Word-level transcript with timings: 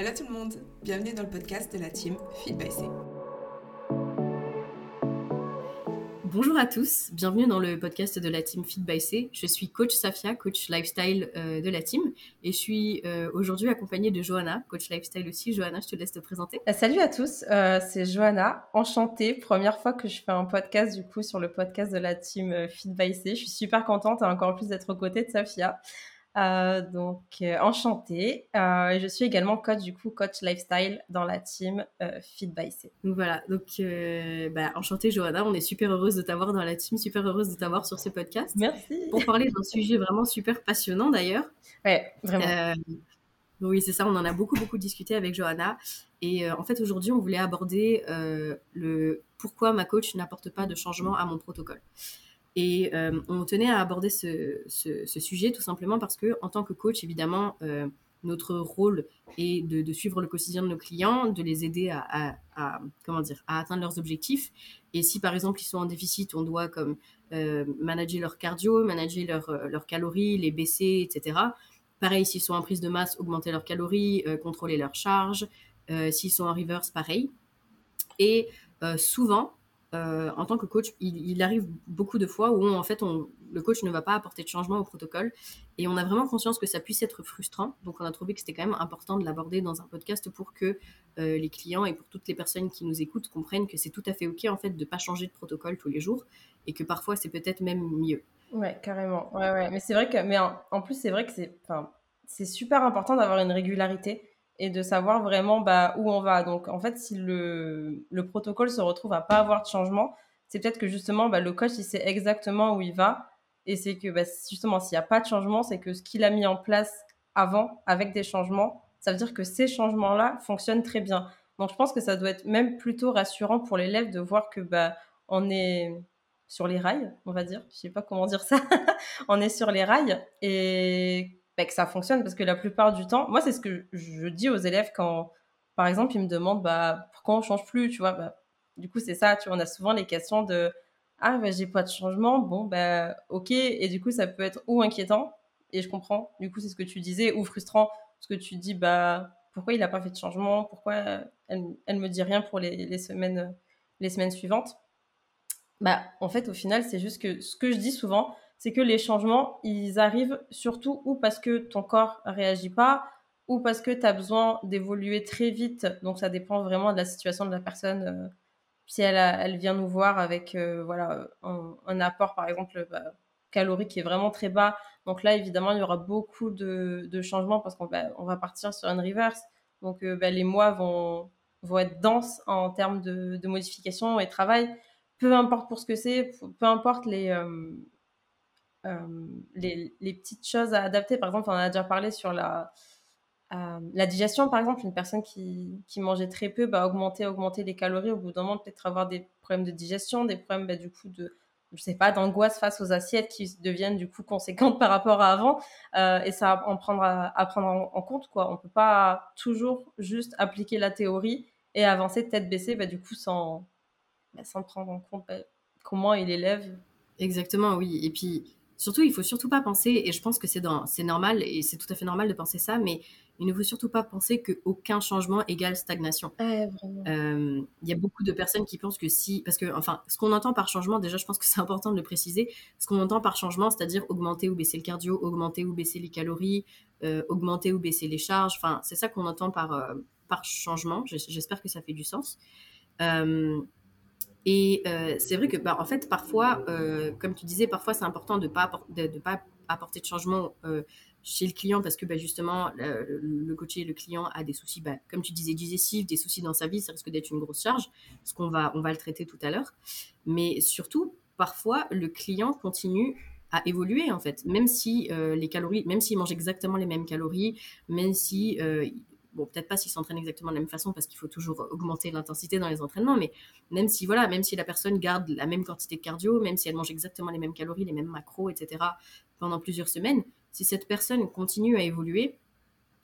Hello 0.00 0.12
tout 0.16 0.24
le 0.26 0.32
monde, 0.32 0.54
bienvenue 0.82 1.12
dans 1.12 1.24
le 1.24 1.28
podcast 1.28 1.76
de 1.76 1.78
la 1.78 1.90
team 1.90 2.16
Feed 2.42 2.56
by 2.56 2.70
C. 2.70 2.84
Bonjour 6.24 6.56
à 6.56 6.64
tous, 6.64 7.10
bienvenue 7.12 7.46
dans 7.46 7.58
le 7.58 7.78
podcast 7.78 8.18
de 8.18 8.30
la 8.30 8.40
team 8.40 8.64
Feed 8.64 8.86
by 8.86 8.98
C. 8.98 9.28
Je 9.30 9.46
suis 9.46 9.68
coach 9.68 9.92
Safia, 9.92 10.34
coach 10.34 10.70
lifestyle 10.70 11.30
euh, 11.36 11.60
de 11.60 11.68
la 11.68 11.82
team, 11.82 12.00
et 12.42 12.52
je 12.52 12.56
suis 12.56 13.02
euh, 13.04 13.30
aujourd'hui 13.34 13.68
accompagnée 13.68 14.10
de 14.10 14.22
Johanna, 14.22 14.64
coach 14.70 14.88
lifestyle 14.88 15.28
aussi. 15.28 15.52
Johanna, 15.52 15.80
je 15.80 15.88
te 15.88 15.96
laisse 15.96 16.12
te 16.12 16.20
présenter. 16.20 16.62
Euh, 16.66 16.72
salut 16.72 17.00
à 17.00 17.08
tous, 17.08 17.44
c'est 17.90 18.06
Johanna, 18.06 18.70
enchantée. 18.72 19.34
Première 19.34 19.80
fois 19.80 19.92
que 19.92 20.08
je 20.08 20.22
fais 20.22 20.32
un 20.32 20.46
podcast 20.46 20.96
du 20.96 21.06
coup 21.06 21.20
sur 21.20 21.40
le 21.40 21.52
podcast 21.52 21.92
de 21.92 21.98
la 21.98 22.14
team 22.14 22.54
Feed 22.70 22.96
by 22.96 23.12
C. 23.12 23.34
Je 23.34 23.40
suis 23.40 23.50
super 23.50 23.84
contente 23.84 24.22
et 24.22 24.24
encore 24.24 24.56
plus 24.56 24.68
d'être 24.68 24.88
aux 24.88 24.96
côtés 24.96 25.24
de 25.24 25.30
Safia. 25.30 25.78
Euh, 26.36 26.80
donc 26.80 27.22
euh, 27.42 27.58
enchantée. 27.60 28.46
Euh, 28.54 29.00
je 29.00 29.06
suis 29.08 29.24
également 29.24 29.56
coach 29.56 29.80
du 29.80 29.92
coup 29.92 30.10
coach 30.10 30.42
lifestyle 30.42 31.02
dans 31.08 31.24
la 31.24 31.40
team 31.40 31.84
Fit 32.22 32.46
by 32.46 32.70
C. 32.70 32.92
Donc 33.02 33.16
voilà, 33.16 33.42
donc 33.48 33.80
bah, 34.54 34.70
enchantée 34.76 35.10
Johanna, 35.10 35.44
on 35.44 35.54
est 35.54 35.60
super 35.60 35.90
heureuse 35.90 36.14
de 36.14 36.22
t'avoir 36.22 36.52
dans 36.52 36.62
la 36.62 36.76
team, 36.76 36.98
super 36.98 37.26
heureuse 37.26 37.50
de 37.50 37.56
t'avoir 37.56 37.84
sur 37.84 37.98
ce 37.98 38.08
podcast. 38.08 38.54
Merci. 38.56 39.08
Pour 39.10 39.24
parler 39.24 39.50
d'un 39.50 39.62
sujet 39.62 39.96
vraiment 39.96 40.24
super 40.24 40.62
passionnant 40.62 41.10
d'ailleurs. 41.10 41.44
Ouais, 41.84 42.12
vraiment. 42.22 42.74
oui, 43.60 43.82
c'est 43.82 43.92
ça, 43.92 44.06
on 44.06 44.14
en 44.14 44.24
a 44.24 44.32
beaucoup 44.32 44.56
beaucoup 44.56 44.78
discuté 44.78 45.16
avec 45.16 45.34
Johanna 45.34 45.78
et 46.22 46.50
en 46.50 46.62
fait 46.62 46.80
aujourd'hui 46.80 47.10
on 47.10 47.18
voulait 47.18 47.38
aborder 47.38 48.04
le 48.72 49.22
pourquoi 49.36 49.72
ma 49.72 49.84
coach 49.84 50.14
n'apporte 50.14 50.50
pas 50.50 50.66
de 50.66 50.76
changement 50.76 51.16
à 51.16 51.24
mon 51.24 51.38
protocole. 51.38 51.80
Et 52.56 52.94
euh, 52.94 53.20
on 53.28 53.44
tenait 53.44 53.70
à 53.70 53.78
aborder 53.78 54.10
ce, 54.10 54.62
sujet 55.06 55.52
tout 55.52 55.62
simplement 55.62 55.98
parce 55.98 56.16
que, 56.16 56.36
en 56.42 56.48
tant 56.48 56.64
que 56.64 56.72
coach, 56.72 57.04
évidemment, 57.04 57.56
euh, 57.62 57.86
notre 58.24 58.56
rôle 58.56 59.06
est 59.38 59.66
de, 59.66 59.92
suivre 59.92 60.20
le 60.20 60.26
quotidien 60.26 60.62
de 60.62 60.68
nos 60.68 60.76
clients, 60.76 61.32
de 61.32 61.42
les 61.42 61.64
aider 61.64 61.90
à, 61.90 62.38
comment 63.06 63.20
dire, 63.20 63.42
à 63.46 63.60
atteindre 63.60 63.82
leurs 63.82 63.98
objectifs. 63.98 64.52
Et 64.92 65.02
si 65.02 65.20
par 65.20 65.32
exemple 65.32 65.60
ils 65.60 65.64
sont 65.64 65.78
en 65.78 65.86
déficit, 65.86 66.34
on 66.34 66.42
doit 66.42 66.68
comme 66.68 66.96
euh, 67.32 67.64
manager 67.80 68.20
leur 68.20 68.36
cardio, 68.36 68.84
manager 68.84 69.24
leurs 69.26 69.68
leur 69.68 69.86
calories, 69.86 70.36
les 70.36 70.50
baisser, 70.50 71.08
etc. 71.08 71.38
Pareil, 71.98 72.26
s'ils 72.26 72.42
sont 72.42 72.52
en 72.52 72.60
prise 72.60 72.80
de 72.80 72.90
masse, 72.90 73.18
augmenter 73.18 73.52
leurs 73.52 73.64
calories, 73.64 74.24
contrôler 74.42 74.76
leurs 74.76 74.94
charges. 74.94 75.48
s'ils 76.10 76.32
sont 76.32 76.44
en 76.44 76.52
reverse, 76.52 76.90
pareil. 76.90 77.30
Et 78.18 78.48
souvent, 78.98 79.54
euh, 79.92 80.30
en 80.36 80.46
tant 80.46 80.56
que 80.56 80.66
coach, 80.66 80.92
il, 81.00 81.42
arrive 81.42 81.66
beaucoup 81.88 82.18
de 82.18 82.26
fois 82.26 82.52
où 82.52 82.68
en 82.68 82.82
fait 82.84 83.02
le 83.02 83.62
coach 83.62 83.82
ne 83.82 83.90
va 83.90 84.02
pas 84.02 84.14
apporter 84.14 84.44
de 84.44 84.48
changement 84.48 84.78
au 84.78 84.84
protocole 84.84 85.32
et 85.78 85.88
on 85.88 85.96
a 85.96 86.04
vraiment 86.04 86.28
conscience 86.28 86.60
que 86.60 86.66
ça 86.66 86.78
puisse 86.78 87.02
être 87.02 87.24
frustrant. 87.24 87.74
Donc 87.82 88.00
on 88.00 88.04
a 88.04 88.12
trouvé 88.12 88.34
que 88.34 88.40
c'était 88.40 88.54
quand 88.54 88.66
même 88.66 88.76
important 88.78 89.18
de 89.18 89.24
l'aborder 89.24 89.62
dans 89.62 89.80
un 89.80 89.86
podcast 89.86 90.30
pour 90.30 90.54
que 90.54 90.78
euh, 91.18 91.38
les 91.38 91.48
clients 91.48 91.84
et 91.84 91.92
pour 91.92 92.06
toutes 92.06 92.28
les 92.28 92.34
personnes 92.34 92.70
qui 92.70 92.84
nous 92.84 93.02
écoutent 93.02 93.28
comprennent 93.28 93.66
que 93.66 93.76
c'est 93.76 93.90
tout 93.90 94.02
à 94.06 94.12
fait 94.12 94.28
ok 94.28 94.44
en 94.48 94.56
fait 94.56 94.70
de 94.70 94.84
pas 94.84 94.98
changer 94.98 95.26
de 95.26 95.32
protocole 95.32 95.76
tous 95.76 95.88
les 95.88 96.00
jours 96.00 96.24
et 96.68 96.72
que 96.72 96.84
parfois 96.84 97.16
c'est 97.16 97.30
peut-être 97.30 97.60
même 97.60 97.80
mieux. 97.80 98.22
Ouais, 98.52 98.78
carrément. 98.82 99.34
Ouais, 99.34 99.50
ouais. 99.50 99.70
Mais 99.70 99.80
c'est 99.80 99.94
vrai 99.94 100.08
que, 100.08 100.18
mais 100.22 100.38
en, 100.38 100.82
plus 100.82 100.94
c'est 100.94 101.10
vrai 101.10 101.26
que 101.26 101.32
c'est, 101.32 101.58
c'est 102.26 102.44
super 102.44 102.84
important 102.84 103.16
d'avoir 103.16 103.38
une 103.38 103.52
régularité 103.52 104.29
et 104.60 104.68
de 104.68 104.82
savoir 104.82 105.22
vraiment 105.22 105.60
bah, 105.60 105.94
où 105.96 106.12
on 106.12 106.20
va. 106.20 106.42
Donc, 106.42 106.68
en 106.68 106.78
fait, 106.78 106.98
si 106.98 107.16
le, 107.16 108.06
le 108.10 108.26
protocole 108.26 108.70
se 108.70 108.82
retrouve 108.82 109.14
à 109.14 109.22
pas 109.22 109.36
avoir 109.36 109.62
de 109.62 109.66
changement, 109.66 110.14
c'est 110.48 110.60
peut-être 110.60 110.78
que 110.78 110.86
justement, 110.86 111.30
bah, 111.30 111.40
le 111.40 111.52
coach, 111.54 111.72
il 111.78 111.82
sait 111.82 112.06
exactement 112.06 112.76
où 112.76 112.82
il 112.82 112.92
va. 112.92 113.30
Et 113.64 113.74
c'est 113.74 113.96
que 113.96 114.08
bah, 114.10 114.24
justement, 114.50 114.78
s'il 114.78 114.96
n'y 114.96 114.98
a 114.98 115.06
pas 115.06 115.20
de 115.20 115.26
changement, 115.26 115.62
c'est 115.62 115.80
que 115.80 115.94
ce 115.94 116.02
qu'il 116.02 116.22
a 116.24 116.30
mis 116.30 116.44
en 116.44 116.56
place 116.56 116.92
avant, 117.34 117.82
avec 117.86 118.12
des 118.12 118.22
changements, 118.22 118.84
ça 119.00 119.12
veut 119.12 119.16
dire 119.16 119.32
que 119.32 119.44
ces 119.44 119.66
changements-là 119.66 120.38
fonctionnent 120.42 120.82
très 120.82 121.00
bien. 121.00 121.30
Donc, 121.58 121.70
je 121.70 121.76
pense 121.76 121.94
que 121.94 122.00
ça 122.00 122.16
doit 122.16 122.28
être 122.28 122.44
même 122.44 122.76
plutôt 122.76 123.12
rassurant 123.12 123.60
pour 123.60 123.78
l'élève 123.78 124.10
de 124.10 124.20
voir 124.20 124.50
que 124.50 124.60
bah, 124.60 124.94
on 125.28 125.48
est 125.48 125.90
sur 126.48 126.68
les 126.68 126.78
rails, 126.78 127.10
on 127.24 127.32
va 127.32 127.44
dire. 127.44 127.62
Je 127.70 127.76
sais 127.76 127.90
pas 127.90 128.02
comment 128.02 128.26
dire 128.26 128.42
ça. 128.42 128.60
on 129.28 129.40
est 129.40 129.48
sur 129.48 129.70
les 129.70 129.84
rails 129.84 130.22
et 130.42 131.39
bah, 131.60 131.66
que 131.66 131.72
ça 131.72 131.86
fonctionne 131.86 132.22
parce 132.22 132.34
que 132.34 132.44
la 132.44 132.56
plupart 132.56 132.92
du 132.92 133.06
temps, 133.06 133.28
moi, 133.28 133.40
c'est 133.40 133.52
ce 133.52 133.60
que 133.60 133.86
je 133.92 134.26
dis 134.28 134.48
aux 134.48 134.56
élèves 134.56 134.90
quand, 134.94 135.32
par 135.76 135.86
exemple, 135.86 136.14
ils 136.14 136.20
me 136.20 136.26
demandent 136.28 136.62
bah, 136.62 137.08
pourquoi 137.12 137.36
on 137.36 137.42
change 137.42 137.64
plus, 137.66 137.90
tu 137.90 137.98
vois. 137.98 138.12
Bah, 138.12 138.36
du 138.76 138.88
coup, 138.88 138.98
c'est 139.00 139.14
ça, 139.14 139.36
tu 139.36 139.48
vois, 139.48 139.56
on 139.58 139.60
a 139.60 139.66
souvent 139.66 139.92
les 139.92 140.06
questions 140.06 140.42
de 140.42 140.72
ah, 141.18 141.38
bah, 141.38 141.50
j'ai 141.50 141.66
pas 141.66 141.82
de 141.82 141.88
changement, 141.88 142.38
bon, 142.38 142.64
bah, 142.64 143.16
ok. 143.28 143.50
Et 143.50 143.88
du 143.88 144.00
coup, 144.00 144.10
ça 144.10 144.26
peut 144.26 144.42
être 144.42 144.62
ou 144.66 144.82
inquiétant, 144.82 145.32
et 145.72 145.82
je 145.82 145.88
comprends, 145.88 146.32
du 146.40 146.50
coup, 146.50 146.60
c'est 146.60 146.68
ce 146.68 146.76
que 146.76 146.82
tu 146.82 147.00
disais, 147.00 147.32
ou 147.32 147.44
frustrant, 147.44 147.90
parce 148.18 148.26
que 148.28 148.34
tu 148.34 148.56
dis 148.56 148.74
bah, 148.74 149.30
pourquoi 149.52 149.74
il 149.74 149.82
a 149.82 149.88
pas 149.88 150.00
fait 150.00 150.10
de 150.10 150.16
changement, 150.16 150.64
pourquoi 150.64 150.94
elle, 151.48 151.66
elle 151.86 151.98
me 151.98 152.08
dit 152.08 152.22
rien 152.22 152.42
pour 152.42 152.58
les, 152.58 152.76
les 152.86 152.98
semaines, 152.98 153.54
les 154.00 154.08
semaines 154.10 154.30
suivantes? 154.30 154.76
Bah, 155.80 156.02
en 156.20 156.28
fait, 156.28 156.48
au 156.48 156.54
final, 156.54 156.84
c'est 156.84 156.98
juste 156.98 157.20
que 157.20 157.40
ce 157.40 157.56
que 157.56 157.72
je 157.72 157.78
dis 157.78 157.92
souvent, 157.92 158.36
c'est 158.60 158.74
que 158.74 158.82
les 158.82 158.98
changements, 158.98 159.58
ils 159.64 159.98
arrivent 159.98 160.38
surtout 160.50 161.00
ou 161.06 161.14
parce 161.14 161.38
que 161.38 161.56
ton 161.56 161.82
corps 161.82 162.20
réagit 162.26 162.68
pas, 162.68 163.04
ou 163.48 163.60
parce 163.60 163.80
que 163.80 163.90
tu 163.90 164.04
as 164.04 164.12
besoin 164.12 164.60
d'évoluer 164.64 165.24
très 165.24 165.50
vite. 165.50 165.86
Donc 166.02 166.18
ça 166.18 166.28
dépend 166.28 166.62
vraiment 166.62 166.92
de 166.92 166.98
la 166.98 167.06
situation 167.06 167.46
de 167.46 167.50
la 167.52 167.60
personne. 167.60 168.02
Euh, 168.02 168.28
si 168.86 169.00
elle, 169.00 169.16
elle 169.16 169.56
vient 169.56 169.72
nous 169.72 169.88
voir 169.88 170.18
avec 170.18 170.54
euh, 170.54 170.84
voilà 170.84 171.28
un, 171.42 172.00
apport 172.00 172.34
par 172.34 172.48
exemple 172.50 172.86
bah, 172.90 173.02
calorique 173.50 173.88
qui 173.88 174.00
est 174.00 174.02
vraiment 174.02 174.30
très 174.30 174.50
bas, 174.50 174.76
donc 175.06 175.22
là 175.22 175.34
évidemment 175.36 175.72
il 175.72 175.78
y 175.78 175.82
aura 175.82 175.96
beaucoup 175.96 176.50
de, 176.50 177.08
changements 177.22 177.60
parce 177.60 177.76
qu'on 177.76 177.86
va, 177.86 178.10
on 178.18 178.24
va 178.24 178.36
partir 178.36 178.74
sur 178.74 178.88
une 178.90 179.00
reverse. 179.00 179.40
Donc 179.80 180.02
euh, 180.04 180.16
bah, 180.16 180.30
les 180.30 180.44
mois 180.44 180.72
vont, 180.72 181.30
vont 181.62 181.78
être 181.78 182.00
denses 182.00 182.42
en 182.46 182.70
termes 182.70 183.00
de, 183.00 183.36
de 183.36 183.48
modification 183.48 184.20
et 184.20 184.28
travail. 184.28 184.68
Peu 185.18 185.34
importe 185.34 185.68
pour 185.68 185.78
ce 185.78 185.86
que 185.86 185.96
c'est, 185.96 186.32
peu 186.58 186.66
importe 186.66 187.06
les, 187.06 187.30
les, 189.54 189.94
petites 190.00 190.46
choses 190.46 190.74
à 190.74 190.82
adapter. 190.82 191.18
Par 191.18 191.28
exemple, 191.28 191.50
on 191.50 191.52
a 191.52 191.68
déjà 191.68 191.84
parlé 191.84 192.10
sur 192.10 192.32
la, 192.32 192.72
euh, 193.52 193.80
la 193.94 194.06
digestion, 194.06 194.48
par 194.48 194.60
exemple, 194.60 194.82
une 194.84 194.94
personne 194.94 195.22
qui, 195.22 195.82
qui, 195.88 196.00
mangeait 196.00 196.28
très 196.28 196.48
peu, 196.48 196.66
bah, 196.66 196.86
augmenter, 196.86 197.26
augmenter 197.26 197.64
les 197.64 197.74
calories, 197.74 198.12
au 198.12 198.16
bout 198.16 198.32
d'un 198.32 198.42
moment, 198.42 198.58
peut-être 198.58 198.86
avoir 198.86 199.08
des 199.08 199.28
problèmes 199.42 199.64
de 199.64 199.72
digestion, 199.72 200.24
des 200.24 200.36
problèmes 200.36 200.68
bah, 200.68 200.76
du 200.76 200.90
coup 200.90 201.08
de, 201.08 201.36
je 201.72 201.82
sais 201.82 201.96
pas, 201.96 202.12
d'angoisse 202.12 202.60
face 202.60 202.80
aux 202.80 202.92
assiettes 202.92 203.28
qui 203.28 203.56
deviennent 203.60 203.96
du 203.96 204.08
coup 204.08 204.22
conséquentes 204.22 204.78
par 204.78 204.90
rapport 204.90 205.20
à 205.20 205.32
avant. 205.32 205.60
Euh, 205.96 206.22
et 206.22 206.30
ça 206.30 206.62
en 206.66 206.76
prendre 206.76 207.02
à, 207.02 207.46
prendre 207.46 207.90
en, 207.92 208.02
compte, 208.02 208.28
quoi. 208.28 208.52
On 208.52 208.56
peut 208.56 208.68
pas 208.68 209.32
toujours 209.36 209.92
juste 209.98 210.34
appliquer 210.38 210.78
la 210.78 210.92
théorie 210.92 211.46
et 211.74 211.84
avancer 211.84 212.28
tête 212.28 212.48
baissée, 212.48 212.76
bah, 212.76 212.86
du 212.86 213.00
coup, 213.00 213.14
sans, 213.14 213.68
bah, 214.34 214.44
sans 214.44 214.62
prendre 214.62 214.92
en 214.92 215.00
compte 215.00 215.28
comment 215.82 216.14
il 216.14 216.30
élève. 216.30 216.78
Exactement, 217.18 217.74
oui. 217.74 218.00
Et 218.04 218.10
puis, 218.10 218.56
Surtout, 218.80 219.02
il 219.02 219.12
faut 219.12 219.22
surtout 219.22 219.50
pas 219.50 219.60
penser, 219.60 220.04
et 220.06 220.10
je 220.10 220.22
pense 220.22 220.38
que 220.38 220.46
c'est 220.46 220.62
normal 221.02 221.42
et 221.42 221.60
c'est 221.60 221.76
tout 221.76 221.86
à 221.90 221.94
fait 221.94 222.06
normal 222.06 222.28
de 222.28 222.32
penser 222.32 222.56
ça, 222.56 222.78
mais 222.78 223.02
il 223.38 223.46
ne 223.46 223.52
faut 223.52 223.62
surtout 223.62 223.90
pas 223.90 224.02
penser 224.02 224.40
qu'aucun 224.40 225.00
changement 225.00 225.44
égale 225.48 225.76
stagnation. 225.76 226.32
Euh, 227.06 227.60
il 227.82 227.88
y 227.90 227.92
a 227.92 227.96
beaucoup 227.96 228.22
de 228.22 228.32
personnes 228.32 228.64
qui 228.64 228.78
pensent 228.78 228.96
que 228.96 229.10
si, 229.10 229.42
parce 229.42 229.58
que 229.58 229.70
enfin, 229.76 230.00
ce 230.08 230.16
qu'on 230.16 230.32
entend 230.32 230.54
par 230.54 230.68
changement, 230.68 230.98
déjà, 230.98 231.18
je 231.18 231.26
pense 231.26 231.36
que 231.36 231.44
c'est 231.46 231.60
important 231.60 231.90
de 231.90 231.96
le 231.98 232.02
préciser. 232.02 232.54
Ce 232.78 232.86
qu'on 232.86 232.98
entend 232.98 233.20
par 233.20 233.36
changement, 233.36 233.68
c'est-à-dire 233.68 234.06
augmenter 234.08 234.48
ou 234.48 234.54
baisser 234.54 234.78
le 234.78 234.82
cardio, 234.82 235.18
augmenter 235.20 235.66
ou 235.66 235.74
baisser 235.74 235.98
les 235.98 236.08
calories, 236.08 236.64
euh, 237.04 237.22
augmenter 237.28 237.74
ou 237.74 237.78
baisser 237.78 238.08
les 238.08 238.16
charges. 238.16 238.54
Enfin, 238.56 238.80
c'est 238.82 238.96
ça 238.96 239.08
qu'on 239.08 239.26
entend 239.26 239.50
par 239.50 239.74
euh, 239.74 239.92
par 240.26 240.42
changement. 240.42 241.02
J'espère 241.04 241.60
que 241.60 241.68
ça 241.68 241.82
fait 241.82 241.92
du 241.92 242.04
sens. 242.04 242.38
Et 244.46 244.82
euh, 244.86 245.16
c'est 245.18 245.36
vrai 245.36 245.48
que, 245.48 245.56
bah, 245.56 245.76
en 245.78 245.84
fait, 245.84 246.08
parfois, 246.08 246.64
euh, 246.68 247.12
comme 247.18 247.34
tu 247.34 247.46
disais, 247.46 247.66
parfois 247.66 247.94
c'est 247.94 248.04
important 248.04 248.38
de 248.38 248.46
ne 248.46 248.52
pas, 248.52 248.70
de, 248.88 249.06
pas 249.18 249.42
apporter 249.68 250.00
de 250.00 250.06
changement 250.06 250.54
euh, 250.64 250.82
chez 251.22 251.46
le 251.46 251.52
client 251.52 251.82
parce 251.82 251.96
que 251.96 252.06
bah, 252.06 252.16
justement, 252.16 252.70
le, 252.76 253.18
le 253.22 253.54
coaché, 253.54 253.84
le 253.84 253.92
client 253.92 254.24
a 254.32 254.42
des 254.42 254.54
soucis, 254.54 254.80
bah, 254.80 254.96
comme 255.10 255.22
tu 255.22 255.32
disais, 255.32 255.54
digestifs, 255.54 256.06
des 256.06 256.16
soucis 256.16 256.40
dans 256.40 256.54
sa 256.54 256.66
vie, 256.66 256.80
ça 256.80 256.92
risque 256.92 257.10
d'être 257.10 257.30
une 257.30 257.40
grosse 257.40 257.62
charge, 257.62 257.90
ce 258.24 258.32
qu'on 258.32 258.48
va, 258.48 258.72
on 258.74 258.80
va 258.80 258.90
le 258.90 258.96
traiter 258.96 259.26
tout 259.26 259.38
à 259.42 259.50
l'heure. 259.50 259.74
Mais 260.24 260.60
surtout, 260.60 261.14
parfois, 261.36 261.86
le 261.90 262.08
client 262.08 262.52
continue 262.52 263.16
à 263.52 263.62
évoluer 263.66 264.12
en 264.12 264.20
fait, 264.20 264.44
même 264.44 264.68
si 264.68 265.10
les 265.10 265.48
calories, 265.48 265.82
même 265.84 266.00
s'il 266.00 266.16
mange 266.16 266.30
exactement 266.30 266.76
les 266.76 266.86
mêmes 266.86 267.04
calories, 267.04 267.60
même 267.88 268.14
si 268.14 268.60
bon, 269.32 269.46
peut-être 269.46 269.68
pas 269.68 269.76
s'ils 269.76 269.92
s'entraînent 269.92 270.18
exactement 270.18 270.50
de 270.50 270.56
la 270.56 270.60
même 270.60 270.68
façon 270.68 270.92
parce 270.92 271.06
qu'il 271.06 271.18
faut 271.18 271.28
toujours 271.28 271.66
augmenter 271.70 272.10
l'intensité 272.10 272.58
dans 272.58 272.68
les 272.68 272.82
entraînements, 272.82 273.16
mais 273.16 273.32
même 273.70 273.88
si 273.88 274.06
voilà, 274.06 274.28
même 274.28 274.42
si 274.42 274.56
la 274.56 274.64
personne 274.64 274.98
garde 274.98 275.28
la 275.30 275.46
même 275.46 275.64
quantité 275.64 275.96
de 275.96 276.00
cardio, 276.00 276.40
même 276.40 276.56
si 276.56 276.68
elle 276.68 276.76
mange 276.76 276.90
exactement 276.90 277.30
les 277.30 277.38
mêmes 277.38 277.54
calories, 277.54 277.84
les 277.84 277.92
mêmes 277.92 278.06
macros, 278.06 278.50
etc. 278.50 278.84
pendant 279.38 279.60
plusieurs 279.60 279.88
semaines, 279.88 280.24
si 280.52 280.64
cette 280.64 280.88
personne 280.88 281.30
continue 281.30 281.76
à 281.76 281.82
évoluer, 281.82 282.38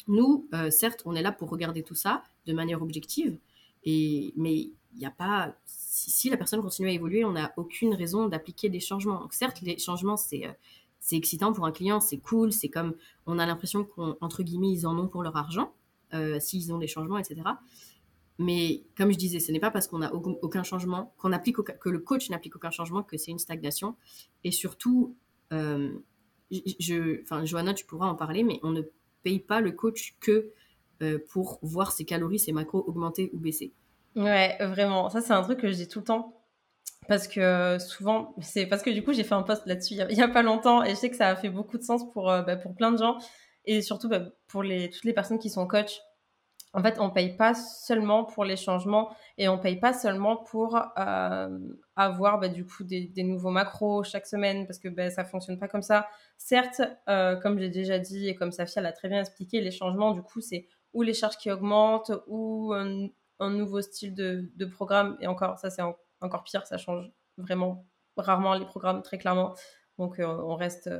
nous, 0.09 0.49
euh, 0.55 0.71
certes, 0.71 1.03
on 1.05 1.15
est 1.15 1.23
là 1.23 1.33
pour 1.33 1.51
regarder 1.51 1.83
tout 1.83 1.95
ça 1.95 2.23
de 2.47 2.53
manière 2.53 2.83
objective, 2.83 3.39
et 3.85 4.33
mais 4.37 4.71
il 4.93 5.01
n'y 5.01 5.07
a 5.07 5.11
pas 5.11 5.55
si, 5.67 6.31
la 6.31 6.37
personne 6.37 6.63
continue 6.63 6.89
à 6.89 6.93
évoluer, 6.93 7.25
on 7.25 7.33
n'a 7.33 7.53
aucune 7.57 7.95
raison 7.95 8.29
d'appliquer 8.29 8.69
des 8.69 8.81
changements. 8.81 9.29
Certes, 9.31 9.61
les 9.63 9.79
changements 9.79 10.17
c'est 10.17 10.47
euh, 10.47 10.53
c'est 11.01 11.17
excitant 11.17 11.53
pour 11.53 11.67
un 11.67 11.73
client, 11.73 12.01
c'est 12.01 12.19
cool, 12.19 12.53
c'est 12.53 12.69
comme 12.69 12.95
on 13.27 13.39
a 13.39 13.47
l'impression 13.47 13.85
qu'entre 13.85 14.43
guillemets 14.43 14.73
ils 14.73 14.87
en 14.87 14.99
ont 14.99 15.07
pour 15.07 15.23
leur 15.23 15.37
argent. 15.37 15.73
S'ils 16.41 16.73
ont 16.73 16.79
des 16.79 16.87
changements, 16.87 17.19
etc. 17.19 17.43
Mais 18.39 18.83
comme 18.97 19.11
je 19.11 19.17
disais, 19.17 19.41
ce 19.41 19.51
n'est 19.53 19.61
pas 19.61 19.71
parce 19.71 19.89
qu'on 19.89 19.99
n'a 19.99 20.13
aucun 20.15 20.63
changement, 20.63 21.15
qu'on 21.17 21.33
applique 21.33 21.57
que 21.57 21.89
le 21.89 21.99
coach 21.99 22.31
n'applique 22.31 22.57
aucun 22.57 22.71
changement 22.71 23.03
que 23.03 23.17
c'est 23.17 23.31
une 23.31 23.39
stagnation. 23.39 23.97
Et 24.45 24.51
surtout, 24.51 25.17
enfin, 25.51 27.45
Johanna, 27.45 27.75
tu 27.75 27.87
pourras 27.87 28.07
en 28.07 28.15
parler, 28.15 28.43
mais 28.43 28.61
on 28.63 28.71
ne 28.71 28.83
paye 29.23 29.41
pas 29.41 29.61
le 29.61 29.73
coach 29.73 30.17
que 30.21 30.53
euh, 31.03 31.19
pour 31.29 31.59
voir 31.61 31.93
ses 31.93 32.05
calories, 32.05 32.39
ses 32.39 32.53
macros 32.53 32.83
augmenter 32.87 33.31
ou 33.35 33.39
baisser. 33.39 33.75
Ouais, 34.15 34.57
vraiment. 34.61 35.11
Ça, 35.11 35.21
c'est 35.21 35.35
un 35.35 35.43
truc 35.43 35.61
que 35.61 35.69
je 35.69 35.75
dis 35.75 35.89
tout 35.89 35.99
le 35.99 36.05
temps. 36.07 36.33
Parce 37.07 37.29
que 37.29 37.41
euh, 37.41 37.79
souvent, 37.79 38.35
c'est 38.41 38.67
parce 38.67 38.83
que 38.83 38.91
du 38.91 39.05
coup, 39.05 39.13
j'ai 39.13 39.23
fait 39.23 39.35
un 39.35 39.43
post 39.43 39.67
là-dessus 39.67 39.95
il 39.95 40.17
n'y 40.17 40.23
a, 40.23 40.29
pas 40.29 40.43
longtemps 40.43 40.83
et 40.83 40.91
je 40.91 40.95
sais 40.95 41.11
que 41.11 41.17
ça 41.17 41.29
a 41.29 41.37
fait 41.37 41.51
beaucoup 41.51 41.77
de 41.77 41.83
sens 41.83 42.03
pour, 42.13 42.31
euh, 42.31 42.43
bah, 42.43 42.57
pour 42.57 42.75
plein 42.75 42.91
de 42.91 42.99
gens 42.99 43.19
et 43.67 43.83
surtout 43.83 44.09
bah, 44.09 44.23
pour 44.49 44.63
les, 44.63 44.91
toutes 44.91 45.05
les 45.05 45.13
personnes 45.13 45.39
qui 45.39 45.51
sont 45.51 45.67
coach 45.67 46.01
en 46.77 46.83
fait, 46.83 47.01
on 47.01 47.09
paye 47.09 47.35
pas 47.35 47.55
seulement 47.55 48.25
pour 48.25 48.45
les 48.45 48.57
changements 48.57 49.17
et 49.39 49.49
on 49.49 49.59
paye 49.59 49.77
pas 49.77 49.95
seulement 49.95 50.37
pour 50.37 50.77
euh, 50.99 51.59
avoir 51.97 52.39
bah, 52.39 52.49
du 52.49 52.67
coup 52.67 52.85
des, 52.85 53.11
nouveaux 53.23 53.49
macros 53.51 54.05
chaque 54.05 54.27
semaine 54.27 54.67
parce 54.67 54.79
que 54.79 54.89
bah, 54.89 55.09
ça 55.09 55.25
fonctionne 55.25 55.59
pas 55.59 55.69
comme 55.69 55.81
ça. 55.81 56.07
Certes, 56.37 56.83
euh, 57.09 57.37
comme 57.37 57.59
j'ai 57.59 57.71
déjà 57.71 57.99
dit 57.99 58.29
et 58.29 58.35
comme 58.35 58.53
Safia 58.53 58.83
l'a 58.83 58.93
très 58.93 59.09
bien 59.09 59.21
expliqué, 59.21 59.63
les 59.63 59.71
changements 59.71 60.11
du 60.13 60.21
coup 60.21 60.43
c'est 60.43 60.69
ou 60.93 61.01
les 61.01 61.15
charges 61.15 61.39
qui 61.39 61.51
augmentent 61.51 62.13
ou 62.27 62.75
un, 62.75 63.09
nouveau 63.41 63.81
style 63.81 64.15
de, 64.15 64.65
programme 64.67 65.17
et 65.21 65.27
encore 65.27 65.59
ça 65.59 65.71
c'est 65.71 65.83
encore 66.21 66.45
pire, 66.45 66.67
ça 66.67 66.77
change 66.77 67.11
vraiment 67.39 67.87
rarement 68.19 68.53
les 68.53 68.67
programmes 68.67 69.01
très 69.01 69.17
clairement. 69.17 69.55
Donc 69.97 70.21
euh, 70.21 70.27
on 70.27 70.57
reste 70.57 70.91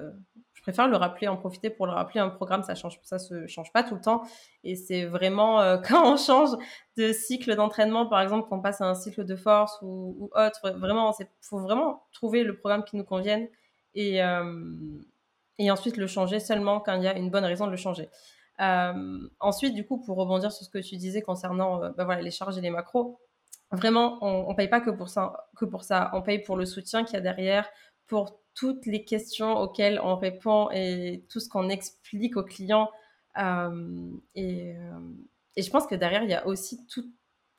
préfère 0.67 0.89
le 0.89 0.97
rappeler, 0.97 1.29
en 1.29 1.37
profiter 1.37 1.71
pour 1.71 1.87
le 1.87 1.93
rappeler. 1.93 2.19
Un 2.19 2.29
programme, 2.29 2.65
ça 2.65 2.75
change, 2.75 2.99
ça 3.05 3.21
se 3.21 3.47
change 3.47 3.73
pas 3.73 3.85
tout 3.85 3.95
le 3.95 4.01
temps. 4.01 4.23
Et 4.65 4.75
c'est 4.75 5.05
vraiment 5.05 5.61
euh, 5.61 5.79
quand 5.89 6.13
on 6.13 6.17
change 6.17 6.51
de 6.97 7.13
cycle 7.13 7.55
d'entraînement, 7.55 8.07
par 8.07 8.21
exemple, 8.21 8.49
qu'on 8.49 8.61
passe 8.61 8.81
à 8.81 8.87
un 8.87 8.95
cycle 8.97 9.25
de 9.25 9.37
force 9.37 9.79
ou, 9.83 10.29
autre, 10.35 10.71
vraiment, 10.71 11.15
il 11.21 11.27
faut 11.41 11.61
vraiment 11.61 12.03
trouver 12.13 12.43
le 12.43 12.57
programme 12.57 12.83
qui 12.83 12.97
nous 12.97 13.05
convienne 13.05 13.47
et, 13.95 14.25
euh, 14.25 14.99
et 15.59 15.71
ensuite 15.71 15.97
le 15.99 16.09
changer 16.09 16.41
seulement 16.41 16.81
quand 16.81 16.97
il 16.97 17.05
y 17.05 17.09
a 17.09 17.17
une 17.17 17.31
bonne 17.31 17.45
raison 17.45 17.67
de 17.67 17.71
le 17.71 17.77
changer. 17.77 18.09
Euh, 18.61 19.21
ensuite, 19.39 19.73
du 19.73 19.87
coup, 19.87 20.01
pour 20.01 20.17
rebondir 20.17 20.51
sur 20.51 20.67
ce 20.67 20.71
que 20.71 20.79
tu 20.79 20.97
disais 20.97 21.23
concernant 21.23 21.79
bah 21.97 22.21
les 22.21 22.33
charges 22.33 22.59
et 22.59 22.61
les 22.61 22.71
macros, 22.71 23.21
vraiment, 23.71 24.19
on, 24.21 24.51
ne 24.51 24.57
paye 24.57 24.69
pas 24.69 24.81
que 24.81 24.91
pour 24.91 25.09
ça, 25.11 25.47
que 25.57 25.65
pour 25.65 25.85
ça. 25.85 26.11
On 26.13 26.23
paye 26.23 26.41
pour 26.41 26.57
le 26.57 26.67
soutien 26.67 27.05
qu'il 27.05 27.15
y 27.15 27.19
a 27.19 27.21
derrière, 27.21 27.69
pour 28.09 28.41
toutes 28.57 28.87
les 28.87 29.05
questions 29.05 29.57
auxquelles 29.59 30.01
on 30.03 30.17
répond 30.17 30.71
et 30.73 31.25
tout 31.29 31.39
ce 31.39 31.49
qu'on 31.49 31.69
explique 31.69 32.37
aux 32.37 32.43
clients. 32.43 32.91
Euh, 33.39 34.11
et, 34.35 34.75
euh, 34.75 34.99
et, 35.57 35.63
je 35.63 35.71
pense 35.71 35.87
que 35.87 35.95
derrière, 35.95 36.25
il 36.25 36.31
y 36.31 36.35
a 36.35 36.47
aussi 36.47 36.85
tout, 36.87 37.05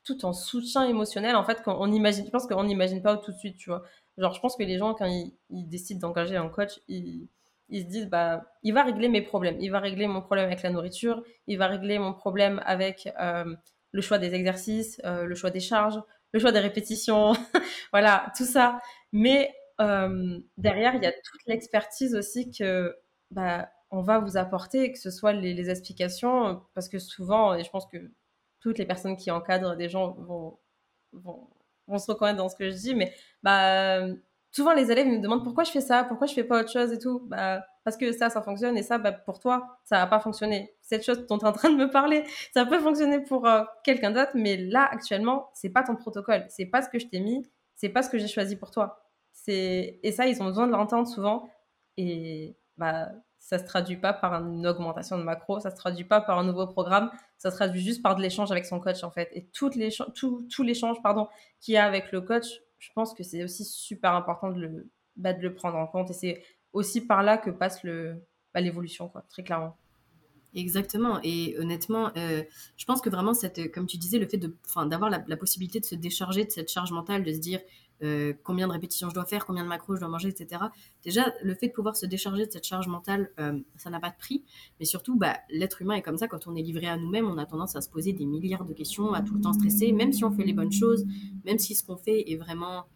tout 0.04 0.18
un 0.24 0.32
soutien 0.32 0.84
émotionnel, 0.84 1.36
en 1.36 1.44
fait, 1.44 1.62
qu'on 1.62 1.92
imagine, 1.92 2.26
je 2.26 2.30
pense 2.30 2.48
qu'on 2.48 2.64
n'imagine 2.64 3.00
pas 3.00 3.16
tout 3.16 3.30
de 3.30 3.38
suite, 3.38 3.56
tu 3.56 3.70
vois. 3.70 3.84
Genre, 4.18 4.34
je 4.34 4.40
pense 4.40 4.56
que 4.56 4.64
les 4.64 4.76
gens, 4.76 4.92
quand 4.94 5.06
ils, 5.06 5.68
décident 5.68 6.08
d'engager 6.08 6.36
un 6.36 6.48
coach, 6.48 6.80
ils, 6.88 7.28
ils, 7.68 7.82
se 7.82 7.86
disent, 7.86 8.08
bah, 8.08 8.42
il 8.64 8.74
va 8.74 8.82
régler 8.82 9.08
mes 9.08 9.22
problèmes. 9.22 9.56
Il 9.60 9.70
va 9.70 9.78
régler 9.78 10.08
mon 10.08 10.20
problème 10.20 10.46
avec 10.46 10.62
la 10.62 10.70
nourriture, 10.70 11.22
il 11.46 11.58
va 11.58 11.68
régler 11.68 12.00
mon 12.00 12.12
problème 12.12 12.60
avec 12.66 13.08
euh, 13.20 13.54
le 13.92 14.00
choix 14.02 14.18
des 14.18 14.34
exercices, 14.34 15.00
le 15.04 15.34
choix 15.36 15.50
des 15.50 15.60
charges, 15.60 16.02
le 16.32 16.40
choix 16.40 16.50
des 16.50 16.58
répétitions, 16.58 17.34
voilà, 17.92 18.32
tout 18.36 18.44
ça. 18.44 18.80
Mais 19.12 19.54
euh, 19.80 20.38
derrière, 20.56 20.94
il 20.94 21.02
y 21.02 21.06
a 21.06 21.12
toute 21.12 21.40
l'expertise 21.46 22.14
aussi 22.14 22.50
que 22.50 22.96
bah, 23.30 23.68
on 23.90 24.02
va 24.02 24.18
vous 24.18 24.36
apporter, 24.36 24.92
que 24.92 24.98
ce 24.98 25.10
soit 25.10 25.32
les, 25.32 25.70
explications, 25.70 26.62
parce 26.74 26.88
que 26.88 26.98
souvent, 26.98 27.54
et 27.54 27.64
je 27.64 27.70
pense 27.70 27.86
que 27.86 27.98
toutes 28.60 28.78
les 28.78 28.86
personnes 28.86 29.16
qui 29.16 29.30
encadrent 29.30 29.76
des 29.76 29.88
gens 29.88 30.12
vont, 30.18 30.58
se 31.96 32.10
reconnaître 32.10 32.38
dans 32.38 32.48
ce 32.48 32.56
que 32.56 32.70
je 32.70 32.76
dis, 32.76 32.94
mais 32.94 33.14
bah, 33.42 34.00
souvent 34.50 34.72
les 34.72 34.90
élèves 34.90 35.06
me 35.06 35.20
demandent 35.20 35.44
pourquoi 35.44 35.64
je 35.64 35.70
fais 35.70 35.80
ça, 35.80 36.04
pourquoi 36.04 36.26
je 36.26 36.34
fais 36.34 36.44
pas 36.44 36.60
autre 36.60 36.70
chose 36.70 36.92
et 36.92 36.98
tout? 36.98 37.20
Bah, 37.28 37.64
parce 37.84 37.96
que 37.96 38.12
ça, 38.12 38.28
ça 38.28 38.42
fonctionne 38.42 38.76
et 38.76 38.82
ça, 38.82 38.98
pour 38.98 39.40
toi, 39.40 39.78
ça 39.84 39.98
va 39.98 40.06
pas 40.06 40.20
fonctionner. 40.20 40.74
Cette 40.82 41.04
chose 41.04 41.26
dont 41.26 41.38
tu 41.38 41.44
es 41.44 41.48
en 41.48 41.52
train 41.52 41.70
de 41.70 41.76
me 41.76 41.90
parler, 41.90 42.24
ça 42.52 42.66
peut 42.66 42.80
fonctionner 42.80 43.20
pour 43.20 43.46
euh, 43.46 43.62
quelqu'un 43.84 44.10
d'autre, 44.10 44.32
mais 44.34 44.56
là, 44.56 44.88
actuellement, 44.90 45.50
c'est 45.54 45.70
pas 45.70 45.82
ton 45.82 45.96
protocole, 45.96 46.44
c'est 46.48 46.66
pas 46.66 46.82
ce 46.82 46.90
que 46.90 46.98
je 46.98 47.06
t'ai 47.06 47.20
mis, 47.20 47.46
c'est 47.76 47.88
pas 47.88 48.02
ce 48.02 48.10
que 48.10 48.18
j'ai 48.18 48.28
choisi 48.28 48.56
pour 48.56 48.70
toi. 48.70 49.07
Et 49.48 50.12
ça, 50.12 50.26
ils 50.26 50.40
ont 50.42 50.46
besoin 50.46 50.66
de 50.66 50.72
l'entendre 50.72 51.08
souvent. 51.08 51.48
Et 51.96 52.56
bah, 52.76 53.10
ça 53.38 53.58
se 53.58 53.64
traduit 53.64 53.96
pas 53.96 54.12
par 54.12 54.34
une 54.34 54.66
augmentation 54.66 55.18
de 55.18 55.22
macro, 55.22 55.58
ça 55.58 55.70
se 55.70 55.76
traduit 55.76 56.04
pas 56.04 56.20
par 56.20 56.38
un 56.38 56.44
nouveau 56.44 56.66
programme, 56.66 57.10
ça 57.38 57.50
se 57.50 57.56
traduit 57.56 57.80
juste 57.80 58.02
par 58.02 58.14
de 58.14 58.22
l'échange 58.22 58.50
avec 58.50 58.66
son 58.66 58.78
coach 58.78 59.02
en 59.02 59.10
fait. 59.10 59.30
Et 59.32 59.46
tout, 59.46 59.70
tout 60.14 60.62
l'échange 60.62 61.02
pardon 61.02 61.28
qu'il 61.60 61.74
y 61.74 61.76
a 61.76 61.84
avec 61.84 62.12
le 62.12 62.20
coach, 62.20 62.60
je 62.78 62.90
pense 62.94 63.14
que 63.14 63.22
c'est 63.22 63.42
aussi 63.42 63.64
super 63.64 64.14
important 64.14 64.50
de 64.50 64.60
le, 64.60 64.90
bah, 65.16 65.32
de 65.32 65.42
le 65.42 65.54
prendre 65.54 65.76
en 65.76 65.86
compte. 65.86 66.10
Et 66.10 66.14
c'est 66.14 66.42
aussi 66.72 67.06
par 67.06 67.22
là 67.22 67.38
que 67.38 67.50
passe 67.50 67.82
le, 67.82 68.22
bah, 68.54 68.60
l'évolution, 68.60 69.08
quoi, 69.08 69.24
très 69.28 69.42
clairement. 69.42 69.76
Exactement. 70.54 71.20
Et 71.22 71.56
honnêtement, 71.58 72.10
euh, 72.16 72.42
je 72.76 72.84
pense 72.86 73.00
que 73.02 73.10
vraiment, 73.10 73.34
cette, 73.34 73.70
comme 73.70 73.86
tu 73.86 73.98
disais, 73.98 74.18
le 74.18 74.26
fait 74.26 74.38
d'avoir 74.38 75.10
la, 75.10 75.36
possibilité 75.36 75.78
de 75.78 75.84
se 75.84 75.94
décharger 75.94 76.44
de 76.44 76.50
cette 76.50 76.70
charge 76.70 76.90
mentale, 76.90 77.22
de 77.22 77.32
se 77.32 77.38
dire, 77.38 77.60
euh, 78.02 78.32
combien 78.44 78.68
de 78.68 78.72
répétitions 78.72 79.08
je 79.08 79.14
dois 79.14 79.24
faire, 79.24 79.44
combien 79.44 79.64
de 79.64 79.68
macros 79.68 79.96
je 79.96 80.00
dois 80.00 80.08
manger, 80.08 80.28
etc. 80.28 80.62
Déjà, 81.02 81.32
le 81.42 81.54
fait 81.54 81.68
de 81.68 81.72
pouvoir 81.72 81.96
se 81.96 82.06
décharger 82.06 82.46
de 82.46 82.52
cette 82.52 82.66
charge 82.66 82.86
mentale, 82.86 83.30
euh, 83.40 83.58
ça 83.76 83.90
n'a 83.90 84.00
pas 84.00 84.10
de 84.10 84.16
prix. 84.16 84.44
Mais 84.78 84.86
surtout, 84.86 85.16
bah, 85.16 85.38
l'être 85.50 85.82
humain 85.82 85.94
est 85.94 86.02
comme 86.02 86.18
ça. 86.18 86.28
Quand 86.28 86.46
on 86.46 86.54
est 86.54 86.62
livré 86.62 86.86
à 86.86 86.96
nous-mêmes, 86.96 87.26
on 87.26 87.38
a 87.38 87.46
tendance 87.46 87.74
à 87.76 87.80
se 87.80 87.90
poser 87.90 88.12
des 88.12 88.26
milliards 88.26 88.64
de 88.64 88.72
questions, 88.72 89.12
à 89.14 89.22
tout 89.22 89.34
le 89.34 89.40
temps 89.40 89.52
stresser, 89.52 89.92
même 89.92 90.12
si 90.12 90.24
on 90.24 90.30
fait 90.30 90.44
les 90.44 90.52
bonnes 90.52 90.72
choses, 90.72 91.06
même 91.44 91.58
si 91.58 91.74
ce 91.74 91.84
qu'on 91.84 91.96
fait 91.96 92.30
est 92.30 92.36
vraiment... 92.36 92.86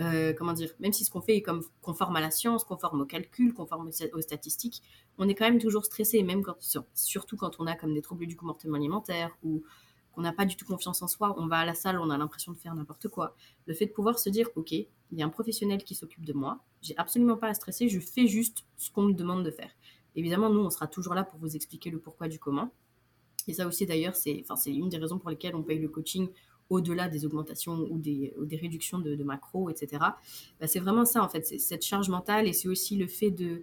Euh, 0.00 0.32
comment 0.36 0.54
dire, 0.54 0.70
même 0.80 0.92
si 0.92 1.04
ce 1.04 1.10
qu'on 1.12 1.20
fait 1.20 1.36
est 1.36 1.44
conforme 1.80 2.16
à 2.16 2.20
la 2.20 2.32
science, 2.32 2.64
conforme 2.64 3.02
au 3.02 3.06
calcul, 3.06 3.54
conforme 3.54 3.88
aux 4.12 4.20
statistiques, 4.20 4.82
on 5.18 5.28
est 5.28 5.36
quand 5.36 5.44
même 5.44 5.60
toujours 5.60 5.84
stressé, 5.84 6.24
même 6.24 6.42
quand, 6.42 6.56
surtout 6.94 7.36
quand 7.36 7.60
on 7.60 7.66
a 7.68 7.76
comme 7.76 7.94
des 7.94 8.02
troubles 8.02 8.26
du 8.26 8.34
comportement 8.34 8.74
alimentaire 8.74 9.30
ou 9.44 9.62
qu'on 10.14 10.22
n'a 10.22 10.32
pas 10.32 10.44
du 10.44 10.56
tout 10.56 10.64
confiance 10.64 11.02
en 11.02 11.08
soi, 11.08 11.34
on 11.38 11.46
va 11.46 11.58
à 11.58 11.64
la 11.64 11.74
salle, 11.74 11.98
on 11.98 12.10
a 12.10 12.16
l'impression 12.16 12.52
de 12.52 12.58
faire 12.58 12.74
n'importe 12.74 13.08
quoi. 13.08 13.36
Le 13.66 13.74
fait 13.74 13.86
de 13.86 13.92
pouvoir 13.92 14.18
se 14.18 14.30
dire, 14.30 14.48
ok, 14.56 14.72
il 14.72 14.88
y 15.12 15.22
a 15.22 15.26
un 15.26 15.30
professionnel 15.30 15.84
qui 15.84 15.94
s'occupe 15.94 16.24
de 16.24 16.32
moi, 16.32 16.60
j'ai 16.82 16.96
absolument 16.96 17.36
pas 17.36 17.48
à 17.48 17.54
stresser, 17.54 17.88
je 17.88 18.00
fais 18.00 18.26
juste 18.26 18.64
ce 18.76 18.90
qu'on 18.90 19.02
me 19.02 19.12
demande 19.12 19.44
de 19.44 19.50
faire. 19.50 19.70
Évidemment, 20.16 20.50
nous, 20.50 20.60
on 20.60 20.70
sera 20.70 20.86
toujours 20.86 21.14
là 21.14 21.24
pour 21.24 21.38
vous 21.40 21.56
expliquer 21.56 21.90
le 21.90 21.98
pourquoi 21.98 22.28
du 22.28 22.38
comment. 22.38 22.70
Et 23.48 23.54
ça 23.54 23.66
aussi, 23.66 23.84
d'ailleurs, 23.86 24.14
c'est 24.14 24.44
une 24.66 24.88
des 24.88 24.98
raisons 24.98 25.18
pour 25.18 25.30
lesquelles 25.30 25.56
on 25.56 25.62
paye 25.62 25.78
le 25.78 25.88
coaching 25.88 26.28
au-delà 26.70 27.08
des 27.08 27.26
augmentations 27.26 27.74
ou 27.90 27.98
des, 27.98 28.32
réductions 28.50 28.98
de, 28.98 29.22
macros, 29.22 29.68
etc. 29.68 30.02
Bah, 30.60 30.66
c'est 30.66 30.80
vraiment 30.80 31.04
ça, 31.04 31.22
en 31.22 31.28
fait, 31.28 31.46
c'est 31.46 31.58
cette 31.58 31.84
charge 31.84 32.08
mentale 32.08 32.48
et 32.48 32.52
c'est 32.52 32.68
aussi 32.68 32.96
le 32.96 33.06
fait 33.06 33.30
de, 33.30 33.62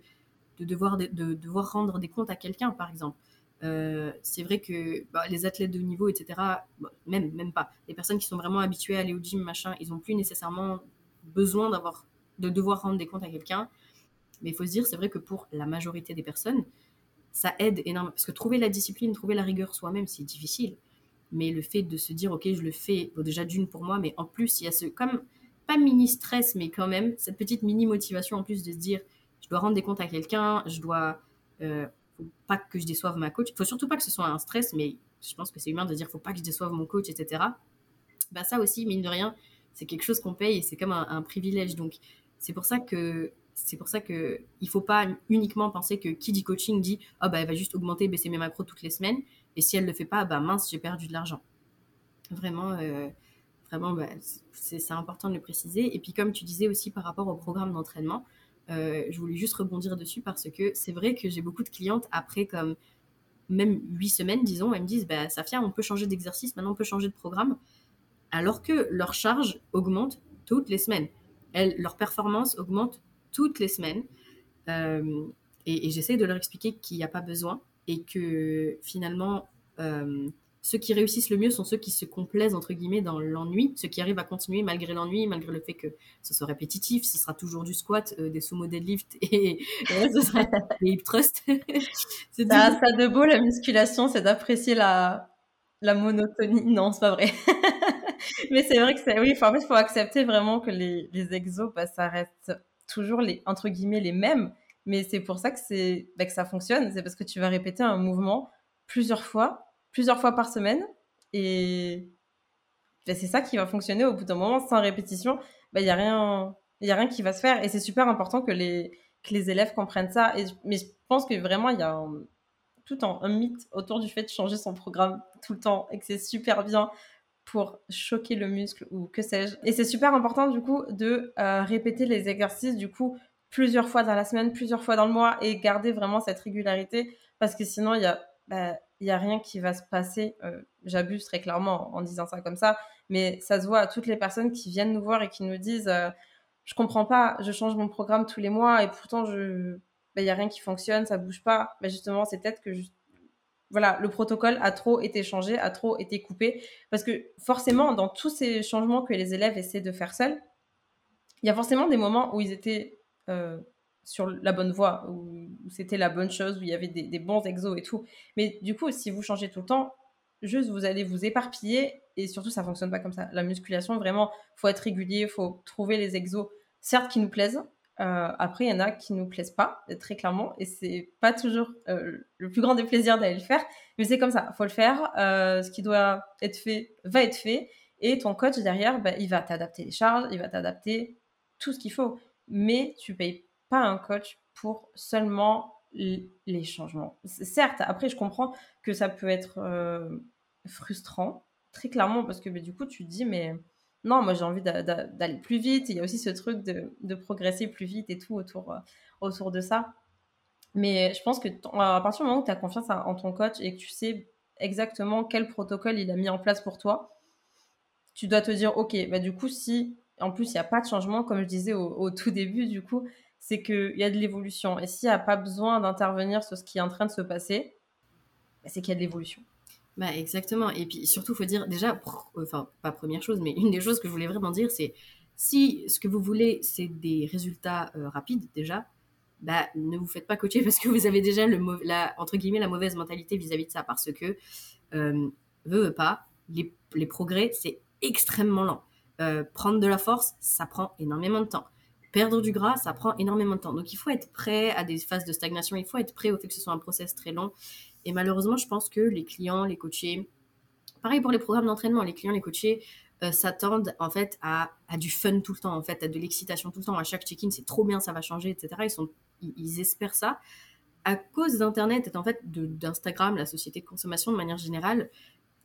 de 0.60 0.66
devoir, 0.66 0.98
de, 0.98 1.08
de 1.08 1.34
devoir 1.34 1.72
rendre 1.72 1.98
des 2.00 2.10
comptes 2.10 2.30
à 2.30 2.36
quelqu'un, 2.36 2.72
par 2.72 2.90
exemple. 2.90 3.18
Euh, 3.64 4.12
c'est 4.24 4.44
vrai 4.44 4.60
que 4.60 5.06
bah, 5.12 5.24
les 5.30 5.46
athlètes 5.46 5.72
de 5.72 5.80
haut 5.80 5.84
niveau, 5.84 6.08
etc., 6.08 6.34
bah, 6.80 6.92
même, 7.06 7.32
même 7.34 7.54
pas, 7.54 7.70
les 7.88 7.94
personnes 7.94 8.18
qui 8.18 8.28
sont 8.28 8.38
vraiment 8.38 8.60
habituées 8.60 8.98
à 8.98 9.00
aller 9.00 9.14
au 9.14 9.20
gym, 9.20 9.42
machin, 9.42 9.76
ils 9.80 9.90
n'ont 9.90 10.00
plus 10.00 10.16
nécessairement 10.16 10.80
besoin 11.24 11.70
d'avoir, 11.70 12.06
de 12.40 12.50
devoir 12.50 12.82
rendre 12.82 12.98
des 12.98 13.06
comptes 13.06 13.24
à 13.24 13.30
quelqu'un. 13.30 13.70
Mais 14.42 14.50
il 14.50 14.56
faut 14.56 14.66
se 14.66 14.72
dire, 14.72 14.88
c'est 14.88 14.96
vrai 14.96 15.10
que 15.10 15.20
pour 15.20 15.48
la 15.52 15.68
majorité 15.68 16.16
des 16.16 16.24
personnes, 16.24 16.66
ça 17.32 17.54
aide 17.60 17.82
énormément. 17.86 18.12
Parce 18.12 18.26
que 18.26 18.32
trouver 18.32 18.58
la 18.58 18.70
discipline, 18.70 19.14
trouver 19.14 19.36
la 19.36 19.44
rigueur 19.44 19.76
soi-même, 19.76 20.08
c'est 20.08 20.24
difficile. 20.24 20.76
Mais 21.32 21.52
le 21.52 21.62
fait 21.62 21.84
de 21.84 21.98
se 21.98 22.14
dire, 22.14 22.32
ok, 22.32 22.48
je 22.52 22.62
le 22.62 22.72
fais, 22.72 23.12
déjà 23.18 23.46
d'une 23.46 23.68
pour 23.68 23.84
moi, 23.84 24.00
mais 24.00 24.14
en 24.18 24.26
plus, 24.26 24.60
il 24.60 24.66
y 24.66 24.68
a 24.68 24.72
ce, 24.72 24.88
comme, 24.88 25.22
pas 25.68 25.78
mini 25.78 26.08
stress, 26.08 26.56
mais 26.56 26.70
quand 26.70 26.88
même, 26.88 27.14
cette 27.18 27.38
petite 27.38 27.62
mini 27.62 27.86
motivation 27.86 28.38
en 28.38 28.44
plus 28.44 28.64
de 28.64 28.72
se 28.72 28.78
dire, 28.78 29.00
je 29.42 29.48
dois 29.48 29.60
rendre 29.60 29.76
des 29.76 29.82
comptes 29.82 30.02
à 30.02 30.08
quelqu'un, 30.08 30.64
je 30.66 30.82
dois 30.82 31.22
euh, 31.62 31.88
pas 32.48 32.58
que 32.58 32.80
je 32.80 32.86
déçoive 32.86 33.18
ma 33.18 33.30
coach. 33.30 33.50
Il 33.52 33.56
faut 33.56 33.66
surtout 33.66 33.88
pas 33.88 33.98
que 33.98 34.04
ce 34.04 34.12
soit 34.12 34.28
un 34.28 34.40
stress, 34.40 34.74
mais 34.74 34.96
je 35.22 35.36
pense 35.36 35.52
que 35.52 35.60
c'est 35.60 35.70
humain 35.70 35.86
de 35.86 35.94
dire 35.94 36.10
faut 36.10 36.20
pas 36.20 36.32
que 36.32 36.40
je 36.40 36.44
déçoive 36.44 36.72
mon 36.72 36.86
coach, 36.86 37.10
etc. 37.10 37.44
Bah 38.32 38.44
ça 38.44 38.60
aussi, 38.60 38.86
mine 38.86 39.02
de 39.02 39.10
rien, 39.10 39.36
c'est 39.74 39.86
quelque 39.86 40.04
chose 40.04 40.20
qu'on 40.20 40.34
paye 40.34 40.58
et 40.58 40.62
c'est 40.62 40.78
comme 40.78 40.92
un, 40.92 41.22
privilège. 41.22 41.76
Donc 41.76 41.96
c'est 42.38 42.54
pour 42.54 42.66
ça 42.66 42.80
que 42.80 43.32
c'est 43.54 43.78
pour 43.78 43.88
ça 43.88 44.00
que 44.00 44.40
il 44.62 44.70
faut 44.70 44.82
pas 44.82 45.08
uniquement 45.30 45.70
penser 45.70 46.00
que 46.00 46.10
qui 46.10 46.32
dit 46.32 46.44
coaching 46.44 46.82
dit 46.82 47.00
oh 47.22 47.28
bah 47.30 47.42
elle 47.42 47.48
va 47.48 47.54
juste 47.54 47.76
augmenter 47.76 48.08
baisser 48.08 48.30
mes 48.30 48.38
macros 48.38 48.64
toutes 48.64 48.82
les 48.82 48.90
semaines 48.90 49.18
et 49.56 49.62
si 49.62 49.76
elle 49.76 49.86
le 49.86 49.94
fait 49.94 50.06
pas 50.06 50.24
bah 50.24 50.40
mince 50.40 50.70
j'ai 50.72 50.80
perdu 50.80 51.08
de 51.08 51.14
l'argent. 51.14 51.42
Vraiment 52.32 52.72
euh, 52.72 53.10
vraiment 53.70 53.92
bah, 53.92 54.08
c'est 54.54 54.92
important 54.92 55.30
de 55.30 55.36
le 55.36 55.42
préciser 55.42 55.94
et 55.94 56.00
puis 56.00 56.14
comme 56.14 56.32
tu 56.32 56.46
disais 56.46 56.68
aussi 56.68 56.92
par 56.92 57.04
rapport 57.04 57.28
au 57.28 57.36
programme 57.36 57.74
d'entraînement 57.74 58.26
euh, 58.70 59.04
je 59.10 59.20
voulais 59.20 59.36
juste 59.36 59.54
rebondir 59.56 59.98
dessus 59.98 60.22
parce 60.22 60.50
que 60.50 60.72
c'est 60.74 60.92
vrai 60.92 61.16
que 61.16 61.30
j'ai 61.30 61.42
beaucoup 61.42 61.64
de 61.64 61.70
clientes 61.70 62.08
après 62.12 62.46
comme 62.46 62.76
même 63.50 63.82
huit 63.92 64.10
semaines, 64.10 64.44
disons, 64.44 64.74
elles 64.74 64.84
me 64.84 64.88
disent 64.88 65.08
bah, 65.08 65.28
Safia, 65.30 65.62
on 65.62 65.72
peut 65.72 65.82
changer 65.82 66.08
d'exercice, 66.08 66.56
maintenant 66.56 66.72
on 66.72 66.76
peut 66.76 66.86
changer 66.86 67.10
de 67.10 67.14
programme, 67.14 67.58
alors 68.32 68.62
que 68.62 68.88
leur 68.90 69.14
charge 69.14 69.60
augmente 69.74 70.22
toutes 70.46 70.70
les 70.70 70.78
semaines. 70.78 71.08
Leur 71.54 71.98
performance 71.98 72.58
augmente 72.58 73.02
toutes 73.34 73.60
les 73.60 73.68
semaines. 73.68 74.04
Euh, 74.70 75.28
et, 75.66 75.90
j'essaie 75.92 76.16
de 76.16 76.24
leur 76.24 76.38
expliquer 76.38 76.76
qu'il 76.76 76.98
n'y 76.98 77.04
a 77.04 77.10
pas 77.10 77.20
besoin 77.20 77.62
et 77.88 78.04
que 78.04 78.78
finalement, 78.82 79.50
ceux 80.62 80.78
qui 80.78 80.94
réussissent 80.94 81.30
le 81.30 81.38
mieux 81.38 81.50
sont 81.50 81.64
ceux 81.64 81.78
qui 81.78 81.90
se 81.92 82.06
complaisent 82.06 82.54
entre 82.54 82.74
guillemets 82.74 83.02
dans 83.02 83.20
l'ennui, 83.20 83.74
ceux 83.76 83.88
qui 83.88 84.00
arrivent 84.00 84.20
à 84.20 84.24
continuer 84.24 84.62
malgré 84.62 84.94
l'ennui, 84.94 85.26
malgré 85.26 85.52
le 85.52 85.60
fait 85.60 85.74
que 85.74 85.88
ce 86.22 86.34
soit 86.34 86.46
répétitif, 86.48 87.04
ce 87.04 87.18
sera 87.18 87.34
toujours 87.34 87.64
du 87.64 87.74
squat, 87.74 88.14
euh, 88.20 88.30
des 88.30 88.42
sumo 88.42 88.68
deadlift 88.68 89.18
et, 89.22 89.62
et 89.62 90.10
ce 90.14 90.22
sera 90.22 90.44
des 90.82 90.92
hip 90.92 91.04
thrust. 91.04 91.44
c'est 92.32 92.48
ça, 92.48 92.80
ça 92.80 92.92
de 92.96 93.08
beau 93.08 93.26
la 93.26 93.40
musculation, 93.40 94.08
c'est 94.08 94.22
d'apprécier 94.22 94.76
la, 94.76 95.30
la 95.82 95.96
monotonie. 95.96 96.64
Non, 96.66 96.92
c'est 96.92 97.00
pas 97.00 97.12
vrai. 97.12 97.32
Mais 98.52 98.64
c'est 98.64 98.80
vrai 98.80 98.94
que 98.94 99.02
c'est 99.04 99.20
oui, 99.20 99.34
en 99.42 99.52
fait, 99.52 99.60
il 99.60 99.66
faut 99.66 99.74
accepter 99.74 100.24
vraiment 100.26 100.60
que 100.60 100.70
les, 100.70 101.10
les 101.12 101.34
exos, 101.34 101.74
bah, 101.76 101.88
ça 101.88 102.08
reste 102.08 102.52
toujours 102.88 103.22
les 103.22 103.42
entre 103.48 103.70
guillemets 103.70 104.00
les 104.00 104.12
mêmes. 104.12 104.54
Mais 104.86 105.04
c'est 105.04 105.20
pour 105.22 105.40
ça 105.40 105.50
que 105.52 105.60
c'est 105.60 106.10
bah, 106.18 106.26
que 106.26 106.32
ça 106.34 106.46
fonctionne, 106.46 106.92
c'est 106.92 107.02
parce 107.02 107.16
que 107.16 107.24
tu 107.24 107.40
vas 107.40 107.50
répéter 107.50 107.82
un 107.84 107.98
mouvement 107.98 108.52
plusieurs 108.88 109.24
fois 109.24 109.71
plusieurs 109.92 110.20
fois 110.20 110.34
par 110.34 110.52
semaine. 110.52 110.86
Et 111.34 112.10
ben, 113.06 113.16
c'est 113.16 113.28
ça 113.28 113.42
qui 113.42 113.58
va 113.58 113.68
fonctionner 113.68 114.06
au 114.06 114.14
bout 114.14 114.26
d'un 114.26 114.36
moment, 114.36 114.60
sans 114.60 114.82
répétition. 114.82 115.40
Il 115.40 115.74
ben, 115.74 115.84
n'y 115.84 115.90
a, 115.90 115.96
rien, 115.96 116.56
a 116.82 116.96
rien 116.96 117.08
qui 117.08 117.22
va 117.22 117.34
se 117.34 117.40
faire. 117.40 117.64
Et 117.64 117.70
c'est 117.70 117.80
super 117.80 118.08
important 118.08 118.42
que 118.42 118.52
les, 118.52 118.98
que 119.24 119.34
les 119.34 119.50
élèves 119.50 119.74
comprennent 119.74 120.12
ça. 120.12 120.38
Et, 120.38 120.46
mais 120.64 120.78
je 120.78 120.86
pense 121.08 121.26
que 121.26 121.40
vraiment, 121.40 121.70
il 121.70 121.80
y 121.80 121.84
a 121.84 122.04
tout 122.86 122.98
un, 123.06 123.28
mythe 123.30 123.68
autour 123.72 124.00
du 124.00 124.10
fait 124.10 124.24
de 124.24 124.30
changer 124.30 124.58
son 124.58 124.74
programme 124.74 125.22
tout 125.46 125.54
le 125.54 125.60
temps 125.60 125.88
et 125.92 126.00
que 126.00 126.06
c'est 126.06 126.18
super 126.18 126.64
bien 126.64 126.90
pour 127.46 127.80
choquer 127.90 128.36
le 128.36 128.48
muscle 128.48 128.88
ou 128.92 129.08
que 129.08 129.22
sais-je. 129.22 129.56
Et 129.64 129.72
c'est 129.72 129.86
super 129.86 130.14
important 130.14 130.48
du 130.48 130.62
coup 130.62 130.84
de 130.90 131.34
euh, 131.40 131.64
répéter 131.64 132.06
les 132.06 132.30
exercices 132.30 132.76
du 132.76 132.90
coup 132.90 133.18
plusieurs 133.50 133.90
fois 133.90 134.04
dans 134.04 134.16
la 134.16 134.26
semaine, 134.26 134.54
plusieurs 134.54 134.84
fois 134.84 134.96
dans 134.96 135.06
le 135.06 135.14
mois 135.14 135.38
et 135.42 135.60
garder 135.60 135.92
vraiment 135.92 136.20
cette 136.20 136.40
régularité 136.40 137.18
parce 137.40 137.56
que 137.56 137.66
sinon 137.66 137.94
il 137.96 138.02
y 138.02 138.06
a 138.06 138.22
bah, 138.48 138.78
il 139.02 139.06
n'y 139.06 139.12
a 139.12 139.18
rien 139.18 139.40
qui 139.40 139.60
va 139.60 139.74
se 139.74 139.82
passer. 139.90 140.36
Euh, 140.44 140.62
j'abuse 140.86 141.26
très 141.26 141.42
clairement 141.42 141.94
en, 141.96 142.02
disant 142.02 142.28
ça 142.28 142.40
comme 142.40 142.56
ça, 142.56 142.78
mais 143.10 143.40
ça 143.42 143.60
se 143.60 143.66
voit 143.66 143.80
à 143.80 143.88
toutes 143.88 144.06
les 144.06 144.16
personnes 144.16 144.52
qui 144.52 144.70
viennent 144.70 144.94
nous 144.94 145.02
voir 145.02 145.24
et 145.24 145.30
qui 145.30 145.44
nous 145.44 145.58
disent 145.58 145.88
euh, 145.90 146.10
Je 146.66 146.76
comprends 146.76 147.06
pas, 147.06 147.36
je 147.40 147.52
change 147.52 147.76
mon 147.76 147.90
programme 147.90 148.28
tous 148.28 148.40
les 148.40 148.50
mois 148.50 148.84
et 148.84 148.88
pourtant, 148.88 149.26
il 149.26 149.82
n'y 150.18 150.30
a 150.30 150.36
rien 150.36 150.48
qui 150.50 150.60
fonctionne, 150.60 151.08
ça 151.08 151.18
bouge 151.18 151.44
pas. 151.44 151.76
Mais 151.82 151.90
justement, 151.90 152.26
c'est 152.26 152.40
peut-être 152.40 152.62
que 152.62 152.70
voilà, 153.72 153.98
le 154.02 154.10
protocole 154.10 154.60
a 154.62 154.72
trop 154.72 155.02
été 155.02 155.24
changé, 155.24 155.58
a 155.58 155.72
trop 155.72 155.98
été 155.98 156.22
coupé. 156.22 156.64
Parce 156.92 157.04
que 157.04 157.26
forcément, 157.40 157.94
dans 157.94 158.08
tous 158.08 158.30
ces 158.30 158.62
changements 158.62 159.02
que 159.02 159.14
les 159.14 159.34
élèves 159.34 159.58
essaient 159.58 159.82
de 159.82 159.92
faire 159.92 160.14
seuls, 160.14 160.40
il 161.42 161.48
y 161.48 161.50
a 161.50 161.56
forcément 161.56 161.88
des 161.88 161.98
moments 161.98 162.36
où 162.36 162.42
ils 162.42 162.52
étaient 162.52 163.00
euh, 163.30 163.58
sur 164.04 164.28
la 164.28 164.52
bonne 164.52 164.72
voie, 164.72 165.06
où, 165.10 165.50
c'était 165.70 165.98
la 165.98 166.10
bonne 166.10 166.32
chose, 166.32 166.58
où 166.58 166.64
il 166.64 166.70
y 166.70 166.74
avait 166.74 166.88
des, 166.88 167.20
bons 167.20 167.42
exos 167.42 167.78
et 167.78 167.82
tout. 167.82 168.06
Mais 168.38 168.60
du 168.62 168.76
coup, 168.76 168.92
si 168.92 169.12
vous 169.12 169.22
changez 169.22 169.50
tout 169.50 169.60
le 169.60 169.66
temps, 169.66 169.94
juste 170.42 170.70
vous 170.70 170.86
allez 170.86 171.04
vous 171.04 171.26
éparpiller 171.26 172.02
et 172.18 172.28
surtout 172.28 172.50
ça 172.50 172.64
fonctionne 172.64 172.92
pas 172.92 173.00
comme 173.00 173.14
ça. 173.14 173.30
La 173.32 173.44
musculation, 173.44 173.98
vraiment, 173.98 174.32
faut 174.56 174.68
être 174.68 174.80
régulier, 174.80 175.28
faut 175.28 175.62
trouver 175.66 175.98
les 175.98 176.16
exos, 176.16 176.48
certes 176.80 177.12
qui 177.12 177.20
nous 177.20 177.30
plaisent. 177.30 177.62
Euh, 178.00 178.32
après, 178.40 178.66
il 178.66 178.70
y 178.70 178.74
en 178.74 178.80
a 178.80 178.92
qui 178.92 179.14
nous 179.14 179.28
plaisent 179.28 179.52
pas, 179.52 179.84
très 180.00 180.16
clairement, 180.16 180.54
et 180.58 180.66
c'est 180.66 181.12
pas 181.20 181.34
toujours 181.34 181.70
euh, 181.88 182.18
le 182.38 182.50
plus 182.50 182.62
grand 182.62 182.74
des 182.74 182.84
plaisirs 182.84 183.20
d'aller 183.20 183.36
le 183.36 183.42
faire, 183.42 183.64
mais 183.98 184.06
c'est 184.06 184.18
comme 184.18 184.32
ça, 184.32 184.54
faut 184.58 184.64
le 184.64 184.70
faire. 184.70 185.12
Euh, 185.18 185.62
ce 185.62 185.70
qui 185.70 185.84
doit 185.84 186.24
être 186.42 186.58
fait 186.58 186.96
va 187.04 187.22
être 187.22 187.36
fait, 187.36 187.70
et 188.00 188.18
ton 188.18 188.34
coach 188.34 188.58
derrière, 188.58 189.00
bah, 189.00 189.12
il 189.20 189.30
va 189.30 189.42
t'adapter 189.42 189.86
les 189.86 189.92
charges, 189.92 190.28
il 190.32 190.40
va 190.40 190.50
t'adapter 190.50 191.20
tout 191.60 191.74
ce 191.74 191.80
qu'il 191.80 191.94
faut, 191.94 192.20
mais 192.48 192.96
tu 193.00 193.16
payes 193.16 193.46
pas 193.72 193.80
un 193.80 193.98
coach 193.98 194.38
pour 194.54 194.90
seulement 194.96 195.74
les 195.94 196.64
changements. 196.64 197.18
Certes, 197.26 197.80
après, 197.80 198.10
je 198.10 198.16
comprends 198.16 198.54
que 198.84 198.94
ça 198.94 199.10
peut 199.10 199.30
être 199.30 199.58
euh, 199.58 200.10
frustrant, 200.68 201.48
très 201.72 201.90
clairement, 201.90 202.24
parce 202.24 202.42
que 202.42 202.50
du 202.50 202.76
coup, 202.76 202.86
tu 202.86 203.06
te 203.06 203.10
dis, 203.10 203.26
mais 203.26 203.56
non, 204.04 204.22
moi 204.22 204.34
j'ai 204.34 204.44
envie 204.44 204.62
d'aller 204.62 205.38
plus 205.38 205.58
vite. 205.58 205.90
Il 205.90 205.96
y 205.96 206.00
a 206.00 206.04
aussi 206.04 206.20
ce 206.20 206.30
truc 206.30 206.64
de, 206.64 207.16
progresser 207.16 207.68
plus 207.68 207.86
vite 207.86 208.10
et 208.10 208.18
tout 208.18 208.36
autour, 208.36 208.72
euh, 208.72 208.80
autour 209.22 209.52
de 209.52 209.62
ça. 209.62 209.94
Mais 210.74 211.14
je 211.14 211.22
pense 211.24 211.40
que 211.40 211.50
à 211.50 212.02
partir 212.02 212.26
du 212.26 212.30
moment 212.30 212.42
où 212.42 212.46
tu 212.46 212.52
as 212.52 212.56
confiance 212.56 212.90
en 212.90 213.16
ton 213.16 213.34
coach 213.34 213.60
et 213.60 213.76
que 213.76 213.82
tu 213.82 213.90
sais 213.90 214.30
exactement 214.58 215.24
quel 215.24 215.48
protocole 215.48 216.00
il 216.00 216.12
a 216.12 216.16
mis 216.16 216.30
en 216.30 216.40
place 216.40 216.62
pour 216.62 216.78
toi, 216.78 217.18
tu 218.14 218.28
dois 218.28 218.42
te 218.42 218.52
dire, 218.52 218.78
ok, 218.78 218.96
bah 219.10 219.20
du 219.20 219.34
coup, 219.34 219.50
si 219.50 219.98
en 220.20 220.32
plus 220.32 220.50
il 220.50 220.54
n'y 220.54 220.60
a 220.60 220.64
pas 220.64 220.82
de 220.82 220.88
changement, 220.88 221.24
comme 221.24 221.40
je 221.42 221.48
disais 221.48 221.74
au 221.74 222.10
tout 222.12 222.32
début, 222.32 222.68
du 222.68 222.82
coup, 222.82 223.08
c'est 223.42 223.64
qu'il 223.64 223.98
y 223.98 224.04
a 224.04 224.10
de 224.12 224.18
l'évolution. 224.18 224.80
Et 224.80 224.88
s'il 224.88 225.10
n'y 225.10 225.14
a 225.14 225.20
pas 225.20 225.36
besoin 225.36 225.82
d'intervenir 225.82 226.44
sur 226.44 226.56
ce 226.56 226.64
qui 226.64 226.78
est 226.78 226.82
en 226.82 226.90
train 226.90 227.08
de 227.08 227.12
se 227.12 227.22
passer, 227.22 227.76
bah, 228.64 228.70
c'est 228.72 228.82
qu'il 228.82 228.90
y 228.90 228.92
a 228.92 228.96
de 228.96 229.02
l'évolution. 229.02 229.42
Bah 229.98 230.16
exactement. 230.16 230.70
Et 230.70 230.86
puis 230.86 231.06
surtout, 231.08 231.34
il 231.34 231.36
faut 231.36 231.46
dire 231.46 231.68
déjà, 231.68 232.00
enfin 232.36 232.70
pas 232.82 232.92
première 232.92 233.22
chose, 233.22 233.42
mais 233.42 233.52
une 233.52 233.72
des 233.72 233.82
choses 233.82 234.00
que 234.00 234.08
je 234.08 234.12
voulais 234.12 234.28
vraiment 234.28 234.52
dire, 234.52 234.70
c'est 234.70 234.94
si 235.36 235.84
ce 235.90 236.00
que 236.00 236.08
vous 236.08 236.22
voulez, 236.22 236.60
c'est 236.62 236.88
des 236.88 237.28
résultats 237.32 237.92
euh, 237.96 238.08
rapides 238.10 238.48
déjà, 238.56 238.86
bah, 239.42 239.68
ne 239.76 239.98
vous 239.98 240.06
faites 240.06 240.28
pas 240.28 240.38
coacher 240.38 240.62
parce 240.64 240.78
que 240.78 240.88
vous 240.88 241.08
avez 241.08 241.22
déjà 241.22 241.48
le 241.48 241.60
la, 241.84 242.14
entre 242.20 242.38
guillemets 242.38 242.60
la 242.60 242.68
mauvaise 242.68 242.96
mentalité 242.96 243.38
vis-à-vis 243.38 243.66
de 243.66 243.72
ça 243.72 243.82
parce 243.82 244.12
que 244.14 244.38
euh, 244.94 245.30
veut, 245.66 245.94
pas, 245.94 246.28
les, 246.48 246.76
les 246.94 247.08
progrès 247.08 247.50
c'est 247.54 247.82
extrêmement 248.04 248.64
lent. 248.64 248.84
Euh, 249.20 249.44
prendre 249.54 249.80
de 249.80 249.88
la 249.88 249.98
force, 249.98 250.36
ça 250.40 250.68
prend 250.68 250.94
énormément 251.00 251.42
de 251.42 251.46
temps. 251.46 251.66
Perdre 252.12 252.42
du 252.42 252.52
gras, 252.52 252.76
ça 252.78 252.94
prend 252.94 253.16
énormément 253.18 253.56
de 253.56 253.62
temps. 253.62 253.74
Donc 253.74 253.94
il 253.94 253.96
faut 253.96 254.10
être 254.10 254.32
prêt 254.32 254.72
à 254.72 254.84
des 254.84 254.98
phases 254.98 255.26
de 255.26 255.32
stagnation, 255.32 255.78
il 255.78 255.86
faut 255.86 255.98
être 255.98 256.14
prêt 256.14 256.32
au 256.32 256.38
fait 256.38 256.48
que 256.48 256.54
ce 256.54 256.62
soit 256.62 256.74
un 256.74 256.78
process 256.78 257.16
très 257.16 257.32
long. 257.32 257.54
Et 258.06 258.14
malheureusement, 258.14 258.58
je 258.58 258.68
pense 258.68 258.90
que 258.90 259.02
les 259.02 259.24
clients, 259.24 259.66
les 259.66 259.78
coachés, 259.78 260.30
pareil 261.02 261.22
pour 261.22 261.32
les 261.32 261.40
programmes 261.40 261.68
d'entraînement, 261.68 262.04
les 262.04 262.14
clients, 262.14 262.34
les 262.34 262.42
coachés 262.42 262.84
euh, 263.24 263.32
s'attendent 263.32 263.96
en 264.00 264.10
fait 264.10 264.40
à, 264.42 264.72
du 264.98 265.12
fun 265.12 265.42
tout 265.42 265.54
le 265.54 265.60
temps, 265.60 265.76
en 265.76 265.84
fait, 265.84 266.02
à 266.04 266.08
de 266.08 266.20
l'excitation 266.20 266.72
tout 266.72 266.80
le 266.80 266.86
temps. 266.86 266.98
À 266.98 267.04
chaque 267.04 267.24
check-in, 267.24 267.52
c'est 267.52 267.66
trop 267.66 267.84
bien, 267.84 268.00
ça 268.00 268.12
va 268.12 268.22
changer, 268.22 268.50
etc. 268.50 268.70
Ils, 268.84 268.90
sont, 268.90 269.10
ils, 269.42 269.80
espèrent 269.80 270.16
ça. 270.16 270.40
À 271.06 271.16
cause 271.16 271.60
d'Internet 271.60 272.10
et 272.12 272.18
en 272.18 272.24
fait 272.24 272.40
d'Instagram, 272.44 273.36
la 273.36 273.46
société 273.46 273.80
de 273.80 273.86
consommation 273.86 274.32
de 274.32 274.38
manière 274.38 274.58
générale, 274.58 275.10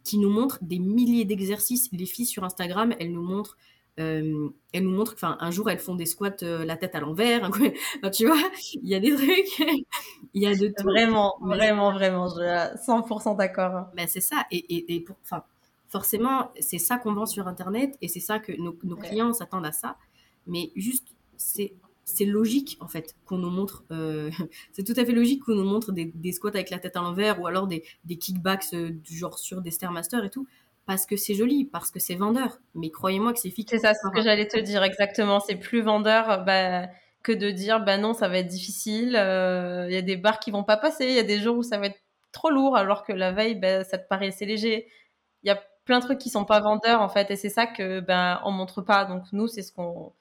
qui 0.05 0.19
nous 0.19 0.31
montre 0.31 0.59
des 0.63 0.79
milliers 0.79 1.25
d'exercices. 1.25 1.89
Les 1.93 2.07
filles 2.07 2.27
sur 2.27 2.45
Instagram, 2.45 2.95
elles 3.01 3.13
nous 3.13 3.23
montrent 3.23 3.57
euh, 3.99 4.51
elle 4.75 4.83
nous 4.83 4.91
montre 4.91 5.15
enfin 5.15 5.39
un 5.41 5.51
jour 5.51 5.71
elles 5.71 5.79
font 5.79 5.95
des 5.95 6.05
squats 6.05 6.43
euh, 6.43 6.67
la 6.67 6.77
tête 6.77 6.95
à 6.95 7.01
l'envers 7.01 7.51
tu 8.13 8.27
vois 8.27 8.37
il 8.75 8.89
y 8.89 8.95
a 8.95 9.01
des 9.01 9.15
trucs 9.15 9.59
il 10.35 10.43
y 10.43 10.47
a 10.47 10.55
de 10.55 10.69
tout. 10.69 10.85
Vraiment 10.85 11.37
vraiment 11.41 11.93
vraiment 11.93 12.29
je 12.29 12.35
suis 12.35 12.93
100% 12.93 13.39
d'accord 13.39 13.87
ben 13.97 14.07
c'est 14.07 14.21
ça 14.21 14.45
et, 14.51 14.95
et, 14.95 15.01
pour 15.01 15.17
enfin 15.23 15.45
forcément 15.89 16.53
c'est 16.61 16.79
ça 16.79 16.99
qu'on 16.99 17.15
vend 17.15 17.25
sur 17.25 17.49
internet 17.49 17.97
et 18.03 18.09
c'est 18.09 18.21
ça 18.21 18.39
que 18.39 18.53
nos, 18.53 18.73
clients 18.97 19.33
s'attendent 19.33 19.67
à 19.67 19.73
ça. 19.73 19.97
Mais 20.47 20.71
juste 20.77 21.09
c'est 21.39 21.73
c'est 22.05 22.27
logique 22.27 22.77
en 22.81 22.89
fait 22.89 23.17
qu'on 23.25 23.39
nous 23.39 23.51
montre 23.51 23.83
euh, 23.91 24.31
c'est 24.73 24.85
tout 24.85 24.95
à 24.97 25.07
fait 25.07 25.13
logique 25.13 25.43
qu'on 25.45 25.55
nous 25.55 25.65
montre 25.65 25.93
des, 25.93 26.05
des, 26.05 26.33
squats 26.33 26.51
avec 26.51 26.69
la 26.69 26.79
tête 26.79 26.97
à 26.97 27.01
l'envers 27.01 27.41
ou 27.41 27.47
alors 27.47 27.67
des, 27.67 27.83
des 28.05 28.17
kickbacks 28.17 28.75
du 28.75 29.17
genre 29.17 29.39
sur 29.39 29.63
des 29.63 29.71
stairmasters 29.71 30.25
et 30.25 30.31
tout 30.31 30.47
parce 30.87 31.07
que 31.07 31.17
c'est 31.17 31.35
joli, 31.35 31.65
parce 31.65 31.91
que 31.91 31.99
c'est 31.99 32.15
vendeur. 32.15 32.59
Mais 32.75 32.91
croyez-moi 32.91 33.33
que 33.33 33.41
c'est 33.41 33.49
efficace. 33.49 33.81
C'est 33.81 33.87
ça, 33.87 33.95
c'est 33.95 34.09
ce 34.09 34.13
que 34.13 34.23
j'allais 34.23 34.47
te 34.47 34.59
dire 34.59 34.83
exactement. 34.83 35.41
C'est 35.41 35.57
plus 35.57 35.83
vendeur 35.83 36.45
bah, 36.45 36.87
que 37.23 37.33
de 37.33 37.51
dire 37.51 37.85
bah 37.85 37.99
non, 37.99 38.15
ça 38.15 38.29
va 38.29 38.39
être 38.39 38.47
difficile. 38.47 39.17
Euh, 39.17 39.87
il 39.89 39.95
y 39.95 39.99
a 39.99 40.03
des 40.03 40.17
barres 40.17 40.39
qui 40.39 40.51
vont 40.51 40.65
pas 40.65 40.77
passer. 40.77 41.07
Il 41.07 41.15
y 41.15 41.19
a 41.19 41.25
des 41.25 41.41
jours 41.41 41.57
où 41.59 41.63
ça 41.63 41.79
va 41.79 41.87
être 41.87 42.01
trop 42.33 42.51
lourd, 42.51 42.77
alors 42.77 43.05
que 43.05 43.13
la 43.13 43.33
veille, 43.33 43.57
bah, 43.57 43.85
ça 43.85 43.99
te 43.99 44.07
paraît 44.09 44.29
assez 44.29 44.47
léger. 44.47 44.87
Il 45.43 45.49
y 45.49 45.51
a 45.51 45.61
plein 45.85 45.99
de 45.99 46.05
trucs 46.05 46.19
qui 46.19 46.31
sont 46.31 46.45
pas 46.45 46.61
vendeurs 46.61 47.01
en 47.01 47.09
fait, 47.09 47.31
et 47.31 47.37
c'est 47.37 47.49
ça 47.49 47.67
que 47.67 48.01
ben 48.01 48.41
on 48.45 48.53
montre 48.53 48.83
pas. 48.83 49.05
Donc 49.05 49.25
nous, 49.33 49.49
c'est 49.49 49.63
ce 49.63 49.73
qu'on 49.73 50.13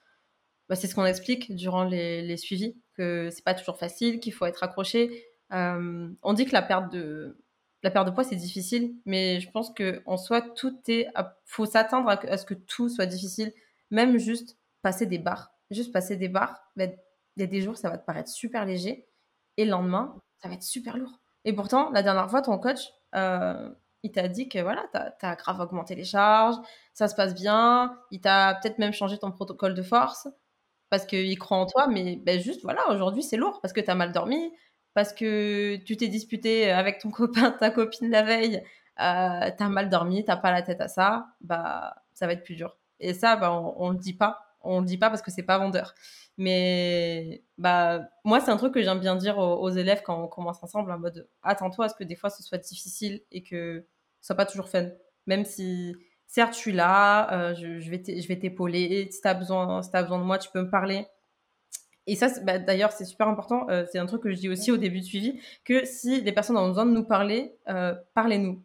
c'est 0.74 0.88
ce 0.88 0.96
qu'on 0.96 1.06
explique 1.06 1.56
durant 1.56 1.84
les, 1.84 2.24
les 2.24 2.38
suivis, 2.38 2.76
que 2.98 3.30
c'est 3.32 3.44
pas 3.44 3.54
toujours 3.54 3.78
facile, 3.78 4.20
qu'il 4.20 4.34
faut 4.34 4.46
être 4.46 4.64
accroché. 4.64 5.26
Euh, 5.54 6.10
on 6.24 6.34
dit 6.34 6.46
que 6.46 6.54
la 6.54 6.64
perte 6.64 6.92
de 6.92 7.38
la 7.86 7.92
perte 7.92 8.08
de 8.08 8.12
poids, 8.12 8.24
c'est 8.24 8.36
difficile, 8.36 8.96
mais 9.06 9.40
je 9.40 9.52
pense 9.52 9.72
qu'en 9.72 10.18
soi, 10.18 10.42
tout 10.42 10.76
est. 10.88 11.08
faut 11.46 11.68
s'attendre 11.68 12.10
à, 12.10 12.38
ce 12.38 12.44
que 12.44 12.56
tout 12.56 12.90
soit 12.90 13.06
difficile, 13.06 13.54
même 13.92 14.18
juste 14.18 14.58
passer 14.82 15.06
des 15.06 15.20
barres. 15.20 15.52
Juste 15.70 15.94
passer 15.94 16.18
des 16.18 16.28
barres, 16.28 16.60
ben, 16.76 16.92
il 17.36 17.42
y 17.42 17.44
a 17.44 17.48
des 17.48 17.62
jours, 17.62 17.78
ça 17.78 17.92
va 17.92 18.00
te 18.00 18.06
paraître 18.06 18.30
super 18.30 18.66
léger, 18.66 19.08
et 19.58 19.66
le 19.66 19.72
lendemain, 19.72 20.20
ça 20.42 20.48
va 20.48 20.56
être 20.56 20.64
super 20.64 20.98
lourd. 20.98 21.20
Et 21.44 21.54
pourtant, 21.54 21.92
la 21.92 22.02
dernière 22.02 22.28
fois, 22.28 22.42
ton 22.42 22.58
coach, 22.58 22.92
euh, 23.14 23.72
il 24.02 24.12
t'a 24.12 24.28
dit 24.30 24.50
que 24.50 24.58
voilà, 24.58 24.84
tu 24.92 25.26
as, 25.28 25.36
grave 25.36 25.60
augmenté 25.60 25.94
les 25.94 26.06
charges, 26.06 26.56
ça 26.94 27.08
se 27.08 27.14
passe 27.14 27.36
bien, 27.36 28.00
il 28.10 28.20
t'a 28.20 28.56
peut-être 28.56 28.80
même 28.80 28.94
changé 28.94 29.20
ton 29.20 29.32
protocole 29.32 29.76
de 29.76 29.84
force 29.84 30.28
parce 30.90 31.06
qu'il 31.06 31.38
croit 31.38 31.58
en 31.58 31.68
toi, 31.68 31.88
mais 31.88 32.16
ben 32.18 32.40
juste 32.40 32.64
voilà, 32.64 32.90
aujourd'hui 32.90 33.22
c'est 33.22 33.38
lourd 33.38 33.60
parce 33.62 33.74
que 33.74 33.82
tu 33.82 33.92
as 33.92 33.96
mal 33.96 34.12
dormi, 34.12 34.52
parce 34.96 35.14
que 35.14 35.76
tu 35.86 35.98
t'es 35.98 36.08
disputé 36.08 36.72
avec 36.72 36.98
ton 37.00 37.12
copain, 37.12 37.52
ta 37.52 37.70
copine 37.70 38.10
la 38.10 38.24
veille, 38.24 38.64
euh, 39.00 39.52
t'as 39.58 39.70
mal 39.70 39.90
dormi, 39.90 40.26
t'as 40.26 40.38
pas 40.38 40.52
la 40.52 40.64
tête 40.64 40.82
à 40.82 40.88
ça, 40.88 41.28
bah 41.42 41.96
ça 42.14 42.26
va 42.26 42.34
être 42.34 42.44
plus 42.44 42.56
dur. 42.56 42.78
Et 43.00 43.14
ça, 43.14 43.36
bah, 43.36 43.52
on, 43.54 43.76
on 43.78 43.90
le 43.92 43.98
dit 43.98 44.14
pas, 44.14 44.40
on 44.62 44.80
le 44.80 44.86
dit 44.86 44.98
pas 44.98 45.10
parce 45.10 45.22
que 45.22 45.32
c'est 45.32 45.44
pas 45.44 45.58
vendeur. 45.60 45.94
Mais 46.38 47.44
bah, 47.58 48.10
moi, 48.24 48.40
c'est 48.42 48.52
un 48.52 48.58
truc 48.58 48.74
que 48.74 48.82
j'aime 48.82 49.00
bien 49.00 49.16
dire 49.16 49.38
aux, 49.38 49.70
élèves 49.70 50.02
quand 50.04 50.22
on 50.22 50.28
commence 50.28 50.62
ensemble, 50.64 50.92
en 50.92 51.00
mode 51.00 51.30
attends-toi 51.44 51.86
à 51.86 51.90
ce 51.90 51.96
que 51.96 52.04
des 52.04 52.16
fois 52.16 52.30
ce 52.30 52.44
soit 52.44 52.58
difficile 52.58 53.22
et 53.32 53.44
que 53.44 53.86
ce 54.22 54.28
soit 54.28 54.36
pas 54.36 54.46
toujours 54.46 54.70
fun. 54.70 54.88
Même 55.28 55.46
si, 55.46 55.96
certes, 56.28 56.54
je 56.54 56.60
suis 56.60 56.72
là, 56.74 57.32
euh, 57.34 57.56
je, 57.56 57.80
je, 57.80 57.90
vais 57.90 58.40
t'épauler, 58.40 59.10
si 59.12 59.22
tu 59.22 59.28
as, 59.28 59.34
besoin, 59.34 59.82
si 59.82 59.92
besoin 59.92 60.20
de 60.20 60.24
moi, 60.24 60.38
tu 60.38 60.50
peux 60.52 60.62
me 60.62 60.70
parler. 60.70 61.08
Et 62.08 62.16
ça, 62.16 62.28
bah, 62.44 62.60
d'ailleurs, 62.60 62.92
c'est 62.92 63.06
super 63.06 63.28
important. 63.28 63.68
Euh, 63.70 63.86
c'est 63.92 64.00
un 64.00 64.06
truc 64.06 64.24
que 64.24 64.32
je 64.32 64.40
dis 64.40 64.50
aussi 64.50 64.72
au 64.72 64.78
début 64.78 65.00
de 65.00 65.06
suivi, 65.06 65.40
que 65.64 65.86
si 65.86 66.22
les 66.22 66.32
personnes 66.32 66.58
ont 66.58 66.68
besoin 66.68 66.86
de 66.86 66.92
nous 66.92 67.04
parler, 67.04 67.58
euh, 67.68 67.96
parlez-nous. 68.14 68.62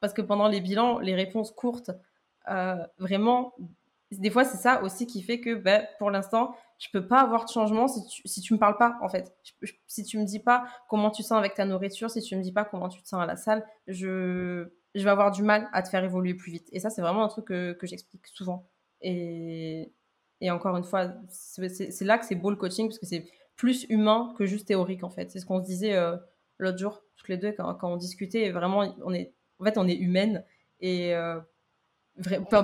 Parce 0.00 0.12
que 0.12 0.22
pendant 0.22 0.48
les 0.48 0.60
bilans, 0.60 0.98
les 0.98 1.14
réponses 1.14 1.50
courtes, 1.50 1.90
vraiment, 2.98 3.54
des 4.10 4.30
fois, 4.30 4.44
c'est 4.44 4.58
ça 4.58 4.82
aussi 4.82 5.06
qui 5.06 5.22
fait 5.22 5.40
que, 5.40 5.54
bah, 5.54 5.82
pour 5.98 6.10
l'instant, 6.10 6.54
je 6.78 6.88
peux 6.92 7.06
pas 7.06 7.20
avoir 7.20 7.44
de 7.44 7.50
changement 7.50 7.88
si 7.88 8.04
tu, 8.06 8.22
si 8.26 8.52
me 8.52 8.58
parles 8.58 8.76
pas, 8.76 8.98
en 9.00 9.08
fait. 9.08 9.34
si 9.86 10.04
tu 10.04 10.18
me 10.18 10.24
dis 10.24 10.40
pas 10.40 10.66
comment 10.88 11.10
tu 11.10 11.22
sens 11.22 11.38
avec 11.38 11.54
ta 11.54 11.64
nourriture, 11.64 12.10
si 12.10 12.20
tu 12.20 12.36
me 12.36 12.42
dis 12.42 12.52
pas 12.52 12.64
comment 12.64 12.88
tu 12.88 13.02
te 13.02 13.08
sens 13.08 13.22
à 13.22 13.26
la 13.26 13.36
salle, 13.36 13.64
je, 13.86 14.68
je 14.94 15.04
vais 15.04 15.10
avoir 15.10 15.30
du 15.30 15.42
mal 15.42 15.68
à 15.72 15.82
te 15.82 15.88
faire 15.88 16.04
évoluer 16.04 16.34
plus 16.34 16.52
vite. 16.52 16.68
Et 16.72 16.80
ça, 16.80 16.90
c'est 16.90 17.02
vraiment 17.02 17.24
un 17.24 17.28
truc 17.28 17.46
que, 17.46 17.72
que 17.72 17.86
j'explique 17.86 18.26
souvent. 18.26 18.66
Et, 19.00 19.92
et 20.44 20.50
encore 20.50 20.76
une 20.76 20.84
fois, 20.84 21.10
c'est 21.30 22.04
là 22.04 22.18
que 22.18 22.26
c'est 22.26 22.34
beau 22.34 22.50
le 22.50 22.56
coaching, 22.56 22.86
parce 22.86 22.98
que 22.98 23.06
c'est 23.06 23.24
plus 23.56 23.86
humain 23.88 24.34
que 24.36 24.44
juste 24.44 24.68
théorique, 24.68 25.02
en 25.02 25.08
fait. 25.08 25.30
C'est 25.30 25.38
ce 25.38 25.46
qu'on 25.46 25.62
se 25.62 25.66
disait 25.66 25.94
euh, 25.94 26.18
l'autre 26.58 26.76
jour, 26.76 27.02
toutes 27.16 27.30
les 27.30 27.38
deux, 27.38 27.52
quand, 27.52 27.78
on 27.82 27.96
discutait. 27.96 28.50
Vraiment, 28.50 28.94
on 29.02 29.14
est, 29.14 29.32
en 29.58 29.64
fait, 29.64 29.78
on 29.78 29.88
est 29.88 29.94
humaine. 29.94 30.44
Et 30.80 31.14
euh, 31.14 31.40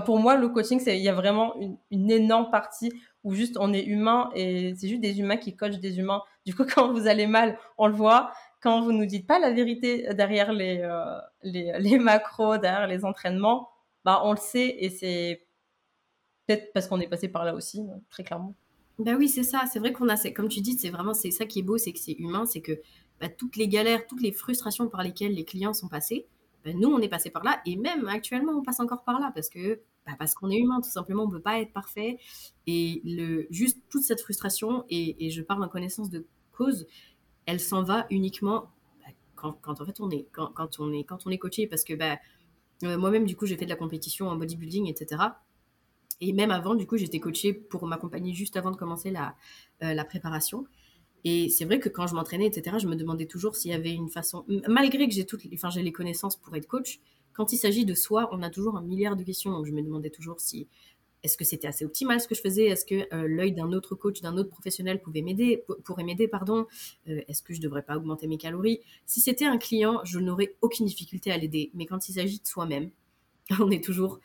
pour 0.04 0.18
moi, 0.18 0.37
le 0.37 0.50
coaching, 0.50 0.78
il 0.87 0.96
y 0.96 1.08
a 1.08 1.14
vraiment 1.14 1.54
une, 1.90 2.10
énorme 2.10 2.50
partie 2.50 2.92
où 3.25 3.32
juste 3.34 3.56
on 3.58 3.72
est 3.72 3.84
humain 3.84 4.28
et 4.34 4.75
c'est 4.76 4.88
juste 4.88 5.00
des 5.00 5.18
humains 5.18 5.38
qui 5.38 5.56
coachent 5.56 5.80
des 5.80 5.99
humains. 5.99 6.20
Du 6.44 6.54
coup, 6.54 6.64
quand 6.75 6.92
vous 6.92 7.06
allez 7.06 7.26
mal, 7.26 7.56
on 7.78 7.87
le 7.87 7.94
voit. 7.94 8.30
Quand 8.60 8.82
vous 8.82 8.92
nous 8.92 9.06
dites 9.06 9.26
pas 9.26 9.38
la 9.38 9.52
vérité 9.52 10.06
derrière 10.12 10.52
les, 10.52 10.82
euh, 10.82 11.18
les, 11.44 11.99
macros, 11.99 12.58
derrière 12.58 12.87
les 12.87 13.06
entraînements, 13.06 13.70
bah, 14.04 14.20
on 14.25 14.32
le 14.32 14.37
sait 14.37 14.76
et 14.80 14.90
c'est 14.90 15.46
peut-être 16.50 16.73
parce 16.73 16.88
qu'on 16.88 17.00
est 17.00 17.09
passé 17.09 17.28
par 17.28 17.45
là 17.45 17.54
aussi, 17.54 17.83
très 18.11 18.25
clairement. 18.25 18.54
Bah 18.99 19.14
oui, 19.16 19.28
c'est 19.28 19.42
ça. 19.42 19.64
C'est 19.73 19.78
vrai 19.78 19.92
qu'on 19.92 20.09
a, 20.09 20.30
comme 20.30 20.49
tu 20.49 20.61
dis, 20.61 20.76
c'est 20.76 20.90
vraiment 20.90 21.14
c'est 21.14 21.30
ça 21.30 21.47
qui 21.47 21.61
est 21.61 21.62
beau, 21.62 21.78
c'est 21.78 21.92
que 21.92 21.99
c'est 21.99 22.12
humain, 22.12 22.45
c'est 22.45 22.61
que 22.61 22.80
bah, 23.21 23.28
toutes 23.28 23.57
les 23.57 23.69
galères, 23.69 24.07
toutes 24.07 24.23
les 24.23 24.33
frustrations 24.33 24.88
par 24.88 25.02
lesquelles 25.02 25.35
les 25.35 25.45
clients 25.45 25.73
sont 25.73 25.88
passés, 25.88 26.26
ben, 26.64 26.78
nous, 26.78 26.88
on 26.88 26.99
est 27.00 27.09
passé 27.09 27.30
par 27.30 27.45
là, 27.45 27.61
et 27.64 27.76
même 27.76 28.07
actuellement, 28.09 28.52
on 28.52 28.62
passe 28.62 28.80
encore 28.80 29.04
par 29.04 29.21
là, 29.21 29.33
parce 29.35 29.49
que 29.49 29.80
bah, 30.07 30.12
parce 30.19 30.35
qu'on 30.35 30.50
est 30.50 30.59
humain, 30.59 30.80
tout 30.83 30.90
simplement, 30.90 31.25
on 31.25 31.28
ne 31.28 31.33
peut 31.33 31.40
pas 31.40 31.61
être 31.61 31.73
parfait. 31.73 32.19
Et 32.66 33.00
le, 33.04 33.47
juste 33.50 33.78
toute 33.88 34.02
cette 34.02 34.21
frustration, 34.21 34.85
et, 34.90 35.30
je 35.30 35.42
parle 35.42 35.62
en 35.62 35.69
connaissance 35.69 36.11
de 36.11 36.26
cause, 36.52 36.87
elle 37.47 37.61
s'en 37.61 37.83
va 37.83 38.07
uniquement 38.11 38.71
bah, 39.00 39.12
quand, 39.35 39.80
en 39.80 39.87
fait 39.87 40.00
on 40.00 40.11
est, 40.11 40.26
quand, 40.33 40.52
on 40.78 40.92
est, 40.92 41.04
quand 41.04 41.26
on 41.26 41.30
est 41.30 41.38
coaché, 41.38 41.66
parce 41.66 41.85
que 41.85 41.95
bah, 41.95 42.19
euh, 42.85 42.99
moi-même, 42.99 43.25
du 43.25 43.37
coup, 43.37 43.47
j'ai 43.47 43.57
fait 43.57 43.64
de 43.66 43.71
la 43.71 43.76
compétition 43.76 44.28
en 44.28 44.37
bodybuilding, 44.37 44.88
etc. 44.88 45.23
Et 46.20 46.32
même 46.32 46.50
avant, 46.50 46.74
du 46.74 46.86
coup, 46.86 46.96
j'étais 46.96 47.20
coachée 47.20 47.52
pour 47.52 47.86
m'accompagner 47.86 48.34
juste 48.34 48.56
avant 48.56 48.70
de 48.70 48.76
commencer 48.76 49.10
la, 49.10 49.36
euh, 49.82 49.94
la 49.94 50.04
préparation. 50.04 50.66
Et 51.24 51.48
c'est 51.50 51.64
vrai 51.64 51.80
que 51.80 51.88
quand 51.88 52.06
je 52.06 52.14
m'entraînais, 52.14 52.46
etc., 52.46 52.76
je 52.80 52.86
me 52.86 52.96
demandais 52.96 53.26
toujours 53.26 53.56
s'il 53.56 53.70
y 53.70 53.74
avait 53.74 53.92
une 53.92 54.08
façon, 54.08 54.44
malgré 54.68 55.06
que 55.06 55.14
j'ai 55.14 55.26
toutes, 55.26 55.42
enfin 55.52 55.68
j'ai 55.68 55.82
les 55.82 55.92
connaissances 55.92 56.36
pour 56.36 56.54
être 56.56 56.66
coach, 56.66 57.00
quand 57.34 57.52
il 57.52 57.58
s'agit 57.58 57.84
de 57.84 57.94
soi, 57.94 58.28
on 58.32 58.42
a 58.42 58.50
toujours 58.50 58.76
un 58.76 58.82
milliard 58.82 59.16
de 59.16 59.22
questions. 59.22 59.50
Donc 59.50 59.66
je 59.66 59.72
me 59.72 59.82
demandais 59.82 60.10
toujours 60.10 60.40
si 60.40 60.68
est-ce 61.22 61.36
que 61.36 61.44
c'était 61.44 61.68
assez 61.68 61.84
optimal 61.84 62.20
ce 62.20 62.28
que 62.28 62.34
je 62.34 62.40
faisais? 62.40 62.66
Est-ce 62.66 62.84
que 62.84 63.06
euh, 63.14 63.28
l'œil 63.28 63.52
d'un 63.52 63.72
autre 63.72 63.94
coach, 63.94 64.20
d'un 64.20 64.36
autre 64.36 64.48
professionnel 64.48 65.00
pouvait 65.00 65.22
m'aider, 65.22 65.64
pourrait 65.84 66.04
m'aider, 66.04 66.28
pardon? 66.28 66.66
Euh, 67.08 67.20
Est-ce 67.28 67.42
que 67.42 67.52
je 67.52 67.60
devrais 67.60 67.82
pas 67.82 67.96
augmenter 67.96 68.26
mes 68.26 68.38
calories? 68.38 68.80
Si 69.06 69.20
c'était 69.20 69.44
un 69.44 69.58
client, 69.58 70.00
je 70.04 70.18
n'aurais 70.18 70.56
aucune 70.62 70.86
difficulté 70.86 71.30
à 71.30 71.36
l'aider. 71.36 71.70
Mais 71.74 71.84
quand 71.86 72.08
il 72.08 72.14
s'agit 72.14 72.40
de 72.40 72.46
soi-même, 72.46 72.90
on 73.60 73.70
est 73.70 73.84
toujours, 73.84 74.20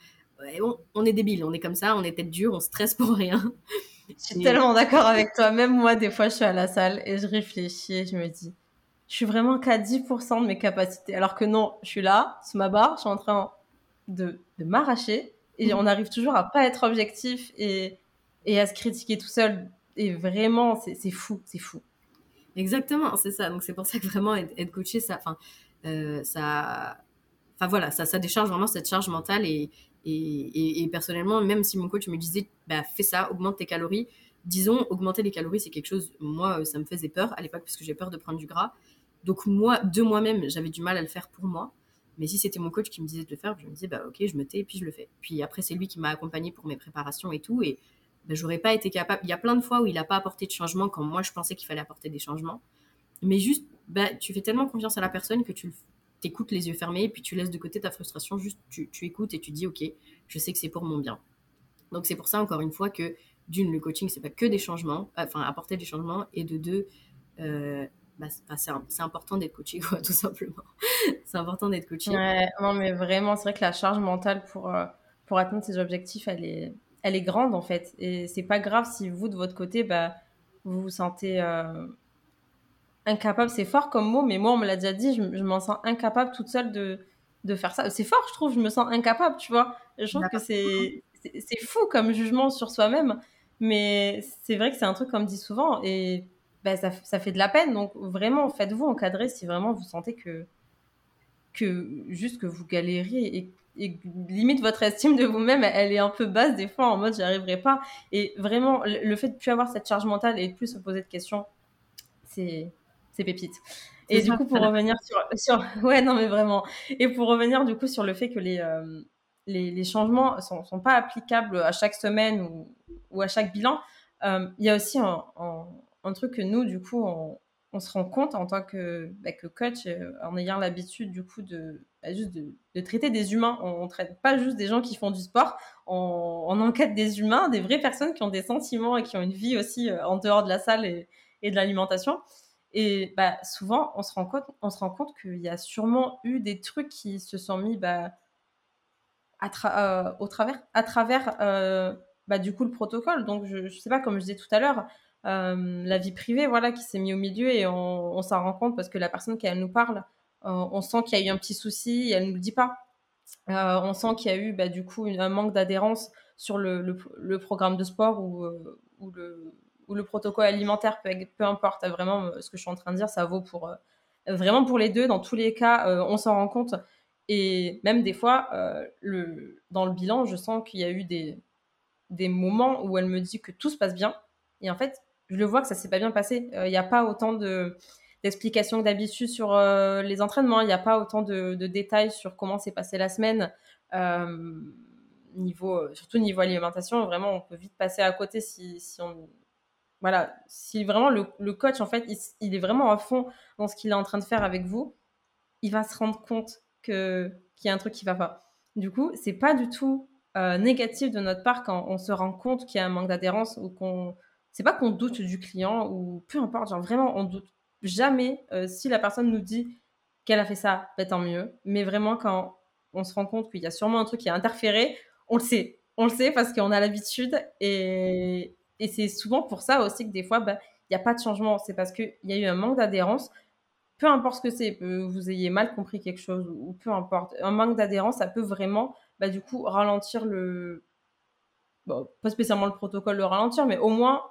on, 0.61 0.77
on, 0.93 1.05
est 1.05 1.13
débile, 1.13 1.43
on 1.43 1.53
est 1.53 1.59
comme 1.59 1.75
ça, 1.75 1.95
on 1.95 2.03
est 2.03 2.13
tête 2.13 2.29
dure, 2.29 2.53
on 2.53 2.59
stresse 2.59 2.93
pour 2.93 3.15
rien. 3.15 3.53
Je 4.09 4.13
suis 4.23 4.43
tellement 4.43 4.73
d'accord 4.73 5.05
avec 5.05 5.33
toi. 5.33 5.51
Même 5.51 5.75
moi, 5.75 5.95
des 5.95 6.11
fois, 6.11 6.29
je 6.29 6.35
suis 6.35 6.45
à 6.45 6.53
la 6.53 6.67
salle 6.67 7.01
et 7.05 7.17
je 7.17 7.27
réfléchis 7.27 7.93
et 7.93 8.05
je 8.05 8.15
me 8.15 8.27
dis, 8.27 8.53
je 9.07 9.15
suis 9.15 9.25
vraiment 9.25 9.59
qu'à 9.59 9.77
10% 9.77 10.41
de 10.41 10.47
mes 10.47 10.57
capacités. 10.57 11.15
Alors 11.15 11.35
que 11.35 11.45
non, 11.45 11.75
je 11.83 11.89
suis 11.89 12.01
là, 12.01 12.39
sous 12.49 12.57
ma 12.57 12.69
barre, 12.69 12.95
je 12.97 13.01
suis 13.01 13.09
en 13.09 13.17
train 13.17 13.51
de, 14.07 14.39
de 14.59 14.65
m'arracher 14.65 15.33
et 15.57 15.73
mm. 15.73 15.77
on 15.77 15.85
arrive 15.85 16.09
toujours 16.09 16.35
à 16.35 16.51
pas 16.51 16.65
être 16.65 16.83
objectif 16.83 17.51
et, 17.57 17.97
et 18.45 18.59
à 18.59 18.67
se 18.67 18.73
critiquer 18.73 19.17
tout 19.17 19.27
seul. 19.27 19.69
Et 19.97 20.13
vraiment, 20.13 20.75
c'est 20.75 21.11
fou, 21.11 21.41
c'est 21.45 21.59
fou. 21.59 21.81
Exactement, 22.55 23.15
c'est 23.15 23.31
ça. 23.31 23.49
Donc 23.49 23.63
c'est 23.63 23.73
pour 23.73 23.85
ça 23.85 23.99
que 23.99 24.07
vraiment 24.07 24.35
être, 24.35 24.71
coaché, 24.71 24.99
ça, 24.99 25.17
enfin, 25.17 25.37
euh, 25.85 26.23
ça, 26.23 26.97
enfin 27.55 27.67
voilà, 27.67 27.91
ça, 27.91 28.05
ça 28.05 28.19
décharge 28.19 28.49
vraiment 28.49 28.67
cette 28.67 28.87
charge 28.87 29.09
mentale 29.09 29.45
et, 29.45 29.69
et, 30.05 30.87
personnellement, 30.91 31.41
même 31.41 31.63
si 31.63 31.77
mon 31.77 31.89
coach 31.89 32.07
me 32.07 32.17
disait, 32.17 32.47
bah, 32.67 32.83
fais 32.83 33.03
ça, 33.03 33.31
augmente 33.31 33.57
tes 33.57 33.65
calories, 33.65 34.07
disons, 34.45 34.85
augmenter 34.89 35.23
les 35.23 35.31
calories, 35.31 35.59
c'est 35.59 35.71
quelque 35.71 35.87
chose, 35.87 36.11
moi, 36.19 36.63
ça 36.65 36.77
me 36.77 36.85
faisait 36.85 37.09
peur 37.09 37.33
à 37.37 37.41
l'époque 37.41 37.63
parce 37.63 37.75
que 37.75 37.83
j'ai 37.83 37.95
peur 37.95 38.11
de 38.11 38.17
prendre 38.17 38.37
du 38.37 38.45
gras. 38.45 38.73
Donc, 39.23 39.47
moi, 39.47 39.79
de 39.79 40.01
moi-même, 40.03 40.47
j'avais 40.49 40.69
du 40.69 40.81
mal 40.81 40.97
à 40.97 41.01
le 41.01 41.07
faire 41.07 41.29
pour 41.29 41.45
moi. 41.45 41.73
Mais 42.17 42.27
si 42.27 42.37
c'était 42.37 42.59
mon 42.59 42.69
coach 42.69 42.89
qui 42.89 43.01
me 43.01 43.07
disait 43.07 43.25
de 43.25 43.31
le 43.31 43.35
faire, 43.35 43.57
je 43.59 43.65
me 43.65 43.71
disais, 43.71 43.87
bah, 43.87 44.03
ok, 44.07 44.15
je 44.25 44.37
me 44.37 44.45
tais 44.45 44.59
et 44.59 44.63
puis 44.63 44.77
je 44.77 44.85
le 44.85 44.91
fais. 44.91 45.09
Puis 45.21 45.41
après, 45.41 45.61
c'est 45.61 45.73
lui 45.73 45.87
qui 45.87 45.99
m'a 45.99 46.09
accompagné 46.09 46.51
pour 46.51 46.65
mes 46.65 46.77
préparations 46.77 47.31
et 47.31 47.39
tout. 47.39 47.61
Et 47.61 47.79
bah, 48.25 48.35
j'aurais 48.35 48.59
pas 48.59 48.73
été 48.73 48.89
capable. 48.89 49.21
Il 49.23 49.29
y 49.29 49.33
a 49.33 49.37
plein 49.37 49.55
de 49.55 49.61
fois 49.61 49.81
où 49.81 49.87
il 49.87 49.95
n'a 49.95 50.03
pas 50.03 50.15
apporté 50.15 50.45
de 50.45 50.51
changement 50.51 50.87
quand 50.87 51.03
moi, 51.03 51.23
je 51.23 51.31
pensais 51.31 51.55
qu'il 51.55 51.67
fallait 51.67 51.81
apporter 51.81 52.09
des 52.09 52.19
changements. 52.19 52.61
Mais 53.21 53.39
juste, 53.39 53.65
bah, 53.87 54.13
tu 54.15 54.33
fais 54.33 54.41
tellement 54.41 54.67
confiance 54.67 54.97
à 54.97 55.01
la 55.01 55.09
personne 55.09 55.43
que 55.43 55.51
tu 55.51 55.73
le 56.23 56.27
écoutes 56.27 56.51
les 56.51 56.67
yeux 56.67 56.73
fermés, 56.73 57.03
et 57.03 57.09
puis 57.09 57.21
tu 57.21 57.35
laisses 57.35 57.51
de 57.51 57.57
côté 57.57 57.79
ta 57.79 57.91
frustration, 57.91 58.37
juste 58.37 58.59
tu, 58.69 58.89
écoutes 59.01 59.33
et 59.33 59.39
tu 59.39 59.51
dis, 59.51 59.67
ok, 59.67 59.83
je 60.27 60.39
sais 60.39 60.53
que 60.53 60.59
c'est 60.59 60.69
pour 60.69 60.83
mon 60.83 60.97
bien. 60.97 61.19
Donc 61.91 62.05
c'est 62.05 62.15
pour 62.15 62.27
ça, 62.27 62.41
encore 62.41 62.61
une 62.61 62.71
fois, 62.71 62.89
que 62.89 63.15
d'une, 63.47 63.71
le 63.71 63.79
coaching, 63.79 64.09
c'est 64.09 64.21
pas 64.21 64.29
que 64.29 64.45
des 64.45 64.57
changements, 64.57 65.11
enfin, 65.17 65.41
apporter 65.41 65.77
des 65.77 65.85
changements, 65.85 66.25
et 66.33 66.43
de 66.43 66.57
deux, 66.57 66.87
euh, 67.39 67.85
bah, 68.17 68.27
c'est 68.57 69.01
important 69.01 69.37
d'être 69.37 69.53
coaché, 69.53 69.79
quoi, 69.79 70.01
tout 70.01 70.13
simplement. 70.13 70.63
c'est 71.25 71.37
important 71.37 71.69
d'être 71.69 71.87
coaché. 71.87 72.11
Non, 72.59 72.73
mais 72.73 72.91
vraiment, 72.91 73.35
c'est 73.35 73.43
vrai 73.43 73.53
que 73.53 73.61
la 73.61 73.71
charge 73.71 73.99
mentale 73.99 74.43
pour, 74.45 74.73
euh, 74.73 74.85
pour 75.25 75.37
atteindre 75.37 75.63
ses 75.63 75.77
objectifs, 75.77 76.27
elle 76.27 76.43
est, 76.43 76.73
elle 77.03 77.15
est 77.15 77.21
grande, 77.21 77.53
en 77.53 77.61
fait. 77.61 77.93
Et 77.99 78.27
c'est 78.27 78.43
pas 78.43 78.59
grave 78.59 78.85
si 78.91 79.09
vous, 79.09 79.27
de 79.27 79.35
votre 79.35 79.53
côté, 79.53 79.83
bah, 79.83 80.15
vous 80.63 80.81
vous 80.81 80.89
sentez... 80.89 81.39
Euh, 81.41 81.87
incapable, 83.05 83.49
c'est 83.49 83.65
fort 83.65 83.89
comme 83.89 84.05
mot, 84.05 84.21
mais 84.21 84.37
moi, 84.37 84.51
on 84.51 84.57
me 84.57 84.65
l'a 84.65 84.75
déjà 84.75 84.93
dit, 84.93 85.13
je, 85.15 85.21
m'en 85.43 85.59
sens 85.59 85.77
incapable 85.83 86.31
toute 86.35 86.47
seule 86.47 86.71
de, 86.71 86.99
de 87.43 87.55
faire 87.55 87.73
ça. 87.73 87.89
C'est 87.89 88.03
fort, 88.03 88.23
je 88.29 88.33
trouve, 88.33 88.53
je 88.53 88.59
me 88.59 88.69
sens 88.69 88.87
incapable, 88.91 89.37
tu 89.37 89.51
vois. 89.51 89.77
Je 89.97 90.09
trouve 90.09 90.27
que 90.29 90.39
c'est, 90.39 91.03
fou 91.63 91.79
comme 91.89 92.11
jugement 92.11 92.49
sur 92.49 92.71
soi-même, 92.71 93.19
mais 93.59 94.23
c'est 94.43 94.57
vrai 94.57 94.71
que 94.71 94.77
c'est 94.77 94.85
un 94.85 94.93
truc 94.93 95.11
qu'on 95.11 95.21
me 95.21 95.25
dit 95.25 95.37
souvent, 95.37 95.81
et 95.83 96.25
ben, 96.63 96.77
ça, 96.77 96.91
ça, 96.91 97.19
fait 97.19 97.31
de 97.31 97.37
la 97.37 97.49
peine. 97.49 97.73
Donc, 97.73 97.91
vraiment, 97.95 98.49
faites-vous 98.49 98.85
encadrer 98.85 99.29
si 99.29 99.45
vraiment 99.45 99.73
vous 99.73 99.83
sentez 99.83 100.15
que, 100.15 100.45
que 101.53 102.03
juste 102.09 102.41
que 102.41 102.47
vous 102.47 102.65
galériez 102.65 103.37
et, 103.37 103.51
limite 104.29 104.61
votre 104.61 104.83
estime 104.83 105.17
de 105.17 105.25
vous-même, 105.25 105.61
elle 105.65 105.91
est 105.91 105.97
un 105.97 106.09
peu 106.09 106.27
basse 106.27 106.55
des 106.55 106.69
fois, 106.69 106.87
en 106.87 106.95
mode 106.95 107.13
j'y 107.13 107.21
arriverai 107.21 107.57
pas. 107.57 107.81
Et 108.13 108.33
vraiment, 108.37 108.83
le 108.85 109.15
fait 109.17 109.27
de 109.27 109.35
plus 109.35 109.51
avoir 109.51 109.67
cette 109.67 109.85
charge 109.85 110.05
mentale 110.05 110.39
et 110.39 110.47
de 110.47 110.53
plus 110.53 110.73
se 110.73 110.77
poser 110.77 111.01
de 111.01 111.07
questions, 111.07 111.45
c'est 112.23 112.71
c'est 113.15 113.23
pépite. 113.23 113.55
Et 114.09 114.21
du 114.21 114.31
coup, 114.31 114.45
pour 114.45 114.59
revenir 114.59 114.95
sur, 115.01 115.17
sur, 115.35 115.65
Ouais, 115.83 116.01
non, 116.01 116.13
mais 116.13 116.27
vraiment. 116.27 116.63
Et 116.89 117.07
pour 117.09 117.27
revenir 117.27 117.65
du 117.65 117.75
coup 117.75 117.87
sur 117.87 118.03
le 118.03 118.13
fait 118.13 118.29
que 118.29 118.39
les, 118.39 118.59
euh, 118.59 119.01
les, 119.47 119.71
les, 119.71 119.83
changements 119.83 120.35
ne 120.35 120.41
sont, 120.41 120.63
sont, 120.63 120.79
pas 120.79 120.93
applicables 120.93 121.57
à 121.57 121.71
chaque 121.71 121.95
semaine 121.95 122.41
ou, 122.41 122.75
ou 123.11 123.21
à 123.21 123.27
chaque 123.27 123.51
bilan, 123.53 123.79
euh, 124.23 124.47
il 124.59 124.65
y 124.65 124.69
a 124.69 124.75
aussi 124.75 124.99
un, 124.99 125.23
un, 126.03 126.13
truc 126.13 126.35
que 126.35 126.41
nous, 126.41 126.65
du 126.65 126.81
coup, 126.81 127.03
on, 127.03 127.39
on 127.73 127.79
se 127.79 127.91
rend 127.91 128.05
compte 128.05 128.35
en 128.35 128.45
tant 128.45 128.61
que, 128.61 129.11
bah, 129.23 129.31
que 129.31 129.47
coach, 129.47 129.87
euh, 129.87 130.11
en 130.23 130.37
ayant 130.37 130.59
l'habitude 130.59 131.11
du 131.11 131.25
coup 131.25 131.41
de, 131.41 131.85
bah, 132.03 132.13
juste 132.13 132.31
de, 132.31 132.55
de, 132.75 132.81
traiter 132.81 133.09
des 133.09 133.33
humains. 133.33 133.57
On 133.61 133.83
ne 133.83 133.89
traite 133.89 134.21
pas 134.21 134.37
juste 134.37 134.55
des 134.55 134.67
gens 134.67 134.81
qui 134.81 134.95
font 134.95 135.09
du 135.09 135.21
sport, 135.21 135.57
on, 135.87 136.45
on, 136.47 136.61
enquête 136.61 136.93
des 136.93 137.19
humains, 137.19 137.49
des 137.49 137.59
vraies 137.61 137.79
personnes 137.79 138.13
qui 138.13 138.23
ont 138.23 138.29
des 138.29 138.43
sentiments 138.43 138.97
et 138.97 139.03
qui 139.03 139.17
ont 139.17 139.21
une 139.21 139.33
vie 139.33 139.57
aussi 139.57 139.89
en 139.91 140.17
dehors 140.17 140.43
de 140.43 140.49
la 140.49 140.59
salle 140.59 140.85
et, 140.85 141.07
et 141.41 141.49
de 141.49 141.55
l'alimentation. 141.55 142.19
Et 142.77 143.13
bah, 143.15 143.37
souvent, 143.41 143.93
on 143.95 144.03
se 144.03 144.13
rend 144.13 144.25
compte, 144.25 144.43
on 144.61 144.69
se 144.69 144.79
rend 144.79 144.89
compte 144.89 145.15
qu'il 145.21 145.37
y 145.37 145.47
a 145.47 145.55
sûrement 145.55 146.19
eu 146.25 146.41
des 146.41 146.59
trucs 146.59 146.89
qui 146.89 147.21
se 147.21 147.37
sont 147.37 147.57
mis 147.57 147.77
bah, 147.77 148.11
à 149.39 149.49
euh, 149.79 150.11
au 150.19 150.27
travers, 150.27 150.61
à 150.73 150.83
travers 150.83 151.37
euh, 151.39 151.95
bah, 152.27 152.37
du 152.37 152.53
coup 152.53 152.65
le 152.65 152.71
protocole. 152.71 153.23
Donc, 153.23 153.45
je, 153.45 153.57
ne 153.57 153.69
sais 153.69 153.89
pas, 153.89 154.01
comme 154.01 154.15
je 154.15 154.19
disais 154.19 154.35
tout 154.35 154.47
à 154.51 154.59
l'heure, 154.59 154.85
euh, 155.25 155.83
la 155.85 155.97
vie 155.97 156.11
privée, 156.11 156.47
voilà, 156.47 156.73
qui 156.73 156.83
s'est 156.83 156.99
mis 156.99 157.13
au 157.13 157.17
milieu 157.17 157.49
et 157.49 157.65
on, 157.65 158.21
s'en 158.21 158.43
rend 158.43 158.53
compte 158.53 158.75
parce 158.75 158.89
que 158.89 158.97
la 158.97 159.07
personne 159.07 159.37
qui 159.37 159.47
elle 159.47 159.59
nous 159.59 159.71
parle, 159.71 160.03
on 160.41 160.81
sent 160.81 161.03
qu'il 161.03 161.17
y 161.17 161.23
a 161.23 161.25
eu 161.25 161.29
un 161.29 161.37
petit 161.37 161.55
souci, 161.55 162.09
et 162.09 162.11
elle 162.11 162.27
nous 162.27 162.35
le 162.35 162.39
dit 162.39 162.51
pas. 162.51 162.77
on 163.47 163.93
sent 163.93 164.15
qu'il 164.17 164.29
y 164.31 164.33
a 164.33 164.37
eu 164.37 164.51
bah, 164.53 164.67
du 164.67 164.85
coup 164.85 165.05
un 165.07 165.29
manque 165.29 165.53
d'adhérence 165.53 166.11
sur 166.37 166.57
le, 166.57 166.81
le, 166.81 167.39
programme 167.39 167.77
de 167.77 167.83
sport 167.85 168.21
ou, 168.21 168.45
ou 168.99 169.11
le 169.11 169.53
ou 169.87 169.95
le 169.95 170.03
protocole 170.03 170.45
alimentaire, 170.45 171.01
peu, 171.01 171.11
peu, 171.37 171.43
importe, 171.43 171.85
vraiment 171.87 172.31
ce 172.39 172.49
que 172.49 172.57
je 172.57 172.61
suis 172.61 172.71
en 172.71 172.75
train 172.75 172.91
de 172.91 172.97
dire, 172.97 173.09
ça 173.09 173.25
vaut 173.25 173.41
pour 173.41 173.69
vraiment 174.27 174.65
pour 174.65 174.79
les 174.79 174.89
deux. 174.89 175.07
Dans 175.07 175.19
tous 175.19 175.35
les 175.35 175.53
cas, 175.53 175.87
on 176.07 176.17
s'en 176.17 176.35
rend 176.35 176.47
compte. 176.47 176.75
Et 177.27 177.81
même 177.83 178.03
des 178.03 178.13
fois, 178.13 178.49
dans 179.71 179.85
le 179.85 179.91
bilan, 179.91 180.25
je 180.25 180.35
sens 180.35 180.67
qu'il 180.67 180.79
y 180.79 180.83
a 180.83 180.89
eu 180.89 181.03
des, 181.03 181.39
des 182.09 182.29
moments 182.29 182.83
où 182.85 182.97
elle 182.97 183.07
me 183.07 183.19
dit 183.21 183.41
que 183.41 183.51
tout 183.51 183.69
se 183.69 183.77
passe 183.77 183.93
bien. 183.93 184.15
Et 184.61 184.69
en 184.69 184.75
fait, 184.75 185.01
je 185.27 185.35
le 185.35 185.45
vois 185.45 185.61
que 185.61 185.67
ça 185.67 185.75
s'est 185.75 185.89
pas 185.89 185.99
bien 185.99 186.11
passé. 186.11 186.49
Il 186.53 186.69
n'y 186.69 186.77
a 186.77 186.83
pas 186.83 187.05
autant 187.05 187.33
de 187.33 187.77
d'explications 188.23 188.79
que 188.79 188.85
d'habitude 188.85 189.29
sur 189.29 189.55
les 189.55 190.21
entraînements. 190.21 190.61
Il 190.61 190.67
n'y 190.67 190.73
a 190.73 190.79
pas 190.79 190.99
autant 190.99 191.21
de, 191.21 191.53
détails 191.53 192.11
sur 192.11 192.35
comment 192.35 192.57
s'est 192.57 192.71
passée 192.71 192.97
la 192.97 193.07
semaine. 193.07 193.53
Euh, 193.93 194.59
niveau, 195.35 195.93
surtout 195.93 196.17
niveau 196.17 196.41
alimentation, 196.41 197.05
vraiment, 197.05 197.33
on 197.33 197.41
peut 197.41 197.55
vite 197.55 197.73
passer 197.77 198.01
à 198.01 198.11
côté 198.11 198.41
si, 198.41 198.79
si 198.79 199.01
on. 199.01 199.29
Voilà, 200.05 200.35
si 200.45 200.83
vraiment 200.83 201.09
le, 201.09 201.53
coach, 201.53 201.81
en 201.81 201.87
fait, 201.87 202.05
il, 202.39 202.53
est 202.53 202.59
vraiment 202.59 202.91
à 202.91 202.99
fond 202.99 203.25
dans 203.57 203.67
ce 203.67 203.75
qu'il 203.75 203.89
est 203.89 203.95
en 203.95 204.03
train 204.03 204.19
de 204.19 204.23
faire 204.23 204.43
avec 204.43 204.63
vous, 204.63 204.95
il 205.63 205.71
va 205.71 205.81
se 205.81 205.97
rendre 205.97 206.21
compte 206.21 206.61
que 206.83 207.31
qu'il 207.55 207.69
y 207.69 207.71
a 207.71 207.73
un 207.73 207.79
truc 207.79 207.91
qui 207.91 208.05
va 208.05 208.13
pas. 208.13 208.53
Du 208.75 208.91
coup, 208.91 209.11
c'est 209.15 209.33
pas 209.33 209.55
du 209.55 209.67
tout 209.67 210.07
euh, 210.37 210.59
négatif 210.59 211.09
de 211.09 211.19
notre 211.19 211.41
part 211.41 211.63
quand 211.63 211.87
on 211.87 211.97
se 211.97 212.11
rend 212.11 212.33
compte 212.33 212.67
qu'il 212.67 212.77
y 212.77 212.83
a 212.83 212.85
un 212.85 212.89
manque 212.89 213.07
d'adhérence 213.07 213.57
ou 213.57 213.71
qu'on. 213.71 214.15
C'est 214.51 214.61
pas 214.61 214.73
qu'on 214.73 214.91
doute 214.91 215.21
du 215.21 215.39
client 215.39 215.89
ou 215.91 216.23
peu 216.27 216.39
importe, 216.39 216.69
genre 216.69 216.81
vraiment, 216.81 217.17
on 217.17 217.23
doute 217.23 217.47
jamais 217.81 218.45
euh, 218.51 218.67
si 218.67 218.89
la 218.89 218.99
personne 218.99 219.31
nous 219.31 219.41
dit 219.41 219.79
qu'elle 220.23 220.39
a 220.39 220.45
fait 220.45 220.53
ça, 220.53 220.87
ben, 220.99 221.07
tant 221.07 221.17
mieux. 221.17 221.57
Mais 221.65 221.83
vraiment, 221.83 222.15
quand 222.15 222.59
on 222.93 223.03
se 223.03 223.15
rend 223.15 223.25
compte 223.25 223.49
qu'il 223.49 223.61
y 223.63 223.65
a 223.65 223.71
sûrement 223.71 223.99
un 223.99 224.05
truc 224.05 224.19
qui 224.19 224.29
a 224.29 224.35
interféré, 224.35 224.99
on 225.29 225.37
le 225.37 225.43
sait. 225.43 225.79
On 225.97 226.03
le 226.03 226.11
sait 226.11 226.29
parce 226.31 226.53
qu'on 226.53 226.69
a 226.69 226.79
l'habitude. 226.79 227.43
Et, 227.59 228.55
et 228.79 228.87
c'est 228.87 229.07
souvent 229.07 229.43
pour 229.43 229.61
ça 229.61 229.85
aussi 229.85 230.05
que 230.05 230.11
des 230.11 230.23
fois, 230.23 230.39
bah, 230.39 230.59
il 230.89 230.95
n'y 230.95 231.01
a 231.01 231.03
pas 231.03 231.13
de 231.13 231.19
changement. 231.19 231.57
C'est 231.57 231.73
parce 231.73 231.91
qu'il 231.91 232.13
y 232.23 232.33
a 232.33 232.37
eu 232.37 232.45
un 232.45 232.55
manque 232.55 232.77
d'adhérence. 232.77 233.31
Peu 233.97 234.07
importe 234.07 234.37
ce 234.37 234.41
que 234.41 234.49
c'est, 234.49 234.77
vous 234.81 235.29
ayez 235.29 235.49
mal 235.49 235.73
compris 235.73 235.99
quelque 236.01 236.19
chose 236.19 236.47
ou 236.49 236.73
peu 236.81 236.91
importe. 236.91 237.33
Un 237.41 237.51
manque 237.51 237.77
d'adhérence, 237.77 238.17
ça 238.17 238.27
peut 238.27 238.41
vraiment, 238.41 238.95
bah, 239.19 239.29
du 239.29 239.41
coup, 239.41 239.63
ralentir 239.63 240.25
le. 240.25 240.83
Bon, 241.85 242.09
pas 242.21 242.29
spécialement 242.29 242.65
le 242.65 242.73
protocole 242.73 243.17
le 243.17 243.25
ralentir, 243.25 243.65
mais 243.67 243.77
au 243.77 243.89
moins 243.89 244.23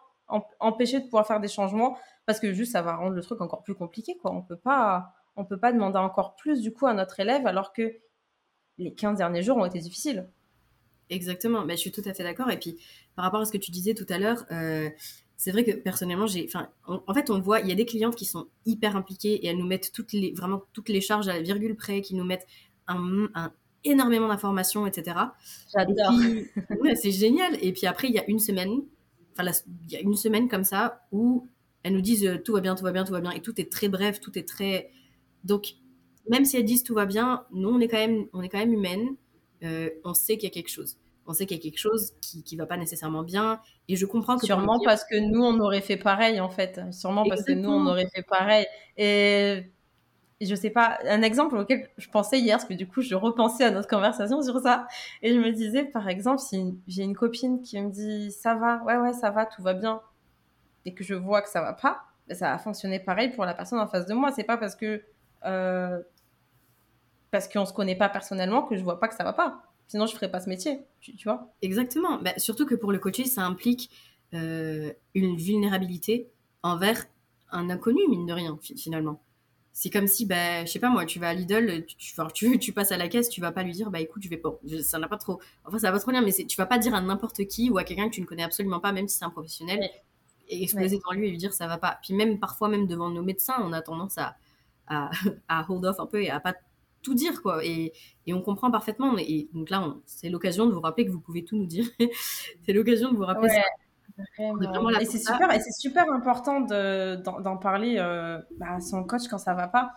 empêcher 0.61 1.01
de 1.01 1.05
pouvoir 1.05 1.27
faire 1.27 1.41
des 1.41 1.49
changements 1.49 1.97
parce 2.27 2.41
que 2.41 2.53
juste 2.53 2.73
ça 2.73 2.83
va 2.83 2.97
rendre 2.97 3.15
le 3.15 3.23
truc 3.23 3.41
encore 3.41 3.63
plus 3.63 3.75
compliqué. 3.75 4.17
Quoi. 4.17 4.33
On 4.33 4.43
peut 4.43 4.57
pas, 4.57 5.13
on 5.37 5.45
peut 5.45 5.59
pas 5.59 5.73
demander 5.73 5.99
encore 5.99 6.37
plus 6.37 6.61
du 6.61 6.73
coup 6.73 6.87
à 6.87 6.95
notre 6.95 7.21
élève 7.21 7.47
alors 7.47 7.73
que 7.73 7.95
les 8.79 8.95
15 8.95 9.19
derniers 9.19 9.43
jours 9.43 9.59
ont 9.59 9.67
été 9.67 9.79
difficiles. 9.79 10.29
Exactement, 11.11 11.65
mais 11.65 11.77
je 11.77 11.81
suis 11.81 11.93
tout 11.93 12.03
à 12.07 12.15
fait 12.15 12.23
d'accord. 12.23 12.51
Et 12.51 12.59
puis, 12.59 12.77
par 13.15 13.25
rapport 13.25 13.41
à 13.41 13.45
ce 13.45 13.53
que 13.53 13.59
tu 13.59 13.71
disais 13.71 13.95
tout 13.95 14.07
à 14.09 14.19
l'heure, 14.19 14.45
euh, 14.51 14.89
c'est 15.37 15.51
vrai 15.51 15.65
que 15.65 15.73
personnellement, 15.73 16.27
j'ai, 16.27 16.47
enfin, 16.47 16.69
en 16.87 17.15
fait, 17.15 17.31
on 17.31 17.41
voit, 17.41 17.61
il 17.61 17.69
y 17.69 17.73
a 17.73 17.75
des 17.75 17.85
clientes 17.85 18.17
qui 18.17 18.25
sont 18.25 18.47
hyper 18.65 18.97
impliquées 18.97 19.35
et 19.35 19.49
elles 19.49 19.59
nous 19.59 19.67
mettent 19.67 19.93
toutes 19.93 20.13
les, 20.13 20.33
vraiment 20.33 20.63
toutes 20.73 20.89
les 20.89 21.01
charges 21.01 21.29
à 21.29 21.35
la 21.35 21.43
virgule 21.43 21.77
près, 21.77 22.01
qui 22.01 22.15
nous 22.15 22.25
mettent 22.25 22.47
un, 22.87 23.29
énormément 23.85 24.29
d'informations, 24.29 24.87
etc. 24.87 25.17
J'adore. 25.73 26.13
Ouais, 26.81 26.97
c'est 26.97 27.11
génial. 27.11 27.59
Et 27.63 27.73
puis 27.73 27.87
après, 27.87 28.09
il 28.09 28.15
y 28.15 28.19
a 28.19 28.29
une 28.29 28.39
semaine, 28.39 28.81
enfin, 29.37 29.51
il 29.87 29.93
y 29.93 29.97
a 29.97 30.01
une 30.01 30.17
semaine 30.17 30.49
comme 30.49 30.65
ça 30.65 31.07
où 31.13 31.47
elles 31.83 31.93
nous 31.93 32.01
disent 32.01 32.25
euh, 32.27 32.39
tout 32.39 32.55
va 32.55 32.61
bien, 32.61 32.75
tout 32.75 32.85
va 32.85 32.93
bien, 32.93 33.05
tout 33.05 33.13
va 33.13 33.21
bien, 33.21 33.31
et 33.33 33.41
tout 33.41 33.61
est 33.61 33.71
très 33.71 33.89
bref, 33.89 34.21
tout 34.21 34.39
est 34.39 34.49
très. 34.49 34.91
Donc, 35.45 35.75
même 36.31 36.45
si 36.45 36.57
elles 36.57 36.65
disent 36.65 36.85
tout 36.85 36.95
va 36.95 37.07
bien, 37.07 37.45
nous, 37.53 37.69
on 37.69 37.81
est 37.81 37.89
quand 37.89 37.99
même, 37.99 38.27
on 38.33 38.41
est 38.43 38.49
quand 38.49 38.59
même 38.59 38.73
humaine. 38.73 39.17
Euh, 39.65 39.91
on 40.05 40.15
sait 40.15 40.37
qu'il 40.37 40.49
y 40.49 40.53
a 40.53 40.55
quelque 40.55 40.71
chose. 40.71 40.99
On 41.27 41.33
sait 41.33 41.47
qu'il 41.47 41.57
y 41.57 41.61
a 41.61 41.63
quelque 41.63 41.79
chose 41.79 42.13
qui 42.21 42.45
ne 42.53 42.59
va 42.59 42.67
pas 42.67 42.77
nécessairement 42.77 43.23
bien. 43.23 43.61
Et 43.89 43.97
je 43.97 44.05
comprends 44.07 44.37
que. 44.37 44.45
Sûrement 44.45 44.79
parce 44.85 45.05
que 45.05 45.19
nous, 45.19 45.43
on 45.43 45.59
aurait 45.61 45.81
fait 45.81 45.97
pareil, 45.97 46.41
en 46.41 46.51
fait. 46.51 46.81
Sûrement 46.93 47.25
parce 47.27 47.45
que 47.45 47.53
nous, 47.53 47.71
on 47.71 47.87
aurait 47.87 48.09
fait 48.15 48.23
pareil. 48.23 48.67
Et 48.97 50.47
je 50.47 50.55
sais 50.55 50.71
pas, 50.71 50.99
un 51.07 51.23
exemple 51.23 51.57
auquel 51.57 51.89
je 51.97 52.09
pensais 52.09 52.39
hier, 52.39 52.57
parce 52.57 52.69
que 52.69 52.75
du 52.75 52.87
coup, 52.87 53.01
je 53.01 53.15
repensais 53.15 53.65
à 53.65 53.71
notre 53.71 53.89
conversation 53.89 54.43
sur 54.43 54.61
ça. 54.61 54.87
Et 55.23 55.33
je 55.33 55.39
me 55.39 55.51
disais, 55.53 55.85
par 55.85 56.09
exemple, 56.09 56.41
si 56.41 56.79
j'ai 56.87 57.03
une 57.03 57.17
copine 57.17 57.63
qui 57.63 57.81
me 57.81 57.91
dit 57.91 58.31
ça 58.33 58.55
va, 58.55 58.83
ouais, 58.85 58.97
ouais, 58.97 59.13
ça 59.13 59.31
va, 59.31 59.47
tout 59.47 59.63
va 59.63 59.75
bien, 59.75 60.01
et 60.85 60.95
que 60.95 61.05
je 61.05 61.15
vois 61.15 61.43
que 61.43 61.49
ça 61.49 61.63
va 61.63 61.73
pas, 61.73 62.03
ben, 62.29 62.37
ça 62.37 62.51
va 62.51 62.59
fonctionner 62.59 63.01
pareil 63.01 63.31
pour 63.31 63.45
la 63.45 63.55
personne 63.55 63.79
en 63.79 63.87
face 63.87 64.07
de 64.07 64.15
moi. 64.15 64.33
C'est 64.33 64.45
pas 64.45 64.57
parce 64.57 64.77
que 64.77 65.03
euh, 65.45 66.01
parce 67.35 67.49
qu'on 67.49 67.67
se 67.67 67.73
connaît 67.73 67.97
pas 67.97 68.09
personnellement 68.09 68.63
que 68.63 68.77
je 68.77 68.85
vois 68.85 69.01
pas 69.01 69.09
que 69.09 69.17
ça 69.17 69.25
va 69.25 69.33
pas. 69.33 69.61
Sinon, 69.89 70.07
je 70.07 70.15
ferais 70.15 70.31
pas 70.31 70.39
ce 70.39 70.49
métier, 70.49 70.83
tu, 71.01 71.13
vois. 71.25 71.53
Exactement. 71.63 72.23
Bah, 72.23 72.31
surtout 72.37 72.65
que 72.65 72.77
pour 72.77 72.93
le 72.93 73.01
coacher, 73.01 73.25
ça 73.25 73.43
implique 73.43 73.91
euh, 74.35 74.93
une 75.17 75.37
vulnérabilité 75.37 76.31
envers 76.63 77.05
un 77.51 77.71
inconnu, 77.71 78.03
mine 78.09 78.25
de 78.25 78.33
rien, 78.33 78.57
finalement. 78.77 79.21
C'est 79.73 79.91
comme 79.91 80.07
si, 80.07 80.27
bah, 80.27 80.65
je 80.65 80.71
sais 80.71 80.79
pas 80.79 80.91
moi, 80.91 81.07
tu 81.07 81.19
vas 81.19 81.31
à 81.31 81.35
Lidl, 81.35 81.85
tu, 81.87 82.15
tu, 82.33 82.59
tu, 82.61 82.73
passes 82.73 82.93
à 82.93 82.97
la 82.97 83.09
caisse, 83.09 83.29
tu 83.29 83.41
vas 83.41 83.51
pas 83.51 83.65
lui 83.65 83.73
dire, 83.73 83.91
bah 83.91 83.99
écoute, 83.99 84.23
je 84.23 84.29
vais 84.29 84.37
pas. 84.37 84.57
Ça 84.85 85.01
n'a 85.01 85.09
pas 85.09 85.19
trop. 85.19 85.41
Enfin, 85.65 85.81
ça 85.81 85.89
va 85.89 85.95
pas 85.95 86.01
trop 86.01 86.13
bien, 86.13 86.23
mais 86.23 86.31
tu 86.33 86.57
vas 86.57 86.67
pas 86.67 86.79
dire 86.79 86.95
à 86.95 87.01
n'importe 87.01 87.49
qui 87.49 87.69
ou 87.69 87.79
à 87.79 87.83
quelqu'un 87.83 88.09
que 88.09 88.15
tu 88.15 88.21
ne 88.21 88.27
connais 88.27 88.45
absolument 88.45 88.79
pas, 88.79 88.93
même 88.93 89.09
si 89.09 89.19
c'est 89.19 89.25
un 89.25 89.31
professionnel, 89.31 89.91
et 90.49 90.63
exploser 90.63 90.99
devant 90.99 91.15
lui 91.15 91.27
et 91.27 91.31
lui 91.31 91.39
dire 91.39 91.53
ça 91.53 91.67
va 91.67 91.79
pas. 91.79 91.99
Puis 92.01 92.15
même 92.15 92.39
parfois, 92.39 92.69
même 92.69 92.87
devant 92.87 93.11
nos 93.11 93.25
médecins, 93.25 93.57
on 93.61 93.73
a 93.73 93.83
tendance 93.83 94.19
à, 94.19 94.37
à, 94.87 95.11
à 95.49 95.67
hold 95.69 95.85
off 95.85 95.99
un 95.99 96.07
peu 96.07 96.23
et 96.23 96.31
à 96.31 96.39
pas 96.39 96.55
tout 97.05 97.15
dire, 97.15 97.43
quoi. 97.43 97.65
Et, 97.65 97.93
et 98.27 98.35
on 98.35 98.43
comprend 98.43 98.71
parfaitement. 98.71 99.17
Et 99.19 99.49
donc 99.53 99.71
là, 99.71 99.95
c'est 100.07 100.31
l'occasion 100.31 100.67
de 100.67 100.73
vous 100.73 100.81
rappeler 100.81 101.07
que 101.07 101.13
vous 101.13 101.21
pouvez 101.21 101.45
tout 101.45 101.57
nous 101.57 101.67
dire. 101.67 101.85
c'est 102.67 102.73
l'occasion 102.73 103.13
de 103.13 103.17
vous 103.17 103.25
rappeler 103.25 103.51
ça. 103.51 103.63
et 105.01 105.05
c'est 105.05 105.19
super, 105.19 105.53
et 105.53 105.61
c'est 105.61 105.79
super 105.79 106.11
important 106.13 106.61
d'en 106.61 107.57
parler 107.57 107.97
euh, 107.99 108.41
bah, 108.59 108.77
à 108.77 108.81
son 108.81 109.05
coach 109.05 109.29
quand 109.29 109.39
ça 109.39 109.55
va 109.55 109.69
pas, 109.69 109.93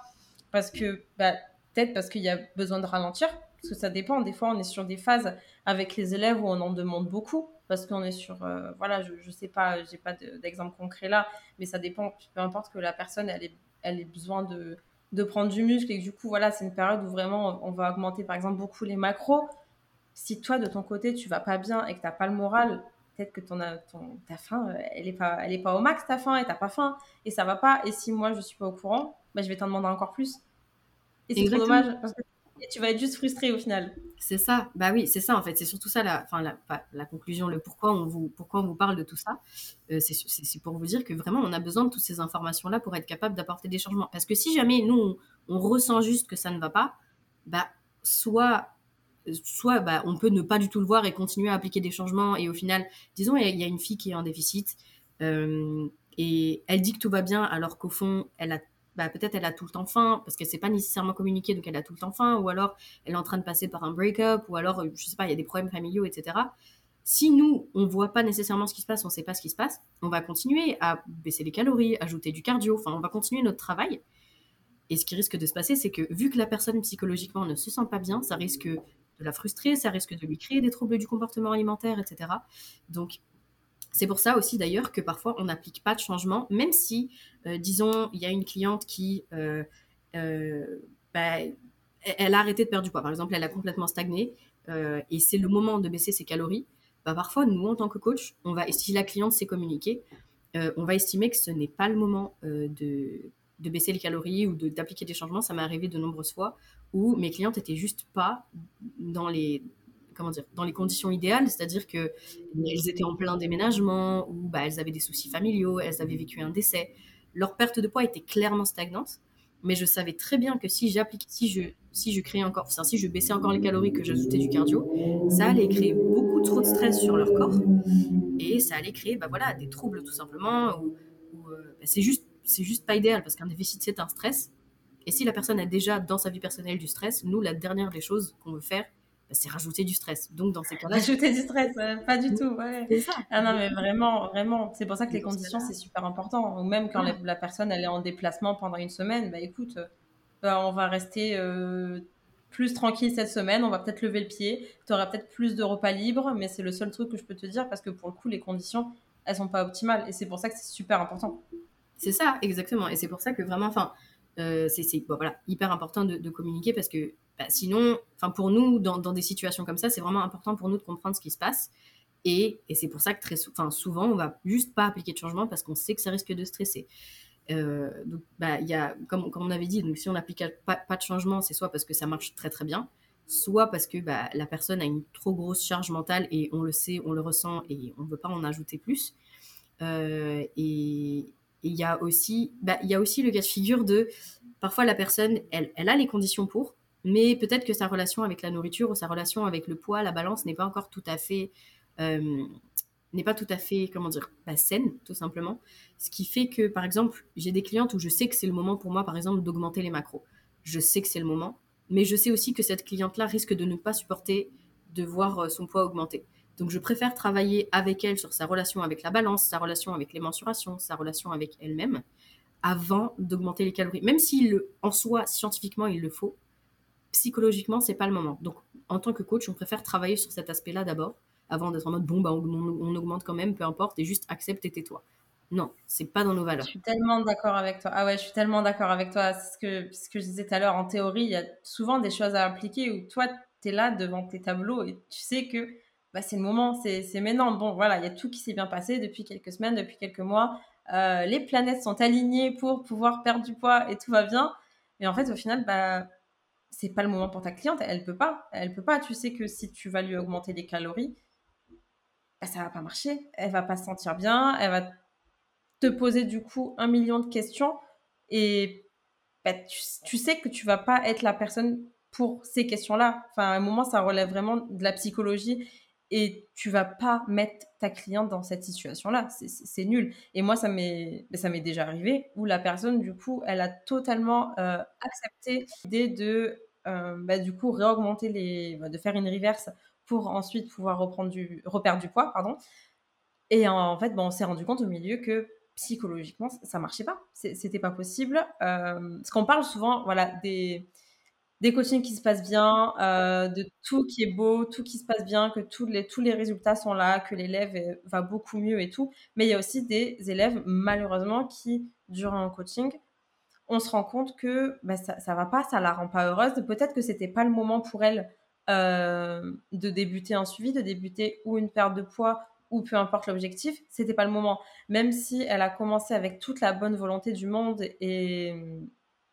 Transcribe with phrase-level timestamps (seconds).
[0.52, 1.34] parce que bah,
[1.74, 4.22] peut-être parce qu'il y a besoin de ralentir, parce que ça dépend.
[4.22, 7.50] Des fois, on est sur des phases avec les élèves où on en demande beaucoup,
[7.68, 11.28] parce qu'on est sur, euh, voilà, je, je sais pas, j'ai pas d'exemple concret là,
[11.58, 12.14] mais ça dépend.
[12.34, 14.78] Peu importe que la personne, elle ait, elle ait besoin de
[15.12, 17.72] de prendre du muscle et que du coup, voilà, c'est une période où vraiment on
[17.72, 19.48] va augmenter par exemple beaucoup les macros.
[20.14, 22.34] Si toi, de ton côté, tu vas pas bien et que tu n'as pas le
[22.34, 22.84] moral,
[23.16, 23.60] peut-être que ton,
[23.92, 26.46] ton, ta faim, euh, elle n'est pas, elle est pas au max, ta faim, et
[26.46, 27.82] tu pas faim, et ça va pas.
[27.86, 30.38] Et si moi, je suis pas au courant, bah, je vais t'en demander encore plus.
[31.30, 32.22] Et c'est trop dommage parce que
[32.62, 33.96] et tu vas être juste frustré au final.
[34.20, 35.58] C'est ça, bah oui, c'est ça en fait.
[35.58, 36.26] C'est surtout ça la,
[36.92, 39.42] la, conclusion, le pourquoi on vous, pourquoi on vous parle de tout ça.
[39.92, 42.96] Euh, c'est pour vous dire que vraiment on a besoin de toutes ces informations-là pour
[42.96, 44.10] être capable d'apporter des changements.
[44.12, 45.18] Parce que si jamais nous
[45.48, 46.96] on, ressent juste que ça ne va pas,
[47.46, 47.68] bah
[48.04, 48.70] soit
[49.44, 51.92] soit bah, on peut ne pas du tout le voir et continuer à appliquer des
[51.92, 54.78] changements et au final, disons, il y, a une fille qui est en déficit
[55.22, 58.60] euh, et elle dit que tout va bien alors qu'au fond, elle a
[58.98, 61.54] bah, peut-être elle a tout le temps faim parce qu'elle ne s'est pas nécessairement communiquée,
[61.54, 63.68] donc elle a tout le temps faim, ou alors elle est en train de passer
[63.68, 66.36] par un break-up, ou alors, je sais pas, il y a des problèmes familiaux, etc.
[67.04, 69.50] Si nous, on voit pas nécessairement ce qui se passe, on sait pas ce qui
[69.50, 73.08] se passe, on va continuer à baisser les calories, ajouter du cardio, enfin, on va
[73.08, 74.02] continuer notre travail.
[74.90, 77.56] Et ce qui risque de se passer, c'est que vu que la personne psychologiquement ne
[77.56, 80.70] se sent pas bien, ça risque de la frustrer, ça risque de lui créer des
[80.70, 82.30] troubles du comportement alimentaire, etc.
[82.90, 83.20] Donc,
[83.98, 87.10] c'est pour ça aussi d'ailleurs que parfois on n'applique pas de changement, même si,
[87.48, 89.64] euh, disons, il y a une cliente qui, euh,
[90.16, 90.78] euh,
[91.16, 91.38] bah,
[92.06, 93.02] a arrêté de perdre du poids.
[93.02, 94.36] Par exemple, elle a complètement stagné
[95.10, 96.66] et c'est le moment de baisser ses calories.
[97.06, 100.04] Bah, parfois, nous, en tant que coach, on va, si la cliente s'est communiquée,
[100.54, 104.56] on va estimer que ce n'est pas le moment de, de, baisser les calories ou
[104.56, 105.42] d'appliquer des changements.
[105.42, 106.56] Ça m'est arrivé de nombreuses fois
[106.94, 108.46] où mes clientes étaient juste pas
[109.00, 109.64] dans les
[110.56, 112.12] dans les conditions idéales, c'est-à-dire que
[112.56, 116.42] elles étaient en plein déménagement ou bah, elles avaient des soucis familiaux, elles avaient vécu
[116.42, 116.92] un décès.
[117.34, 119.20] Leur perte de poids était clairement stagnante,
[119.64, 122.84] mais je savais très bien que si j'appliquais, si je, si je créais encore, enfin,
[122.84, 124.90] si je baissais encore les calories, que j'ajoutais du cardio,
[125.30, 127.60] ça allait créer beaucoup trop de stress sur leur corps
[128.40, 130.80] et ça allait créer, bah voilà, des troubles tout simplement.
[131.34, 134.52] Ou, euh, bah, c'est juste, c'est juste pas idéal parce qu'un déficit c'est un stress.
[135.06, 137.90] Et si la personne a déjà dans sa vie personnelle du stress, nous la dernière
[137.90, 138.92] des choses qu'on veut faire, bah,
[139.32, 140.32] c'est rajouter du stress.
[140.34, 142.56] Donc dans ces cas-là, rajouter du stress, pas du tout.
[142.56, 142.86] Ouais.
[142.90, 143.14] C'est ça.
[143.30, 146.60] Ah non mais vraiment, vraiment, c'est pour ça que les conditions c'est super important.
[146.60, 149.78] Ou même quand la, personne elle est en déplacement pendant une semaine, bah écoute,
[150.42, 152.00] bah, on va rester euh,
[152.50, 155.64] plus tranquille cette semaine, on va peut-être lever le pied, tu auras peut-être plus de
[155.64, 158.10] repas libres, mais c'est le seul truc que je peux te dire parce que pour
[158.10, 158.92] le coup, les conditions,
[159.26, 161.42] elles sont pas optimales et c'est pour ça que c'est super important.
[161.98, 162.88] C'est ça, exactement.
[162.88, 163.92] Et c'est pour ça que vraiment, enfin,
[164.40, 168.98] euh, c'est voilà, hyper important de, communiquer parce que bah, sinon, enfin, pour nous, dans,
[169.14, 171.72] des situations comme ça, c'est vraiment important pour nous de comprendre ce qui se passe.
[172.26, 175.64] Et, c'est pour ça que très souvent, on va juste pas appliquer de changement parce
[175.64, 176.88] qu'on sait que ça risque de stresser.
[177.52, 181.02] Euh, donc, bah, y a, comme, on avait dit, donc si on n'applique pas, de
[181.02, 182.90] changement, c'est soit parce que ça marche très très bien,
[183.28, 186.72] soit parce que bah, la personne a une trop grosse charge mentale et on le
[186.72, 189.16] sait, on le ressent et on ne veut pas en ajouter plus.
[189.82, 193.86] Euh, et il y a aussi, bah, il y a aussi le cas de figure
[193.86, 194.10] de
[194.60, 196.76] parfois la personne, elle a les conditions pour,
[197.08, 200.12] mais peut-être que sa relation avec la nourriture ou sa relation avec le poids, la
[200.12, 201.52] balance n'est pas encore tout à fait
[202.00, 202.46] euh,
[203.14, 205.60] n'est pas tout à fait, comment dire, bah, saine, tout simplement.
[205.98, 208.54] Ce qui fait que, par exemple, j'ai des clientes où je sais que c'est le
[208.54, 210.24] moment pour moi, par exemple, d'augmenter les macros.
[210.64, 213.66] Je sais que c'est le moment, mais je sais aussi que cette cliente-là risque de
[213.66, 214.52] ne pas supporter
[214.94, 216.26] de voir euh, son poids augmenter.
[216.58, 220.12] Donc, je préfère travailler avec elle sur sa relation avec la balance, sa relation avec
[220.12, 222.02] les mensurations, sa relation avec elle-même,
[222.62, 224.02] avant d'augmenter les calories.
[224.02, 226.36] Même si en soi, scientifiquement, il le faut,
[227.18, 228.38] psychologiquement, c'est pas le moment.
[228.42, 228.56] Donc,
[228.90, 231.16] en tant que coach, on préfère travailler sur cet aspect-là d'abord
[231.50, 234.66] avant d'être en mode bon, bah, on, augmente quand même, peu importe, et juste accepte
[234.66, 235.04] et tais-toi.
[235.50, 236.66] Non, c'est pas dans nos valeurs.
[236.66, 237.90] Je suis tellement d'accord avec toi.
[237.94, 239.34] Ah ouais, je suis tellement d'accord avec toi.
[239.34, 242.00] Ce que, ce que je disais tout à l'heure, en théorie, il y a souvent
[242.00, 243.28] des choses à appliquer où toi,
[243.62, 245.70] tu es là devant tes tableaux et tu sais que
[246.14, 247.54] bah, c'est le moment, c'est maintenant.
[247.54, 250.20] Bon, voilà, il y a tout qui s'est bien passé depuis quelques semaines, depuis quelques
[250.20, 250.60] mois.
[250.94, 254.52] Euh, les planètes sont alignées pour pouvoir perdre du poids et tout va bien.
[255.00, 256.08] Mais en fait, au final, bah,
[256.70, 257.80] c'est pas le moment pour ta cliente.
[257.82, 258.48] Elle peut pas.
[258.52, 259.00] Elle peut pas.
[259.00, 261.16] Tu sais que si tu vas lui augmenter les calories,
[262.42, 263.30] bah, ça va pas marcher.
[263.34, 264.58] Elle va pas se sentir bien.
[264.60, 264.90] Elle va
[265.80, 267.78] te poser du coup un million de questions
[268.30, 268.90] et
[269.46, 273.26] bah, tu, sais que tu vas pas être la personne pour ces questions-là.
[273.32, 275.70] Enfin, à un moment, ça relève vraiment de la psychologie
[276.12, 279.28] et tu vas pas mettre ta cliente dans cette situation-là.
[279.30, 280.14] C'est nul.
[280.34, 283.70] Et moi, ça m'est ça m'est déjà arrivé où la personne, du coup, elle a
[283.70, 289.70] totalement euh, accepté l'idée de euh, bah, du coup réaugmenter les, de faire une reverse
[290.06, 291.64] pour ensuite pouvoir reprendre du,
[292.02, 292.58] du poids, pardon.
[293.50, 297.20] Et en fait, bon, on s'est rendu compte au milieu que psychologiquement, ça marchait pas.
[297.34, 298.38] C'était pas possible.
[298.62, 300.90] Euh, parce qu'on parle souvent, voilà, des,
[301.62, 305.06] des coachings qui se passent bien, euh, de tout qui est beau, tout qui se
[305.06, 308.82] passe bien, que tous les, tous les résultats sont là, que l'élève va beaucoup mieux
[308.82, 309.12] et tout.
[309.36, 312.92] Mais il y a aussi des élèves, malheureusement, qui, durant un coaching,
[313.68, 316.54] on se rend compte que bah, ça, ça va pas, ça la rend pas heureuse.
[316.68, 318.30] Peut-être que c'était pas le moment pour elle
[318.70, 323.28] euh, de débuter un suivi, de débuter ou une perte de poids ou peu importe
[323.28, 324.60] l'objectif, c'était pas le moment.
[324.90, 328.54] Même si elle a commencé avec toute la bonne volonté du monde et,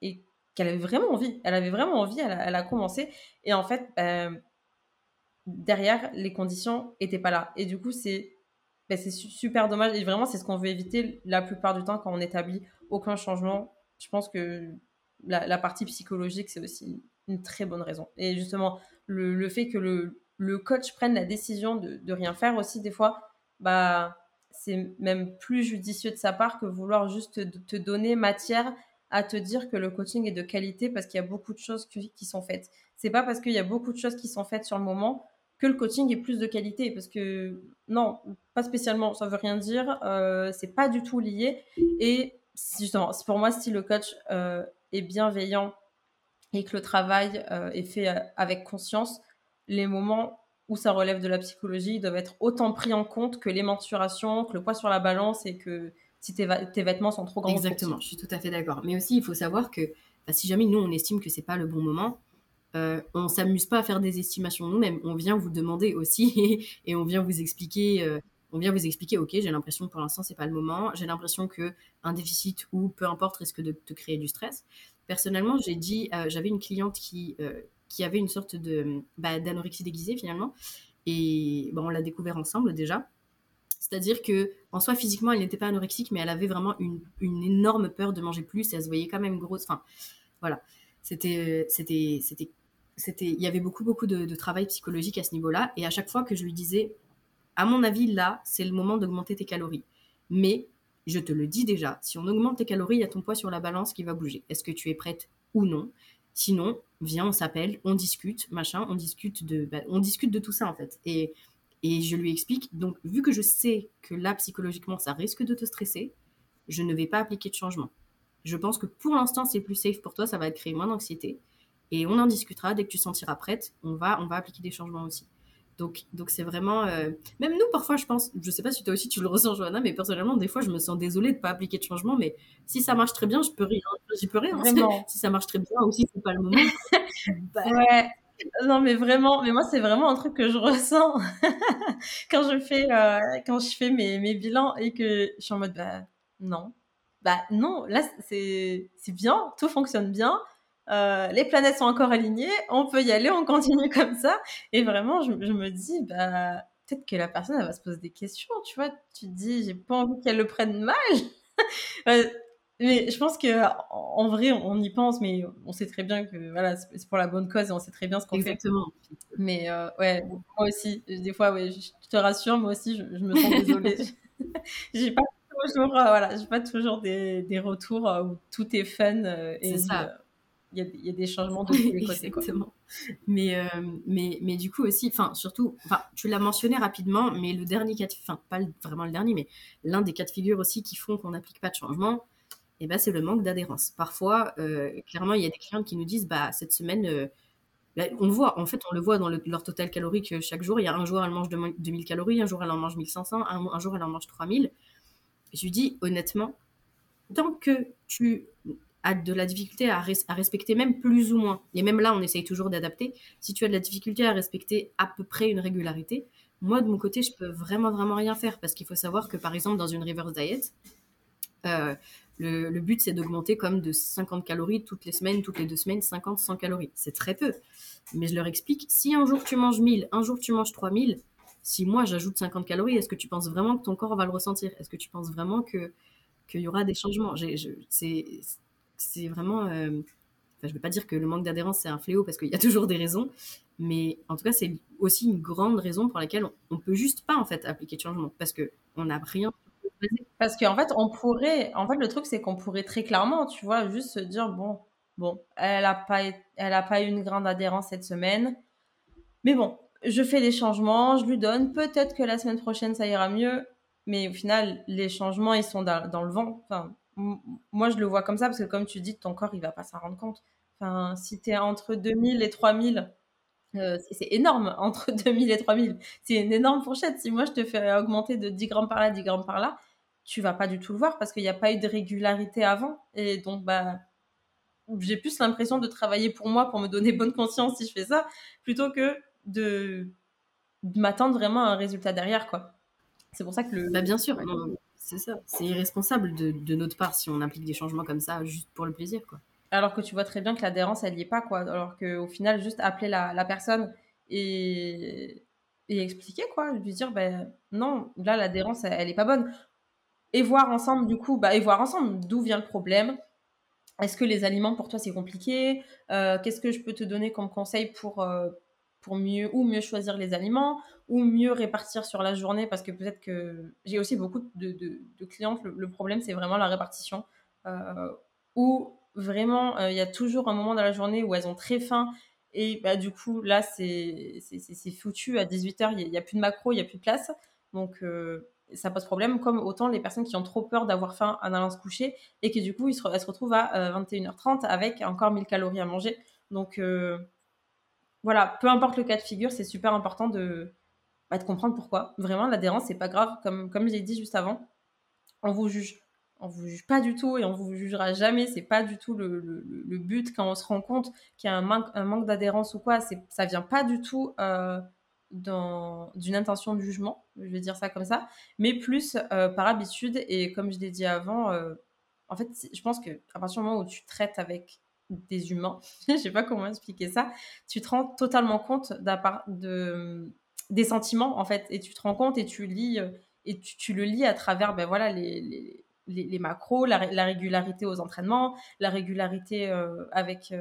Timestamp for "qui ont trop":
340.24-340.62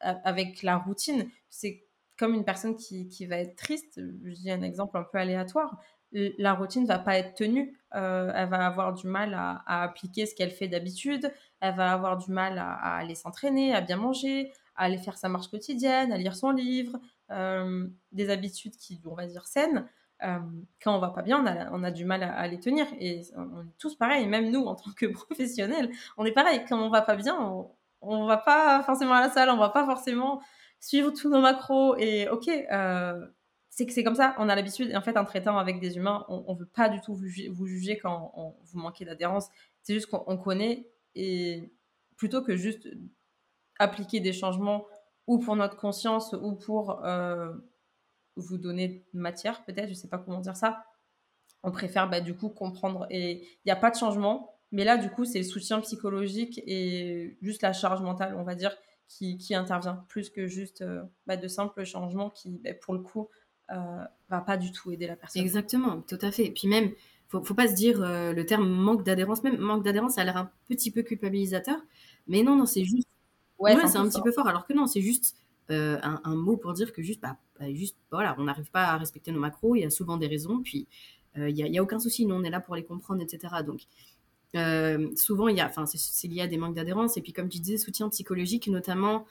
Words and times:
avec 0.00 0.62
la 0.62 0.78
routine. 0.78 1.28
C'est 1.50 1.86
comme 2.18 2.34
une 2.34 2.44
personne 2.44 2.76
qui, 2.76 3.08
qui, 3.08 3.26
va 3.26 3.36
être 3.36 3.56
triste, 3.56 4.00
je 4.24 4.32
dis 4.32 4.50
un 4.50 4.62
exemple 4.62 4.96
un 4.96 5.02
peu 5.02 5.18
aléatoire, 5.18 5.78
la 6.12 6.54
routine 6.54 6.86
va 6.86 6.98
pas 6.98 7.18
être 7.18 7.34
tenue. 7.34 7.78
Euh, 7.94 8.30
elle 8.34 8.48
va 8.48 8.66
avoir 8.66 8.92
du 8.92 9.06
mal 9.06 9.34
à, 9.34 9.82
appliquer 9.82 10.26
ce 10.26 10.34
qu'elle 10.34 10.50
fait 10.50 10.68
d'habitude. 10.68 11.32
Elle 11.60 11.74
va 11.74 11.92
avoir 11.92 12.16
du 12.16 12.30
mal 12.30 12.58
à, 12.58 12.96
aller 12.96 13.14
s'entraîner, 13.14 13.74
à 13.74 13.80
bien 13.80 13.96
manger, 13.96 14.52
à 14.76 14.84
aller 14.84 14.98
faire 14.98 15.18
sa 15.18 15.28
marche 15.28 15.48
quotidienne, 15.48 16.12
à 16.12 16.18
lire 16.18 16.36
son 16.36 16.50
livre. 16.50 16.98
Euh, 17.32 17.88
des 18.12 18.30
habitudes 18.30 18.76
qui, 18.76 19.00
on 19.04 19.14
va 19.14 19.26
dire, 19.26 19.46
saines. 19.46 19.88
Euh, 20.22 20.38
quand 20.82 20.94
on 20.96 21.00
va 21.00 21.10
pas 21.10 21.22
bien, 21.22 21.42
on 21.42 21.46
a, 21.46 21.70
on 21.72 21.82
a 21.82 21.90
du 21.90 22.04
mal 22.04 22.22
à, 22.22 22.46
les 22.46 22.60
tenir. 22.60 22.86
Et 23.00 23.22
on 23.36 23.62
est 23.62 23.78
tous 23.78 23.96
pareils, 23.96 24.26
même 24.26 24.50
nous 24.50 24.64
en 24.64 24.74
tant 24.74 24.90
que 24.96 25.06
professionnels, 25.12 25.90
on 26.16 26.24
est 26.24 26.32
pareil. 26.32 26.64
Quand 26.68 26.78
on 26.80 26.88
va 26.88 27.02
pas 27.02 27.16
bien, 27.16 27.36
on, 27.38 27.70
on 28.00 28.26
va 28.26 28.36
pas 28.36 28.82
forcément 28.84 29.14
à 29.14 29.20
la 29.20 29.30
salle, 29.30 29.50
on 29.50 29.56
va 29.56 29.70
pas 29.70 29.84
forcément 29.84 30.40
suivre 30.86 31.10
tous 31.10 31.28
nos 31.28 31.40
macros. 31.40 31.96
Et 31.98 32.28
ok, 32.28 32.44
c'est 33.70 33.86
que 33.86 33.92
c'est 33.92 34.04
comme 34.04 34.14
ça, 34.14 34.34
on 34.38 34.48
a 34.48 34.54
l'habitude, 34.54 34.94
en 34.94 35.02
fait, 35.02 35.16
en 35.18 35.24
traitant 35.24 35.58
avec 35.58 35.80
des 35.80 35.96
humains, 35.96 36.24
on 36.28 36.54
ne 36.54 36.58
veut 36.58 36.66
pas 36.66 36.88
du 36.88 37.00
tout 37.00 37.14
vous 37.14 37.66
juger, 37.66 37.98
quand 37.98 38.32
vous 38.64 38.78
manquez 38.78 39.04
d'adhérence. 39.04 39.48
C'est 39.82 39.94
juste 39.94 40.06
qu'on 40.06 40.36
connaît 40.36 40.88
et 41.14 41.72
plutôt 42.16 42.42
que 42.42 42.56
juste 42.56 42.88
appliquer 43.78 44.20
des 44.20 44.32
changements 44.32 44.86
ou 45.26 45.38
pour 45.38 45.56
notre 45.56 45.76
conscience 45.76 46.34
ou 46.40 46.54
pour 46.54 47.04
euh, 47.04 47.52
vous 48.36 48.58
donner 48.58 49.04
matière, 49.12 49.64
peut-être, 49.64 49.86
je 49.86 49.90
ne 49.90 49.94
sais 49.94 50.08
pas 50.08 50.18
comment 50.18 50.40
dire 50.40 50.56
ça, 50.56 50.84
on 51.62 51.72
préfère 51.72 52.08
bah, 52.08 52.20
du 52.20 52.34
coup 52.34 52.48
comprendre. 52.48 53.06
Et 53.10 53.42
il 53.42 53.66
n'y 53.66 53.72
a 53.72 53.76
pas 53.76 53.90
de 53.90 53.96
changement, 53.96 54.54
mais 54.72 54.84
là, 54.84 54.96
du 54.96 55.10
coup, 55.10 55.24
c'est 55.24 55.38
le 55.38 55.44
soutien 55.44 55.80
psychologique 55.80 56.60
et 56.66 57.36
juste 57.42 57.62
la 57.62 57.72
charge 57.72 58.02
mentale, 58.02 58.34
on 58.38 58.44
va 58.44 58.54
dire, 58.54 58.76
qui, 59.08 59.54
intervient, 59.54 60.04
plus 60.08 60.30
que 60.30 60.46
juste 60.46 60.82
euh, 60.82 61.02
bah, 61.26 61.36
de 61.36 61.48
simples 61.48 61.84
changements 61.84 62.30
qui, 62.30 62.60
bah, 62.62 62.74
pour 62.74 62.94
le 62.94 63.00
coup, 63.00 63.28
euh, 63.72 64.04
va 64.28 64.40
pas 64.40 64.56
du 64.56 64.70
tout 64.70 64.92
aider 64.92 65.06
la 65.06 65.16
personne. 65.16 65.42
Exactement, 65.42 66.00
tout 66.02 66.18
à 66.20 66.30
fait. 66.30 66.46
Et 66.46 66.50
puis 66.50 66.68
même, 66.68 66.92
faut, 67.28 67.42
faut 67.42 67.54
pas 67.54 67.68
se 67.68 67.74
dire 67.74 68.00
euh, 68.02 68.32
le 68.32 68.46
terme 68.46 68.68
manque 68.68 69.04
d'adhérence. 69.04 69.42
Même 69.42 69.58
manque 69.58 69.84
d'adhérence, 69.84 70.14
ça 70.14 70.20
a 70.22 70.24
l'air 70.24 70.36
un 70.36 70.50
petit 70.68 70.90
peu 70.90 71.02
culpabilisateur. 71.02 71.78
Mais 72.28 72.42
non, 72.42 72.56
non, 72.56 72.66
c'est 72.66 72.84
juste. 72.84 73.08
Ouais, 73.58 73.74
c'est 73.86 73.96
un, 73.96 74.08
petit 74.08 74.20
peu 74.20 74.32
fort. 74.32 74.46
Alors 74.46 74.66
que 74.66 74.72
non, 74.72 74.86
c'est 74.86 75.00
juste 75.00 75.36
euh, 75.70 75.98
un, 76.02 76.36
mot 76.36 76.56
pour 76.56 76.74
dire 76.74 76.92
que 76.92 77.02
juste, 77.02 77.20
bah, 77.20 77.38
bah 77.58 77.72
juste 77.72 77.96
voilà, 78.10 78.36
on 78.38 78.44
n'arrive 78.44 78.70
pas 78.70 78.88
à 78.88 78.98
respecter 78.98 79.32
nos 79.32 79.40
macros. 79.40 79.74
Il 79.74 79.80
y 79.80 79.84
a 79.84 79.90
souvent 79.90 80.16
des 80.16 80.26
raisons. 80.26 80.62
Puis 80.62 80.86
il 81.36 81.54
n'y 81.54 81.76
a, 81.76 81.80
a, 81.80 81.82
aucun 81.82 81.98
souci. 81.98 82.24
Nous, 82.26 82.34
on 82.34 82.44
est 82.44 82.50
là 82.50 82.60
pour 82.60 82.76
les 82.76 82.84
comprendre, 82.84 83.22
etc. 83.22 83.54
Donc. 83.64 83.80
Souvent, 85.16 85.48
il 85.48 85.56
y 85.56 85.60
a, 85.60 85.66
enfin, 85.66 85.86
c'est 85.86 86.28
lié 86.28 86.42
à 86.42 86.46
des 86.46 86.56
manques 86.56 86.74
d'adhérence. 86.74 87.16
Et 87.16 87.22
puis 87.22 87.32
comme 87.32 87.48
tu 87.48 87.58
disais, 87.58 87.76
soutien 87.76 88.08
psychologique, 88.08 88.68
notamment, 88.68 89.26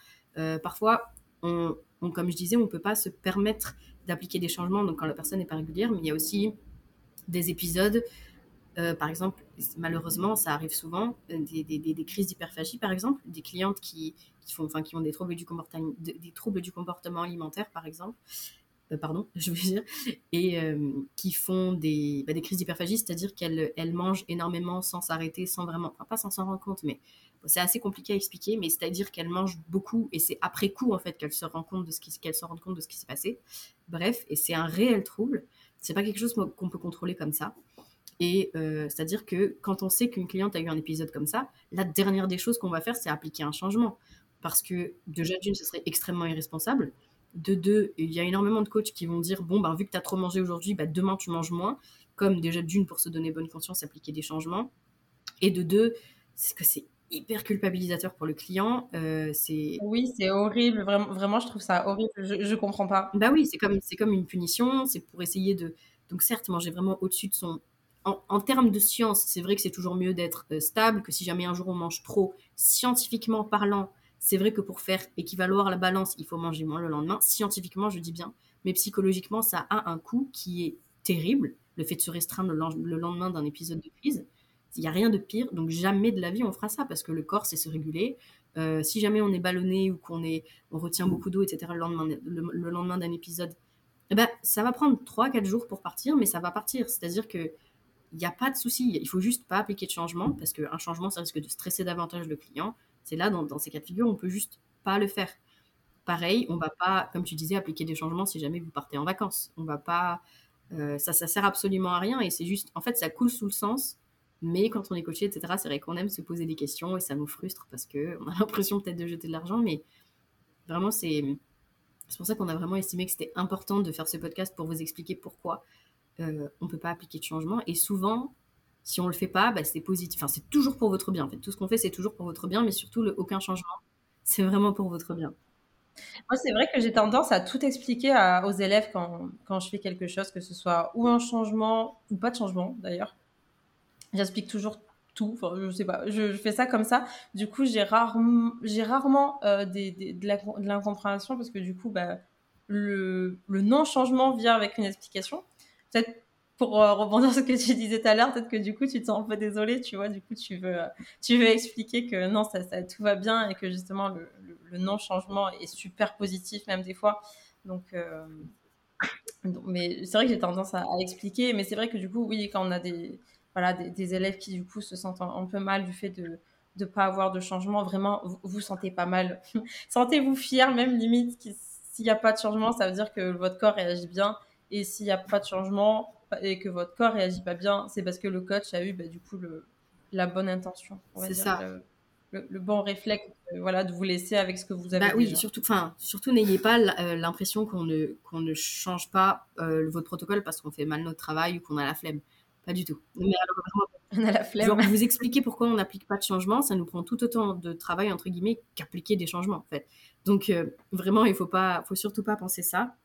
parfois, 0.62 1.14
on, 1.42 1.78
comme 2.14 2.30
je 2.30 2.36
disais, 2.36 2.56
on 2.56 2.68
peut 2.68 2.80
pas 2.80 2.96
se 2.96 3.10
permettre 3.10 3.76
d'appliquer 4.08 4.40
des 4.40 4.48
changements, 4.48 4.84
donc 4.84 5.00
quand 5.00 5.06
la 5.06 5.14
personne 5.14 5.40
n'est 5.40 5.46
pas 5.46 5.56
régulière, 5.56 5.92
mais 5.92 5.98
il 6.00 6.06
y 6.06 6.12
a 6.12 6.14
aussi 6.14 6.54
des 7.28 7.50
épisodes, 7.50 8.04
euh, 8.78 8.94
par 8.94 9.10
exemple, 9.10 9.44
malheureusement, 9.78 10.36
ça 10.36 10.54
arrive 10.54 10.74
souvent, 10.74 11.18
euh, 11.32 11.40
des, 11.40 11.64
des, 11.64 11.80
des, 11.80 12.06
crises 12.06 12.28
d'hyperphagie, 12.28 12.78
par 12.78 12.92
exemple, 12.92 13.22
des 13.26 13.42
clientes 13.42 13.80
qui, 13.80 14.14
qui, 14.46 14.54
font, 14.54 14.66
enfin, 14.66 14.82
qui 14.82 14.96
ont 14.96 15.02
des 15.02 15.12
troubles, 15.12 15.36
du 15.36 15.46
des 16.00 16.32
troubles 16.32 16.62
du 16.62 16.72
comportement 16.72 17.22
alimentaire, 17.22 17.70
par 17.72 17.86
exemple, 17.86 18.18
euh, 18.92 18.98
pardon, 18.98 19.28
je 19.36 19.52
veux 19.52 19.58
dire, 19.58 19.84
et 20.32 20.60
qui 21.16 21.32
font 21.32 21.74
des, 21.74 22.24
bah, 22.28 22.34
des 22.34 22.42
crises 22.42 22.58
d'hyperphagie, 22.58 22.98
c'est-à-dire 22.98 23.34
qu'elles 23.34 23.74
elles 23.76 23.94
mangent 23.94 24.26
énormément 24.28 24.82
sans 24.82 25.02
s'arrêter, 25.02 25.46
sans 25.46 25.66
vraiment, 25.66 25.94
enfin 25.94 26.06
pas 26.06 26.18
sans 26.18 26.30
s'en 26.30 26.46
rendre 26.46 26.60
compte, 26.60 26.84
mais 26.84 27.00
c'est 27.46 27.60
assez 27.60 27.80
compliqué 27.80 28.14
à 28.14 28.16
expliquer, 28.16 28.58
mais 28.58 28.70
c'est-à-dire 28.70 29.12
qu'elle 29.12 29.30
mange 29.30 29.60
beaucoup 29.70 30.10
et 30.12 30.20
c'est 30.20 30.38
après 30.42 30.70
coup 30.70 30.94
en 30.94 31.00
fait 31.00 31.18
qu'elle 31.18 31.32
se 31.32 31.46
rend 31.46 31.64
compte 31.64 31.86
de 31.86 31.92
ce 31.92 32.00
qui 32.00 32.12
se 32.12 32.46
rend 32.46 32.58
compte 32.58 32.76
de 32.76 32.82
ce 32.82 32.88
qui 32.88 32.98
s'est 32.98 33.06
passé. 33.06 33.40
Bref, 33.88 34.26
et 34.30 34.36
c'est 34.36 34.54
un 34.54 34.66
réel 34.66 35.04
trouble. 35.04 35.46
C'est 35.80 35.94
pas 35.94 36.04
quelque 36.04 36.20
chose 36.20 36.34
qu'on 36.34 36.70
peut 36.70 36.80
contrôler 36.80 37.16
comme 37.16 37.34
ça. 37.34 37.56
Et 38.20 38.52
euh, 38.56 38.88
c'est-à-dire 38.90 39.26
que 39.26 39.58
quand 39.62 39.84
on 39.84 39.90
sait 39.90 40.10
qu'une 40.10 40.28
cliente 40.28 40.56
a 40.56 40.60
eu 40.60 40.68
un 40.68 40.78
épisode 40.78 41.12
comme 41.12 41.28
ça, 41.28 41.50
la 41.72 41.84
dernière 41.84 42.28
des 42.28 42.38
choses 42.38 42.58
qu'on 42.58 42.70
va 42.70 42.82
faire, 42.82 42.96
c'est 42.96 43.10
appliquer 43.10 43.44
un 43.44 43.52
changement. 43.52 43.98
Parce 44.42 44.62
que 44.62 44.94
déjà 45.08 45.36
d'une, 45.42 45.56
ce 45.56 45.66
serait 45.66 45.84
extrêmement 45.86 46.26
irresponsable. 46.26 46.94
De 47.36 47.54
deux, 47.54 47.94
il 47.98 48.14
y 48.14 48.20
a 48.20 48.24
énormément 48.24 48.62
de 48.62 48.70
coachs 48.70 48.92
qui 48.94 49.06
vont 49.06 49.20
dire 49.20 49.44
bon, 49.44 49.60
ben, 49.60 49.76
vu 49.76 49.86
que 49.86 49.92
tu 49.92 49.98
as 49.98 50.02
trop 50.02 50.18
mangé 50.18 50.42
aujourd'hui, 50.42 50.74
bah, 50.74 50.86
demain 50.86 51.18
tu 51.18 51.30
manges 51.30 51.52
moins. 51.52 51.78
Comme 52.16 52.40
déjà 52.40 52.62
d'une, 52.62 52.86
pour 52.86 53.00
se 53.00 53.10
donner 53.10 53.32
bonne 53.32 53.50
conscience, 53.50 53.84
appliquer 53.84 54.14
des 54.14 54.22
changements. 54.22 54.72
Et 55.42 55.52
de 55.52 55.64
deux, 55.64 55.94
c'est 56.36 56.56
que 56.56 56.64
c'est 56.64 56.86
hyper 57.12 57.44
culpabilisateur 57.44 58.14
pour 58.14 58.26
le 58.26 58.34
client. 58.34 58.90
Euh, 58.96 59.32
c'est 59.34 59.78
oui, 59.82 60.12
c'est 60.18 60.30
horrible. 60.30 60.84
Vraiment, 60.84 61.08
vraiment, 61.08 61.40
je 61.40 61.48
trouve 61.48 61.62
ça 61.62 61.88
horrible. 61.88 62.10
Je, 62.18 62.44
je 62.44 62.56
comprends 62.56 62.88
pas. 62.88 63.12
Bah 63.14 63.32
oui, 63.32 63.46
c'est 63.46 63.58
comme 63.58 63.80
c'est 63.82 63.96
comme 63.96 64.14
une 64.14 64.26
punition. 64.26 64.86
C'est 64.86 65.02
pour 65.02 65.22
essayer 65.22 65.56
de 65.56 65.76
donc 66.10 66.22
certes 66.22 66.50
manger 66.50 66.72
vraiment 66.72 66.98
au-dessus 67.02 67.28
de 67.28 67.34
son. 67.34 67.60
En, 68.06 68.40
termes 68.40 68.70
de 68.70 68.78
science, 68.78 69.24
c'est 69.26 69.42
vrai 69.42 69.56
que 69.56 69.64
c'est 69.64 69.72
toujours 69.72 69.96
mieux 69.96 70.14
d'être 70.14 70.46
euh, 70.52 70.60
stable 70.60 71.02
que 71.02 71.12
si 71.12 71.24
jamais 71.24 71.46
un 71.46 71.56
jour 71.56 71.70
on 71.70 71.74
mange 71.74 72.04
trop. 72.04 72.36
Scientifiquement 72.56 73.44
parlant, 73.44 73.92
c'est 74.26 74.38
vrai 74.38 74.52
que 74.52 74.60
pour 74.60 74.82
faire 74.82 75.06
équivaloir 75.18 75.70
la 75.70 75.78
balance, 75.78 76.16
il 76.18 76.26
faut 76.26 76.38
manger 76.38 76.66
moins 76.66 76.82
le 76.82 76.88
lendemain. 76.88 77.20
Scientifiquement, 77.22 77.92
je 77.92 78.00
dis 78.00 78.12
bien, 78.12 78.34
mais 78.66 78.74
psychologiquement, 78.74 79.44
ça 79.44 79.68
a 79.70 79.92
un 79.92 80.00
coût 80.00 80.32
qui 80.34 80.66
est 80.66 80.78
terrible. 81.04 81.54
Le 81.78 81.84
fait 81.84 81.94
de 81.94 82.02
se 82.02 82.10
restreindre 82.10 82.52
le 82.52 82.98
lendemain 82.98 83.30
d'un 83.30 83.46
épisode 83.46 83.82
de 83.82 83.90
crise. 84.00 84.26
Il 84.78 84.82
n'y 84.82 84.88
a 84.88 84.92
rien 84.92 85.12
de 85.12 85.20
pire, 85.20 85.54
donc 85.54 85.70
jamais 85.70 86.12
de 86.12 86.20
la 86.20 86.32
vie 86.32 86.44
on 86.44 86.52
fera 86.52 86.70
ça 86.70 86.86
parce 86.86 87.04
que 87.04 87.12
le 87.12 87.22
corps 87.22 87.46
c'est 87.46 87.56
se 87.56 87.70
réguler. 87.70 88.18
Euh, 88.58 88.82
si 88.82 89.00
jamais 89.00 89.22
on 89.22 89.32
est 89.32 89.40
ballonné 89.40 89.92
ou 89.92 89.98
qu'on 89.98 90.24
est, 90.24 90.44
on 90.72 90.80
retient 90.80 91.08
beaucoup 91.08 91.30
d'eau, 91.30 91.44
etc. 91.44 91.68
le 91.74 91.78
lendemain, 91.78 92.18
le, 92.26 92.70
lendemain 92.72 92.98
d'un 92.98 93.12
épisode, 93.12 93.54
eh 94.10 94.16
ben, 94.16 94.28
ça 94.42 94.64
va 94.64 94.72
prendre 94.72 95.00
3-4 95.04 95.46
jours 95.46 95.68
pour 95.68 95.84
partir, 95.84 96.16
mais 96.18 96.26
ça 96.26 96.40
va 96.40 96.50
partir. 96.50 96.90
C'est-à-dire 96.90 97.28
que 97.28 97.52
il 98.12 98.18
n'y 98.18 98.26
a 98.26 98.32
pas 98.32 98.50
de 98.50 98.56
souci. 98.56 98.98
Il 99.00 99.08
faut 99.08 99.20
juste 99.20 99.46
pas 99.48 99.58
appliquer 99.60 99.86
de 99.86 99.92
changement 99.92 100.32
parce 100.32 100.52
qu'un 100.52 100.80
changement, 100.80 101.12
ça 101.12 101.20
risque 101.20 101.38
de 101.38 101.48
stresser 101.48 101.84
davantage 101.84 102.28
le 102.28 102.36
client. 102.36 102.76
C'est 103.06 103.16
là, 103.16 103.30
dans, 103.30 103.58
ces 103.58 103.72
cas 103.72 103.80
de 103.80 103.86
figure, 103.86 104.08
on 104.08 104.16
peut 104.16 104.28
juste 104.28 104.60
pas 104.84 105.00
le 105.00 105.08
faire. 105.08 105.30
Pareil, 106.04 106.46
on 106.50 106.58
va 106.58 106.70
pas, 106.70 107.10
comme 107.14 107.24
tu 107.24 107.36
disais, 107.36 107.56
appliquer 107.56 107.86
des 107.86 107.96
changements 107.96 108.26
si 108.26 108.40
jamais 108.40 108.60
vous 108.60 108.72
partez 108.72 108.98
en 108.98 109.06
vacances. 109.06 109.54
On 109.56 109.64
va 109.64 109.78
pas, 109.78 110.22
euh, 110.74 110.98
ça, 110.98 111.14
ça 111.14 111.28
sert 111.28 111.46
absolument 111.46 111.94
à 111.94 112.00
rien 112.00 112.20
et 112.20 112.30
c'est 112.30 112.46
juste, 112.46 112.72
en 112.76 112.82
fait, 112.82 112.98
ça 112.98 113.10
coule 113.10 113.30
sous 113.30 113.46
le 113.46 113.52
sens 113.52 113.98
mais 114.42 114.70
quand 114.70 114.92
on 114.92 114.96
est 114.96 115.04
coaché, 115.04 115.26
etc., 115.26 115.56
c'est 115.58 115.68
vrai 115.68 115.80
qu'on 115.80 115.96
aime 115.96 116.10
se 116.10 116.22
poser 116.22 116.46
des 116.46 116.56
questions 116.56 116.98
et 116.98 117.00
ça 117.00 117.16
nous 117.16 117.28
frustre 117.28 117.68
parce 117.72 117.86
qu'on 117.86 118.28
a 118.28 118.34
l'impression 118.40 118.80
peut-être 118.80 118.98
de 118.98 119.08
jeter 119.08 119.28
de 119.28 119.32
l'argent, 119.32 119.58
mais 119.58 119.84
vraiment, 120.68 120.92
c'est 120.92 121.24
pour 122.18 122.26
ça 122.26 122.36
qu'on 122.36 122.48
a 122.48 122.56
vraiment 122.56 122.76
estimé 122.76 123.06
que 123.06 123.12
c'était 123.12 123.32
important 123.36 123.80
de 123.80 123.92
faire 123.92 124.08
ce 124.08 124.18
podcast 124.18 124.56
pour 124.56 124.68
vous 124.68 124.82
expliquer 124.82 125.16
pourquoi 125.16 125.64
euh, 126.20 126.48
on 126.62 126.66
ne 126.66 126.70
peut 126.70 126.78
pas 126.78 126.92
appliquer 126.92 127.20
de 127.20 127.24
changement. 127.24 127.62
Et 127.66 127.76
souvent, 127.76 128.34
si 128.86 129.02
on 129.02 129.08
le 129.08 129.14
fait 129.14 129.28
pas, 129.28 129.52
bah, 129.52 129.64
c'est 129.64 129.82
positif. 129.82 130.22
Enfin, 130.22 130.32
c'est 130.32 130.48
toujours 130.50 130.78
pour 130.78 130.90
votre 130.90 131.12
bien. 131.12 131.26
En 131.26 131.30
fait, 131.30 131.38
tout 131.38 131.52
ce 131.52 131.58
qu'on 131.58 131.68
fait, 131.68 131.78
c'est 131.78 131.90
toujours 131.90 132.16
pour 132.16 132.26
votre 132.28 132.48
bien, 132.48 132.64
mais 132.64 132.72
surtout, 132.72 133.04
aucun 133.18 133.40
changement, 133.40 133.68
c'est 134.24 134.44
vraiment 134.44 134.74
pour 134.74 134.90
votre 134.90 135.16
bien. 135.16 135.34
Moi, 136.30 136.38
c'est 136.38 136.52
vrai 136.52 136.68
que 136.74 136.80
j'ai 136.80 136.94
tendance 136.94 137.32
à 137.32 137.40
tout 137.40 137.66
expliquer 137.66 138.14
aux 138.44 138.52
élèves 138.52 138.90
quand, 138.94 139.30
quand, 139.46 139.60
je 139.60 139.70
fais 139.70 139.80
quelque 139.80 140.08
chose, 140.08 140.30
que 140.30 140.40
ce 140.40 140.54
soit 140.54 140.92
ou 140.94 141.08
un 141.08 141.18
changement, 141.18 142.00
ou 142.12 142.18
pas 142.18 142.30
de 142.30 142.36
changement 142.36 142.76
d'ailleurs. 142.80 143.16
J'explique 144.14 144.48
toujours 144.48 144.80
tout. 145.16 145.32
Enfin, 145.34 145.56
je 145.60 145.72
sais 145.72 145.86
pas, 145.86 146.04
je, 146.08 146.34
fais 146.34 146.52
ça 146.52 146.68
comme 146.68 146.84
ça. 146.84 147.06
Du 147.34 147.48
coup, 147.48 147.66
j'ai 147.66 147.82
rarement, 147.82 149.40
euh, 149.44 149.66
des, 149.66 150.14
de 150.14 150.28
l'incompréhension 150.28 151.38
parce 151.38 151.50
que 151.50 151.60
du 151.60 151.76
coup, 151.76 151.90
bah, 151.90 152.20
le, 152.68 153.40
le 153.48 153.62
non-changement 153.62 154.36
vient 154.36 154.54
avec 154.54 154.78
une 154.78 154.86
explication. 154.86 155.44
Peut-être 155.92 156.25
pour 156.58 156.82
euh, 156.82 156.94
rebondir 156.94 157.34
sur 157.34 157.42
ce 157.42 157.48
que 157.48 157.58
tu 157.58 157.76
disais 157.76 158.02
tout 158.02 158.08
à 158.08 158.16
l'heure, 158.16 158.34
peut-être 158.34 158.50
que 158.50 158.58
du 158.58 158.74
coup, 158.76 158.86
tu 158.86 159.02
te 159.02 159.06
sens 159.06 159.20
un 159.20 159.24
peu 159.24 159.38
désolé, 159.38 159.82
tu 159.82 159.96
vois. 159.96 160.10
Du 160.10 160.22
coup, 160.22 160.36
tu 160.36 160.58
veux, 160.58 160.78
tu 161.22 161.38
veux 161.38 161.48
expliquer 161.48 162.08
que 162.08 162.28
non, 162.28 162.44
ça, 162.44 162.62
tout 162.84 163.04
va 163.04 163.16
bien 163.16 163.50
et 163.50 163.56
que 163.56 163.70
justement, 163.70 164.10
le, 164.10 164.30
non-changement 164.78 165.50
est 165.52 165.68
super 165.68 166.18
positif, 166.18 166.66
même 166.68 166.82
des 166.82 166.94
fois. 166.94 167.22
Donc, 167.66 167.94
euh, 167.94 168.26
mais 169.64 170.06
c'est 170.06 170.18
vrai 170.18 170.26
que 170.26 170.34
j'ai 170.34 170.40
tendance 170.40 170.74
à, 170.74 170.80
à, 170.80 171.00
expliquer, 171.00 171.54
mais 171.54 171.64
c'est 171.64 171.76
vrai 171.76 171.88
que 171.88 171.98
du 171.98 172.10
coup, 172.10 172.26
oui, 172.26 172.50
quand 172.52 172.66
on 172.66 172.72
a 172.72 172.80
des 172.80 173.20
voilà, 173.56 173.72
des, 173.74 174.14
élèves 174.14 174.38
qui 174.38 174.52
du 174.52 174.66
coup 174.66 174.82
se 174.82 174.98
sentent 174.98 175.22
un, 175.22 175.46
peu 175.46 175.60
mal 175.60 175.86
du 175.86 175.94
fait 175.94 176.10
de 176.10 176.40
ne 176.78 176.86
pas 176.86 177.06
avoir 177.06 177.32
de 177.32 177.40
changement. 177.40 177.84
Vraiment, 177.84 178.22
vous 178.26 178.38
vous 178.44 178.60
sentez 178.60 178.92
pas 178.92 179.06
mal. 179.06 179.42
Sentez-vous 179.90 180.36
fier, 180.36 180.74
même 180.76 180.98
limite, 180.98 181.42
s'il 181.92 182.04
n'y 182.04 182.12
a 182.12 182.16
pas 182.16 182.34
de 182.34 182.38
changement, 182.38 182.74
ça 182.74 182.88
veut 182.88 182.94
dire 182.94 183.14
que 183.14 183.32
votre 183.32 183.58
corps 183.58 183.76
réagit 183.76 184.08
bien. 184.08 184.38
Et 184.72 184.84
s'il 184.84 185.06
n'y 185.06 185.12
a 185.14 185.18
pas 185.18 185.40
de 185.40 185.46
changement 185.46 186.14
et 186.42 186.60
que 186.60 186.70
votre 186.70 186.96
corps 186.96 187.14
réagit 187.14 187.42
pas 187.42 187.54
bien, 187.54 187.88
c'est 187.90 188.04
parce 188.04 188.20
que 188.20 188.28
le 188.28 188.42
coach 188.42 188.74
a 188.74 188.84
eu 188.84 188.94
bah, 188.94 189.08
du 189.08 189.20
coup 189.20 189.38
le, 189.38 189.66
la 190.12 190.28
bonne 190.28 190.50
intention. 190.50 191.00
C'est 191.16 191.34
ça. 191.34 191.62
Le, 192.32 192.46
le, 192.50 192.60
bon 192.60 192.82
réflexe, 192.82 193.24
voilà, 193.60 193.84
de 193.84 193.94
vous 193.94 194.04
laisser 194.04 194.36
avec 194.36 194.58
ce 194.58 194.66
que 194.66 194.74
vous 194.74 194.94
avez. 194.94 195.08
Bah 195.08 195.14
oui, 195.16 195.36
surtout, 195.36 195.62
enfin, 195.62 195.94
surtout 195.98 196.34
n'ayez 196.34 196.58
pas 196.58 196.78
l'impression 197.16 197.66
qu'on 197.66 197.84
ne 197.84 198.18
qu'on 198.24 198.42
ne 198.42 198.54
change 198.54 199.10
pas 199.12 199.48
votre 199.58 200.08
protocole 200.08 200.44
parce 200.44 200.62
qu'on 200.62 200.72
fait 200.72 200.86
mal 200.86 201.04
notre 201.04 201.18
travail 201.18 201.58
ou 201.58 201.62
qu'on 201.62 201.78
a 201.78 201.86
la 201.86 201.96
flemme. 201.96 202.20
Pas 202.66 202.74
du 202.74 202.84
tout. 202.84 203.00
Mais 203.16 203.28
on 204.18 204.26
a 204.26 204.32
la 204.32 204.44
flemme. 204.44 204.68
Genre, 204.68 204.82
vous 204.82 205.04
expliquer 205.04 205.42
pourquoi 205.42 205.68
on 205.68 205.76
n'applique 205.76 206.08
pas 206.08 206.18
de 206.18 206.24
changement, 206.24 206.62
ça 206.62 206.76
nous 206.76 206.86
prend 206.86 207.04
tout 207.04 207.24
autant 207.24 207.54
de 207.54 207.74
travail, 207.74 208.12
entre 208.12 208.30
guillemets, 208.30 208.60
qu'appliquer 208.76 209.16
des 209.16 209.28
changements, 209.28 209.58
en 209.58 209.66
fait. 209.70 209.88
Donc, 210.26 210.50
euh, 210.50 210.66
vraiment, 210.92 211.26
il 211.26 211.36
faut 211.36 211.46
pas, 211.46 211.84
faut 211.88 211.96
surtout 211.96 212.24
pas 212.24 212.36
penser 212.36 212.64
ça. 212.64 212.96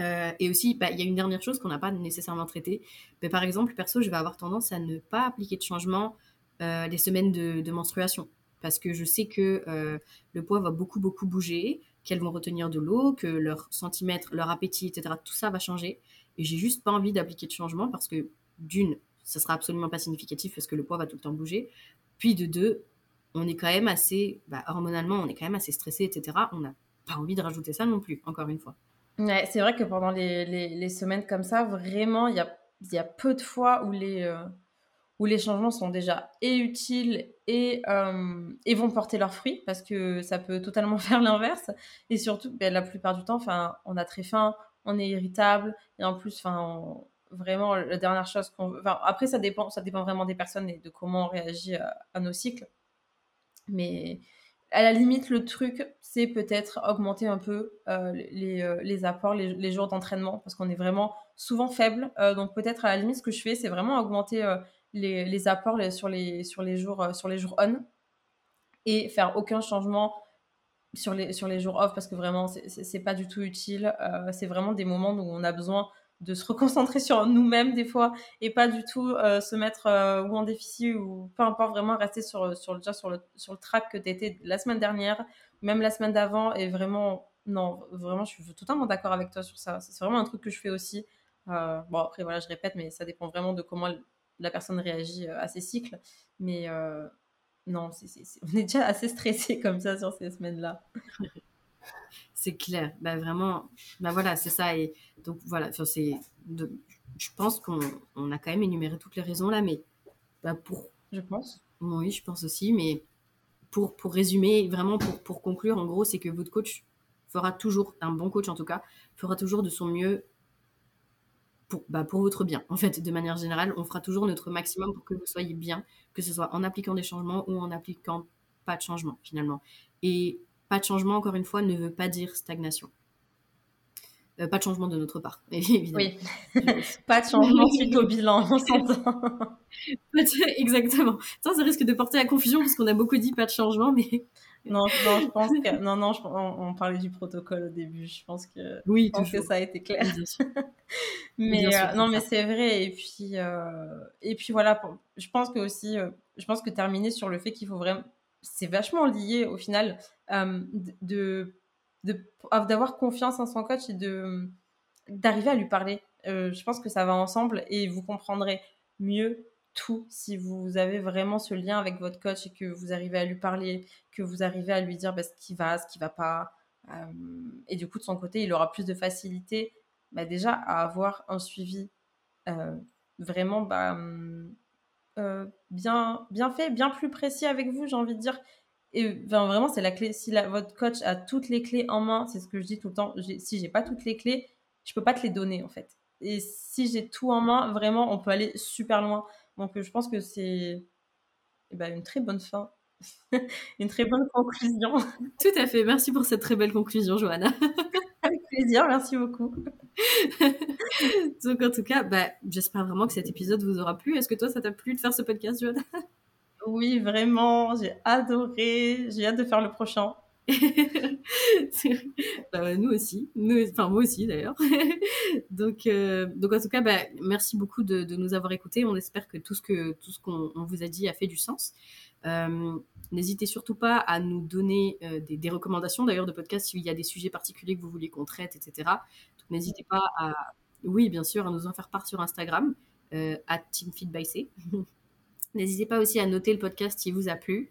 Euh, 0.00 0.32
et 0.40 0.48
aussi, 0.48 0.74
bah, 0.74 0.90
il 0.90 0.98
y 0.98 1.02
a 1.02 1.04
une 1.04 1.14
dernière 1.14 1.42
chose 1.42 1.58
qu'on 1.58 1.68
n'a 1.68 1.78
pas 1.78 1.90
nécessairement 1.90 2.46
traitée. 2.46 2.82
Mais 3.22 3.28
par 3.28 3.42
exemple, 3.42 3.74
perso, 3.74 4.00
je 4.00 4.10
vais 4.10 4.16
avoir 4.16 4.36
tendance 4.36 4.72
à 4.72 4.78
ne 4.78 4.98
pas 4.98 5.26
appliquer 5.26 5.56
de 5.56 5.62
changement 5.62 6.16
euh, 6.60 6.86
les 6.86 6.98
semaines 6.98 7.32
de, 7.32 7.70
menstruation. 7.70 8.28
Parce 8.60 8.78
que 8.78 8.92
je 8.92 9.04
sais 9.04 9.26
que 9.26 9.64
le 10.32 10.44
poids 10.44 10.60
va 10.60 10.70
beaucoup, 10.70 11.00
beaucoup 11.00 11.26
bouger, 11.26 11.80
qu'elles 12.04 12.20
vont 12.20 12.30
retenir 12.30 12.70
de 12.70 12.78
l'eau, 12.78 13.12
que 13.12 13.26
leur 13.26 13.66
centimètre, 13.70 14.34
leur 14.34 14.50
appétit, 14.50 14.86
etc., 14.86 15.16
tout 15.24 15.34
ça 15.34 15.50
va 15.50 15.58
changer. 15.58 16.00
Et 16.38 16.44
j'ai 16.44 16.56
juste 16.56 16.82
pas 16.82 16.92
envie 16.92 17.12
d'appliquer 17.12 17.46
de 17.46 17.52
changement 17.52 17.88
parce 17.88 18.08
que 18.08 18.28
d'une, 18.58 18.96
ça 19.24 19.40
sera 19.40 19.54
absolument 19.54 19.88
pas 19.88 19.98
significatif 19.98 20.54
parce 20.54 20.66
que 20.66 20.76
le 20.76 20.84
poids 20.84 20.96
va 20.96 21.06
tout 21.06 21.16
le 21.16 21.20
temps 21.20 21.32
bouger. 21.32 21.70
Puis 22.18 22.34
de 22.34 22.46
deux, 22.46 22.84
on 23.34 23.46
est 23.46 23.56
quand 23.56 23.68
même 23.68 23.88
assez, 23.88 24.40
bah, 24.48 24.64
hormonalement, 24.68 25.16
on 25.16 25.28
est 25.28 25.34
quand 25.34 25.46
même 25.46 25.54
assez 25.54 25.72
stressé, 25.72 26.04
etc. 26.04 26.36
On 26.52 26.60
n'a 26.60 26.74
pas 27.06 27.14
envie 27.14 27.34
de 27.34 27.42
rajouter 27.42 27.72
ça 27.72 27.86
non 27.86 28.00
plus, 28.00 28.22
encore 28.26 28.48
une 28.48 28.58
fois. 28.58 28.76
C'est 29.18 29.60
vrai 29.60 29.76
que 29.76 29.84
pendant 29.84 30.10
les, 30.10 30.44
les, 30.44 30.88
semaines 30.88 31.26
comme 31.26 31.42
ça, 31.42 31.64
vraiment, 31.64 32.28
il 32.28 32.36
y 32.36 32.40
a, 32.40 32.56
y 32.92 32.98
a 32.98 33.04
peu 33.04 33.34
de 33.34 33.42
fois 33.42 33.84
où 33.84 33.92
les, 33.92 34.22
euh, 34.22 34.42
où 35.18 35.26
les 35.26 35.38
changements 35.38 35.70
sont 35.70 35.90
déjà 35.90 36.30
et 36.40 36.56
utiles 36.56 37.30
et, 37.46 37.82
euh, 37.88 38.52
et 38.64 38.74
vont 38.74 38.90
porter 38.90 39.18
leurs 39.18 39.34
fruits 39.34 39.62
parce 39.66 39.82
que 39.82 40.22
ça 40.22 40.38
peut 40.38 40.60
totalement 40.62 40.98
faire 40.98 41.20
l'inverse. 41.20 41.70
Et 42.10 42.16
surtout, 42.16 42.50
ben, 42.50 42.72
la 42.72 42.82
plupart 42.82 43.16
du 43.16 43.24
temps, 43.24 43.38
on 43.84 43.96
a 43.96 44.04
très 44.04 44.22
faim, 44.22 44.54
on 44.84 44.98
est 44.98 45.08
irritable 45.08 45.76
et 45.98 46.04
en 46.04 46.14
plus, 46.14 46.42
on, 46.44 47.06
vraiment 47.32 47.74
la 47.74 47.96
dernière 47.96 48.26
chose 48.26 48.50
qu'on 48.50 48.78
enfin, 48.78 48.98
après 49.02 49.26
ça 49.26 49.38
dépend 49.38 49.70
ça 49.70 49.80
dépend 49.80 50.02
vraiment 50.02 50.24
des 50.24 50.34
personnes 50.34 50.68
et 50.68 50.78
de 50.78 50.90
comment 50.90 51.26
on 51.26 51.28
réagit 51.28 51.74
à, 51.76 52.20
nos 52.20 52.32
cycles 52.32 52.68
mais 53.68 54.20
à 54.72 54.82
la 54.82 54.92
limite 54.92 55.28
le 55.28 55.44
truc 55.44 55.86
c'est 56.00 56.26
peut-être 56.26 56.80
augmenter 56.86 57.26
un 57.26 57.38
peu 57.38 57.72
euh, 57.88 58.12
les, 58.12 58.62
euh, 58.62 58.80
les, 58.82 59.04
apports 59.04 59.34
les, 59.34 59.72
jours 59.72 59.88
d'entraînement 59.88 60.38
parce 60.38 60.54
qu'on 60.54 60.68
est 60.68 60.74
vraiment 60.74 61.14
souvent 61.36 61.68
faible. 61.68 62.10
Euh, 62.18 62.34
donc 62.34 62.54
peut-être 62.54 62.84
à 62.84 62.88
la 62.88 62.96
limite 63.00 63.16
ce 63.16 63.22
que 63.22 63.30
je 63.30 63.40
fais 63.40 63.54
c'est 63.54 63.68
vraiment 63.68 63.98
augmenter 63.98 64.44
les, 64.92 65.48
apports 65.48 65.80
sur 65.92 66.08
les 66.08 66.44
sur 66.44 66.62
les 66.62 66.76
jours 66.76 67.14
sur 67.14 67.28
les 67.28 67.38
jours 67.38 67.54
on 67.58 67.82
et 68.84 69.08
faire 69.08 69.36
aucun 69.36 69.60
changement 69.60 70.14
sur 70.94 71.14
les, 71.14 71.32
sur 71.32 71.48
les 71.48 71.60
jours 71.60 71.76
off 71.76 71.94
parce 71.94 72.08
que 72.08 72.14
vraiment 72.14 72.48
c'est 72.48 73.00
pas 73.00 73.14
du 73.14 73.28
tout 73.28 73.42
utile. 73.42 73.94
C'est 74.32 74.46
vraiment 74.46 74.72
des 74.72 74.84
moments 74.84 75.12
où 75.12 75.22
on 75.22 75.44
a 75.44 75.52
besoin 75.52 75.88
de 76.22 76.34
se 76.34 76.44
reconcentrer 76.44 77.00
sur 77.00 77.26
nous-mêmes 77.26 77.74
des 77.74 77.84
fois 77.84 78.12
et 78.40 78.50
pas 78.50 78.68
du 78.68 78.84
tout 78.84 79.10
euh, 79.10 79.40
se 79.40 79.56
mettre 79.56 79.86
euh, 79.86 80.22
ou 80.22 80.36
en 80.36 80.44
déficit 80.44 80.94
ou 80.94 81.30
peu 81.36 81.42
importe 81.42 81.70
vraiment 81.70 81.96
rester 81.96 82.22
sur 82.22 82.56
sur 82.56 82.76
déjà 82.76 82.92
sur 82.92 83.10
le 83.10 83.20
sur 83.36 83.52
le 83.52 83.58
track 83.58 83.90
que 83.90 83.98
tu 83.98 84.08
étais 84.08 84.38
la 84.44 84.56
semaine 84.56 84.78
dernière 84.78 85.24
même 85.62 85.80
la 85.80 85.90
semaine 85.90 86.12
d'avant 86.12 86.54
et 86.54 86.68
vraiment 86.68 87.28
non 87.46 87.80
vraiment 87.90 88.24
je 88.24 88.34
suis 88.34 88.54
totalement 88.54 88.86
d'accord 88.86 89.12
avec 89.12 89.30
toi 89.30 89.42
sur 89.42 89.58
ça. 89.58 89.80
C'est 89.80 89.98
vraiment 90.04 90.20
un 90.20 90.24
truc 90.24 90.40
que 90.40 90.50
je 90.50 90.60
fais 90.60 90.70
aussi. 90.70 91.04
Euh, 91.48 91.80
bon 91.90 91.98
après 91.98 92.22
voilà 92.22 92.38
je 92.38 92.46
répète 92.46 92.76
mais 92.76 92.90
ça 92.90 93.04
dépend 93.04 93.28
vraiment 93.28 93.52
de 93.52 93.62
comment 93.62 93.92
la 94.38 94.50
personne 94.50 94.78
réagit 94.78 95.26
à 95.28 95.48
ses 95.48 95.60
cycles. 95.60 95.98
Mais 96.38 96.68
non 97.66 97.90
on 98.42 98.56
est 98.56 98.62
déjà 98.62 98.86
assez 98.86 99.08
stressé 99.08 99.58
comme 99.60 99.80
ça 99.80 99.98
sur 99.98 100.12
ces 100.12 100.30
semaines 100.30 100.60
là 100.60 100.84
c'est 102.42 102.56
clair. 102.56 102.92
Bah, 103.00 103.16
vraiment, 103.16 103.70
bah, 104.00 104.10
voilà, 104.10 104.34
c'est 104.34 104.50
ça. 104.50 104.76
Et 104.76 104.94
donc, 105.24 105.38
voilà, 105.46 105.70
c'est, 105.72 106.18
je 107.18 107.28
pense 107.36 107.60
qu'on 107.60 107.78
on 108.16 108.32
a 108.32 108.38
quand 108.38 108.50
même 108.50 108.64
énuméré 108.64 108.98
toutes 108.98 109.14
les 109.14 109.22
raisons 109.22 109.48
là, 109.48 109.62
mais 109.62 109.82
bah, 110.42 110.54
pour. 110.54 110.90
Je 111.12 111.20
pense. 111.20 111.62
Oui, 111.80 112.10
je 112.10 112.22
pense 112.22 112.42
aussi, 112.44 112.72
mais 112.72 113.04
pour, 113.70 113.96
pour 113.96 114.12
résumer, 114.12 114.68
vraiment 114.68 114.98
pour, 114.98 115.22
pour 115.22 115.42
conclure, 115.42 115.78
en 115.78 115.86
gros, 115.86 116.04
c'est 116.04 116.18
que 116.18 116.28
votre 116.28 116.50
coach 116.50 116.84
fera 117.28 117.52
toujours, 117.52 117.94
un 118.00 118.10
bon 118.12 118.28
coach 118.28 118.48
en 118.48 118.54
tout 118.54 118.64
cas, 118.64 118.82
fera 119.16 119.36
toujours 119.36 119.62
de 119.62 119.68
son 119.68 119.86
mieux 119.86 120.24
pour, 121.68 121.84
bah, 121.88 122.04
pour 122.04 122.20
votre 122.22 122.44
bien. 122.44 122.64
En 122.68 122.76
fait, 122.76 123.00
de 123.00 123.10
manière 123.12 123.36
générale, 123.36 123.72
on 123.76 123.84
fera 123.84 124.00
toujours 124.00 124.26
notre 124.26 124.50
maximum 124.50 124.92
pour 124.92 125.04
que 125.04 125.14
vous 125.14 125.26
soyez 125.26 125.54
bien, 125.54 125.84
que 126.12 126.22
ce 126.22 126.32
soit 126.32 126.54
en 126.54 126.64
appliquant 126.64 126.94
des 126.94 127.02
changements 127.02 127.48
ou 127.48 127.56
en 127.58 127.70
appliquant 127.70 128.26
pas 128.64 128.76
de 128.76 128.82
changement 128.82 129.18
finalement. 129.22 129.60
Et 130.02 130.40
pas 130.72 130.78
de 130.78 130.84
changement, 130.84 131.16
encore 131.16 131.34
une 131.34 131.44
fois, 131.44 131.60
ne 131.60 131.76
veut 131.76 131.92
pas 131.92 132.08
dire 132.08 132.34
stagnation. 132.34 132.88
Euh, 134.40 134.48
pas 134.48 134.56
de 134.56 134.62
changement 134.62 134.88
de 134.88 134.96
notre 134.96 135.20
part, 135.20 135.44
évidemment. 135.52 135.98
Oui, 135.98 136.18
pas 137.06 137.20
de 137.20 137.28
changement 137.28 137.66
suite 137.66 137.94
au 137.94 138.06
bilan, 138.06 138.48
on 138.50 138.56
s'entend. 138.56 139.58
Exactement. 140.56 141.18
Ça, 141.42 141.52
ça 141.52 141.62
risque 141.62 141.82
de 141.82 141.92
porter 141.92 142.16
à 142.16 142.24
confusion 142.24 142.60
parce 142.60 142.74
qu'on 142.74 142.86
a 142.86 142.94
beaucoup 142.94 143.18
dit 143.18 143.32
pas 143.32 143.44
de 143.44 143.50
changement, 143.50 143.92
mais... 143.92 144.24
Non, 144.64 144.86
non, 145.04 145.20
je 145.20 145.26
pense 145.26 145.50
que... 145.50 145.76
Non, 145.78 145.96
non, 145.96 146.12
on, 146.24 146.72
parlait 146.72 146.96
du 146.96 147.10
protocole 147.10 147.64
au 147.64 147.68
début. 147.68 148.06
Je 148.06 148.24
pense 148.24 148.46
que, 148.46 148.80
oui, 148.86 149.12
que 149.12 149.42
ça 149.42 149.56
a 149.56 149.58
été 149.58 149.82
clair. 149.82 150.06
mais 151.36 151.66
euh, 151.66 151.94
non, 151.96 152.08
mais 152.08 152.20
c'est 152.20 152.44
vrai. 152.44 152.82
Et 152.84 152.90
puis, 152.92 153.32
euh, 153.36 153.98
et 154.22 154.36
puis 154.36 154.54
voilà, 154.54 154.80
je 155.18 155.28
pense 155.28 155.50
que 155.50 155.58
aussi, 155.58 155.98
je 156.38 156.44
pense 156.46 156.62
que 156.62 156.70
terminer 156.70 157.10
sur 157.10 157.28
le 157.28 157.38
fait 157.38 157.52
qu'il 157.52 157.68
faut 157.68 157.76
vraiment 157.76 158.04
c'est 158.42 158.66
vachement 158.66 159.06
lié 159.06 159.46
au 159.46 159.56
final 159.56 159.98
euh, 160.30 160.62
de 161.00 161.58
d'avoir 162.52 162.96
confiance 162.96 163.38
en 163.38 163.46
son 163.46 163.62
coach 163.62 163.88
et 163.88 163.94
de 163.94 164.50
d'arriver 165.08 165.50
à 165.50 165.54
lui 165.54 165.68
parler. 165.68 166.02
Euh, 166.26 166.52
je 166.52 166.62
pense 166.64 166.80
que 166.80 166.88
ça 166.88 167.04
va 167.04 167.14
ensemble 167.14 167.64
et 167.68 167.88
vous 167.88 168.02
comprendrez 168.02 168.60
mieux 168.98 169.46
tout 169.74 170.06
si 170.10 170.36
vous 170.36 170.76
avez 170.76 170.98
vraiment 170.98 171.38
ce 171.38 171.54
lien 171.54 171.78
avec 171.78 171.98
votre 171.98 172.20
coach 172.20 172.46
et 172.46 172.52
que 172.52 172.66
vous 172.66 172.92
arrivez 172.92 173.18
à 173.18 173.24
lui 173.24 173.36
parler, 173.36 173.88
que 174.10 174.22
vous 174.22 174.42
arrivez 174.42 174.72
à 174.72 174.80
lui 174.80 174.96
dire 174.96 175.14
bah, 175.14 175.22
ce 175.22 175.32
qui 175.38 175.54
va, 175.54 175.78
ce 175.78 175.86
qui 175.86 175.98
va 175.98 176.08
pas. 176.08 176.52
Euh, 176.90 177.12
et 177.68 177.76
du 177.76 177.88
coup, 177.88 177.98
de 177.98 178.04
son 178.04 178.16
côté, 178.16 178.42
il 178.42 178.52
aura 178.52 178.72
plus 178.72 178.84
de 178.84 178.94
facilité 178.94 179.72
bah, 180.10 180.24
déjà 180.26 180.52
à 180.52 180.82
avoir 180.82 181.24
un 181.28 181.38
suivi 181.38 181.90
vraiment 183.18 183.62
bah, 183.62 183.92
hum, 183.92 184.54
euh, 185.18 185.46
bien, 185.70 186.26
bien 186.30 186.50
fait, 186.50 186.70
bien 186.70 186.90
plus 186.90 187.10
précis 187.10 187.46
avec 187.46 187.68
vous, 187.72 187.86
j'ai 187.86 187.96
envie 187.96 188.14
de 188.14 188.20
dire. 188.20 188.40
Et 188.92 189.08
vraiment, 189.26 189.68
c'est 189.68 189.80
la 189.80 189.90
clé. 189.90 190.12
Si 190.12 190.30
la, 190.30 190.48
votre 190.48 190.74
coach 190.74 191.02
a 191.02 191.16
toutes 191.16 191.48
les 191.48 191.62
clés 191.62 191.86
en 191.88 192.00
main, 192.00 192.26
c'est 192.26 192.40
ce 192.40 192.48
que 192.48 192.60
je 192.60 192.66
dis 192.66 192.78
tout 192.78 192.88
le 192.88 192.94
temps. 192.94 193.14
Si 193.38 193.58
j'ai 193.58 193.68
pas 193.68 193.82
toutes 193.82 194.04
les 194.04 194.16
clés, 194.16 194.48
je 194.84 194.92
peux 194.94 195.04
pas 195.04 195.14
te 195.14 195.22
les 195.22 195.30
donner 195.30 195.62
en 195.62 195.68
fait. 195.68 195.96
Et 196.20 196.40
si 196.40 196.88
j'ai 196.88 197.08
tout 197.08 197.30
en 197.32 197.40
main, 197.40 197.72
vraiment, 197.72 198.12
on 198.12 198.18
peut 198.18 198.30
aller 198.30 198.52
super 198.56 199.02
loin. 199.02 199.24
Donc, 199.56 199.80
je 199.80 199.90
pense 199.90 200.08
que 200.08 200.20
c'est 200.20 200.84
eh 201.70 201.76
ben, 201.76 201.94
une 201.94 202.02
très 202.02 202.20
bonne 202.20 202.40
fin, 202.40 202.70
une 203.78 203.88
très 203.88 204.04
bonne 204.04 204.28
conclusion. 204.32 204.96
Tout 205.40 205.58
à 205.58 205.66
fait. 205.66 205.84
Merci 205.84 206.12
pour 206.12 206.24
cette 206.24 206.42
très 206.42 206.56
belle 206.56 206.72
conclusion, 206.72 207.16
Johanna. 207.18 207.52
Avec 208.22 208.40
plaisir. 208.50 208.86
Merci 208.88 209.16
beaucoup. 209.16 209.54
Donc 211.44 211.62
en 211.62 211.70
tout 211.70 211.82
cas, 211.82 212.02
bah, 212.02 212.30
j'espère 212.48 212.86
vraiment 212.86 213.06
que 213.06 213.12
cet 213.12 213.28
épisode 213.28 213.62
vous 213.62 213.78
aura 213.78 213.98
plu. 213.98 214.16
Est-ce 214.16 214.28
que 214.28 214.34
toi, 214.34 214.48
ça 214.48 214.60
t'a 214.60 214.72
plu 214.72 214.94
de 214.94 215.00
faire 215.00 215.12
ce 215.12 215.22
podcast, 215.22 215.60
Johanna? 215.60 215.82
Oui, 216.66 216.98
vraiment, 216.98 217.74
j'ai 217.74 217.94
adoré. 218.04 219.08
J'ai 219.10 219.26
hâte 219.26 219.36
de 219.36 219.44
faire 219.44 219.60
le 219.60 219.70
prochain. 219.70 220.14
bah, 222.52 222.76
nous 222.76 222.90
aussi, 222.90 223.30
nous, 223.36 223.62
enfin 223.70 223.88
moi 223.88 224.02
aussi 224.02 224.26
d'ailleurs. 224.26 224.56
donc, 225.50 225.86
euh, 225.86 226.26
donc 226.34 226.52
en 226.52 226.60
tout 226.60 226.68
cas, 226.68 226.80
bah, 226.80 226.98
merci 227.20 227.56
beaucoup 227.56 227.84
de, 227.84 228.02
de, 228.02 228.16
nous 228.16 228.34
avoir 228.34 228.50
écoutés. 228.52 228.84
On 228.84 228.96
espère 228.96 229.28
que 229.28 229.38
tout 229.38 229.54
ce 229.54 229.62
que 229.62 229.92
tout 229.92 230.10
ce 230.10 230.20
qu'on 230.20 230.50
vous 230.56 230.82
a 230.82 230.88
dit 230.88 231.08
a 231.08 231.12
fait 231.12 231.28
du 231.28 231.36
sens. 231.36 231.74
Euh, 232.26 232.78
N'hésitez 233.12 233.44
surtout 233.44 233.74
pas 233.74 233.98
à 233.98 234.20
nous 234.20 234.40
donner 234.40 234.96
euh, 235.02 235.20
des, 235.20 235.36
des, 235.36 235.50
recommandations 235.50 236.06
d'ailleurs 236.06 236.24
de 236.24 236.32
podcasts 236.32 236.68
s'il 236.68 236.80
y 236.80 236.88
a 236.88 236.94
des 236.94 237.02
sujets 237.02 237.28
particuliers 237.28 237.76
que 237.76 237.82
vous 237.82 237.90
voulez 237.90 238.08
qu'on 238.08 238.24
traite, 238.24 238.56
etc. 238.56 238.90
N'hésitez 239.52 239.84
pas 239.84 240.02
à, 240.18 240.32
oui, 240.82 241.10
bien 241.10 241.24
sûr, 241.24 241.46
à 241.46 241.50
nous 241.50 241.66
en 241.66 241.72
faire 241.72 241.88
part 241.88 242.06
sur 242.06 242.20
Instagram, 242.20 242.74
euh, 243.12 243.36
at 243.46 243.62
TeamFitByC. 243.70 244.48
N'hésitez 245.54 245.86
pas 245.86 246.00
aussi 246.00 246.18
à 246.18 246.26
noter 246.26 246.52
le 246.52 246.58
podcast 246.58 246.98
s'il 246.98 247.14
vous 247.14 247.28
a 247.28 247.36
plu. 247.36 247.70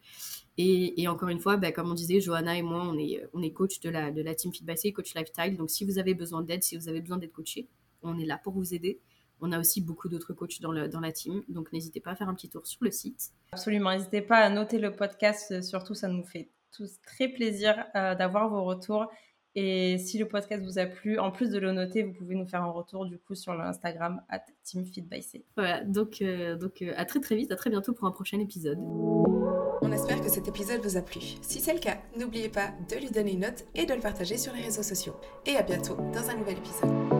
Et, 0.57 1.07
encore 1.07 1.29
une 1.29 1.39
fois, 1.39 1.57
bah, 1.57 1.71
comme 1.71 1.89
on 1.89 1.95
disait, 1.95 2.21
Johanna 2.21 2.55
et 2.55 2.61
moi, 2.61 2.83
on 2.87 2.95
est, 2.99 3.27
on 3.33 3.41
est 3.41 3.51
coach 3.51 3.79
de 3.79 3.89
la, 3.89 4.11
de 4.11 4.21
la 4.21 4.35
Team 4.35 4.53
FitByC, 4.53 4.93
coach 4.93 5.15
lifestyle. 5.15 5.57
Donc 5.57 5.71
si 5.71 5.83
vous 5.85 5.97
avez 5.97 6.13
besoin 6.13 6.43
d'aide, 6.43 6.61
si 6.61 6.77
vous 6.77 6.87
avez 6.87 7.01
besoin 7.01 7.17
d'être 7.17 7.31
coaché, 7.31 7.67
on 8.03 8.19
est 8.19 8.25
là 8.25 8.37
pour 8.37 8.53
vous 8.53 8.75
aider. 8.75 8.99
On 9.39 9.51
a 9.51 9.59
aussi 9.59 9.81
beaucoup 9.81 10.07
d'autres 10.07 10.33
coachs 10.33 10.61
dans, 10.61 10.71
le, 10.71 10.87
dans 10.87 10.99
la 10.99 11.11
team, 11.11 11.41
donc 11.47 11.73
n'hésitez 11.73 11.99
pas 11.99 12.11
à 12.11 12.15
faire 12.15 12.29
un 12.29 12.35
petit 12.35 12.47
tour 12.47 12.67
sur 12.67 12.83
le 12.83 12.91
site. 12.91 13.31
Absolument, 13.53 13.91
n'hésitez 13.91 14.21
pas 14.21 14.37
à 14.37 14.49
noter 14.51 14.77
le 14.77 14.95
podcast, 14.95 15.63
surtout 15.63 15.95
ça 15.95 16.07
nous 16.09 16.23
fait 16.23 16.51
tous 16.71 17.01
très 17.01 17.27
plaisir 17.27 17.85
euh, 17.95 18.13
d'avoir 18.13 18.49
vos 18.49 18.63
retours 18.63 19.07
Et 19.55 19.97
si 19.97 20.17
le 20.17 20.27
podcast 20.27 20.63
vous 20.63 20.79
a 20.79 20.85
plu, 20.85 21.19
en 21.19 21.31
plus 21.31 21.49
de 21.49 21.59
le 21.59 21.71
noter, 21.71 22.03
vous 22.03 22.13
pouvez 22.13 22.35
nous 22.35 22.47
faire 22.47 22.63
un 22.63 22.71
retour 22.71 23.05
du 23.05 23.17
coup 23.17 23.35
sur 23.35 23.53
l'Instagram 23.53 24.21
at 24.29 24.43
TeamFitByC. 24.63 25.43
Voilà, 25.57 25.83
donc, 25.83 26.21
euh, 26.21 26.55
donc 26.55 26.81
euh, 26.81 26.93
à 26.95 27.05
très 27.05 27.19
très 27.19 27.35
vite, 27.35 27.51
à 27.51 27.55
très 27.55 27.69
bientôt 27.69 27.93
pour 27.93 28.07
un 28.07 28.11
prochain 28.11 28.39
épisode. 28.39 28.79
On 29.81 29.91
espère 29.91 30.21
que 30.21 30.29
cet 30.29 30.47
épisode 30.47 30.81
vous 30.81 30.95
a 30.95 31.01
plu. 31.01 31.19
Si 31.41 31.59
c'est 31.59 31.73
le 31.73 31.79
cas, 31.79 31.97
n'oubliez 32.17 32.49
pas 32.49 32.71
de 32.89 32.95
lui 32.95 33.11
donner 33.11 33.33
une 33.33 33.41
note 33.41 33.65
et 33.75 33.85
de 33.85 33.93
le 33.93 33.99
partager 33.99 34.37
sur 34.37 34.53
les 34.53 34.61
réseaux 34.61 34.83
sociaux. 34.83 35.15
Et 35.45 35.57
à 35.57 35.63
bientôt 35.63 35.95
dans 36.13 36.29
un 36.29 36.37
nouvel 36.37 36.57
épisode. 36.57 37.10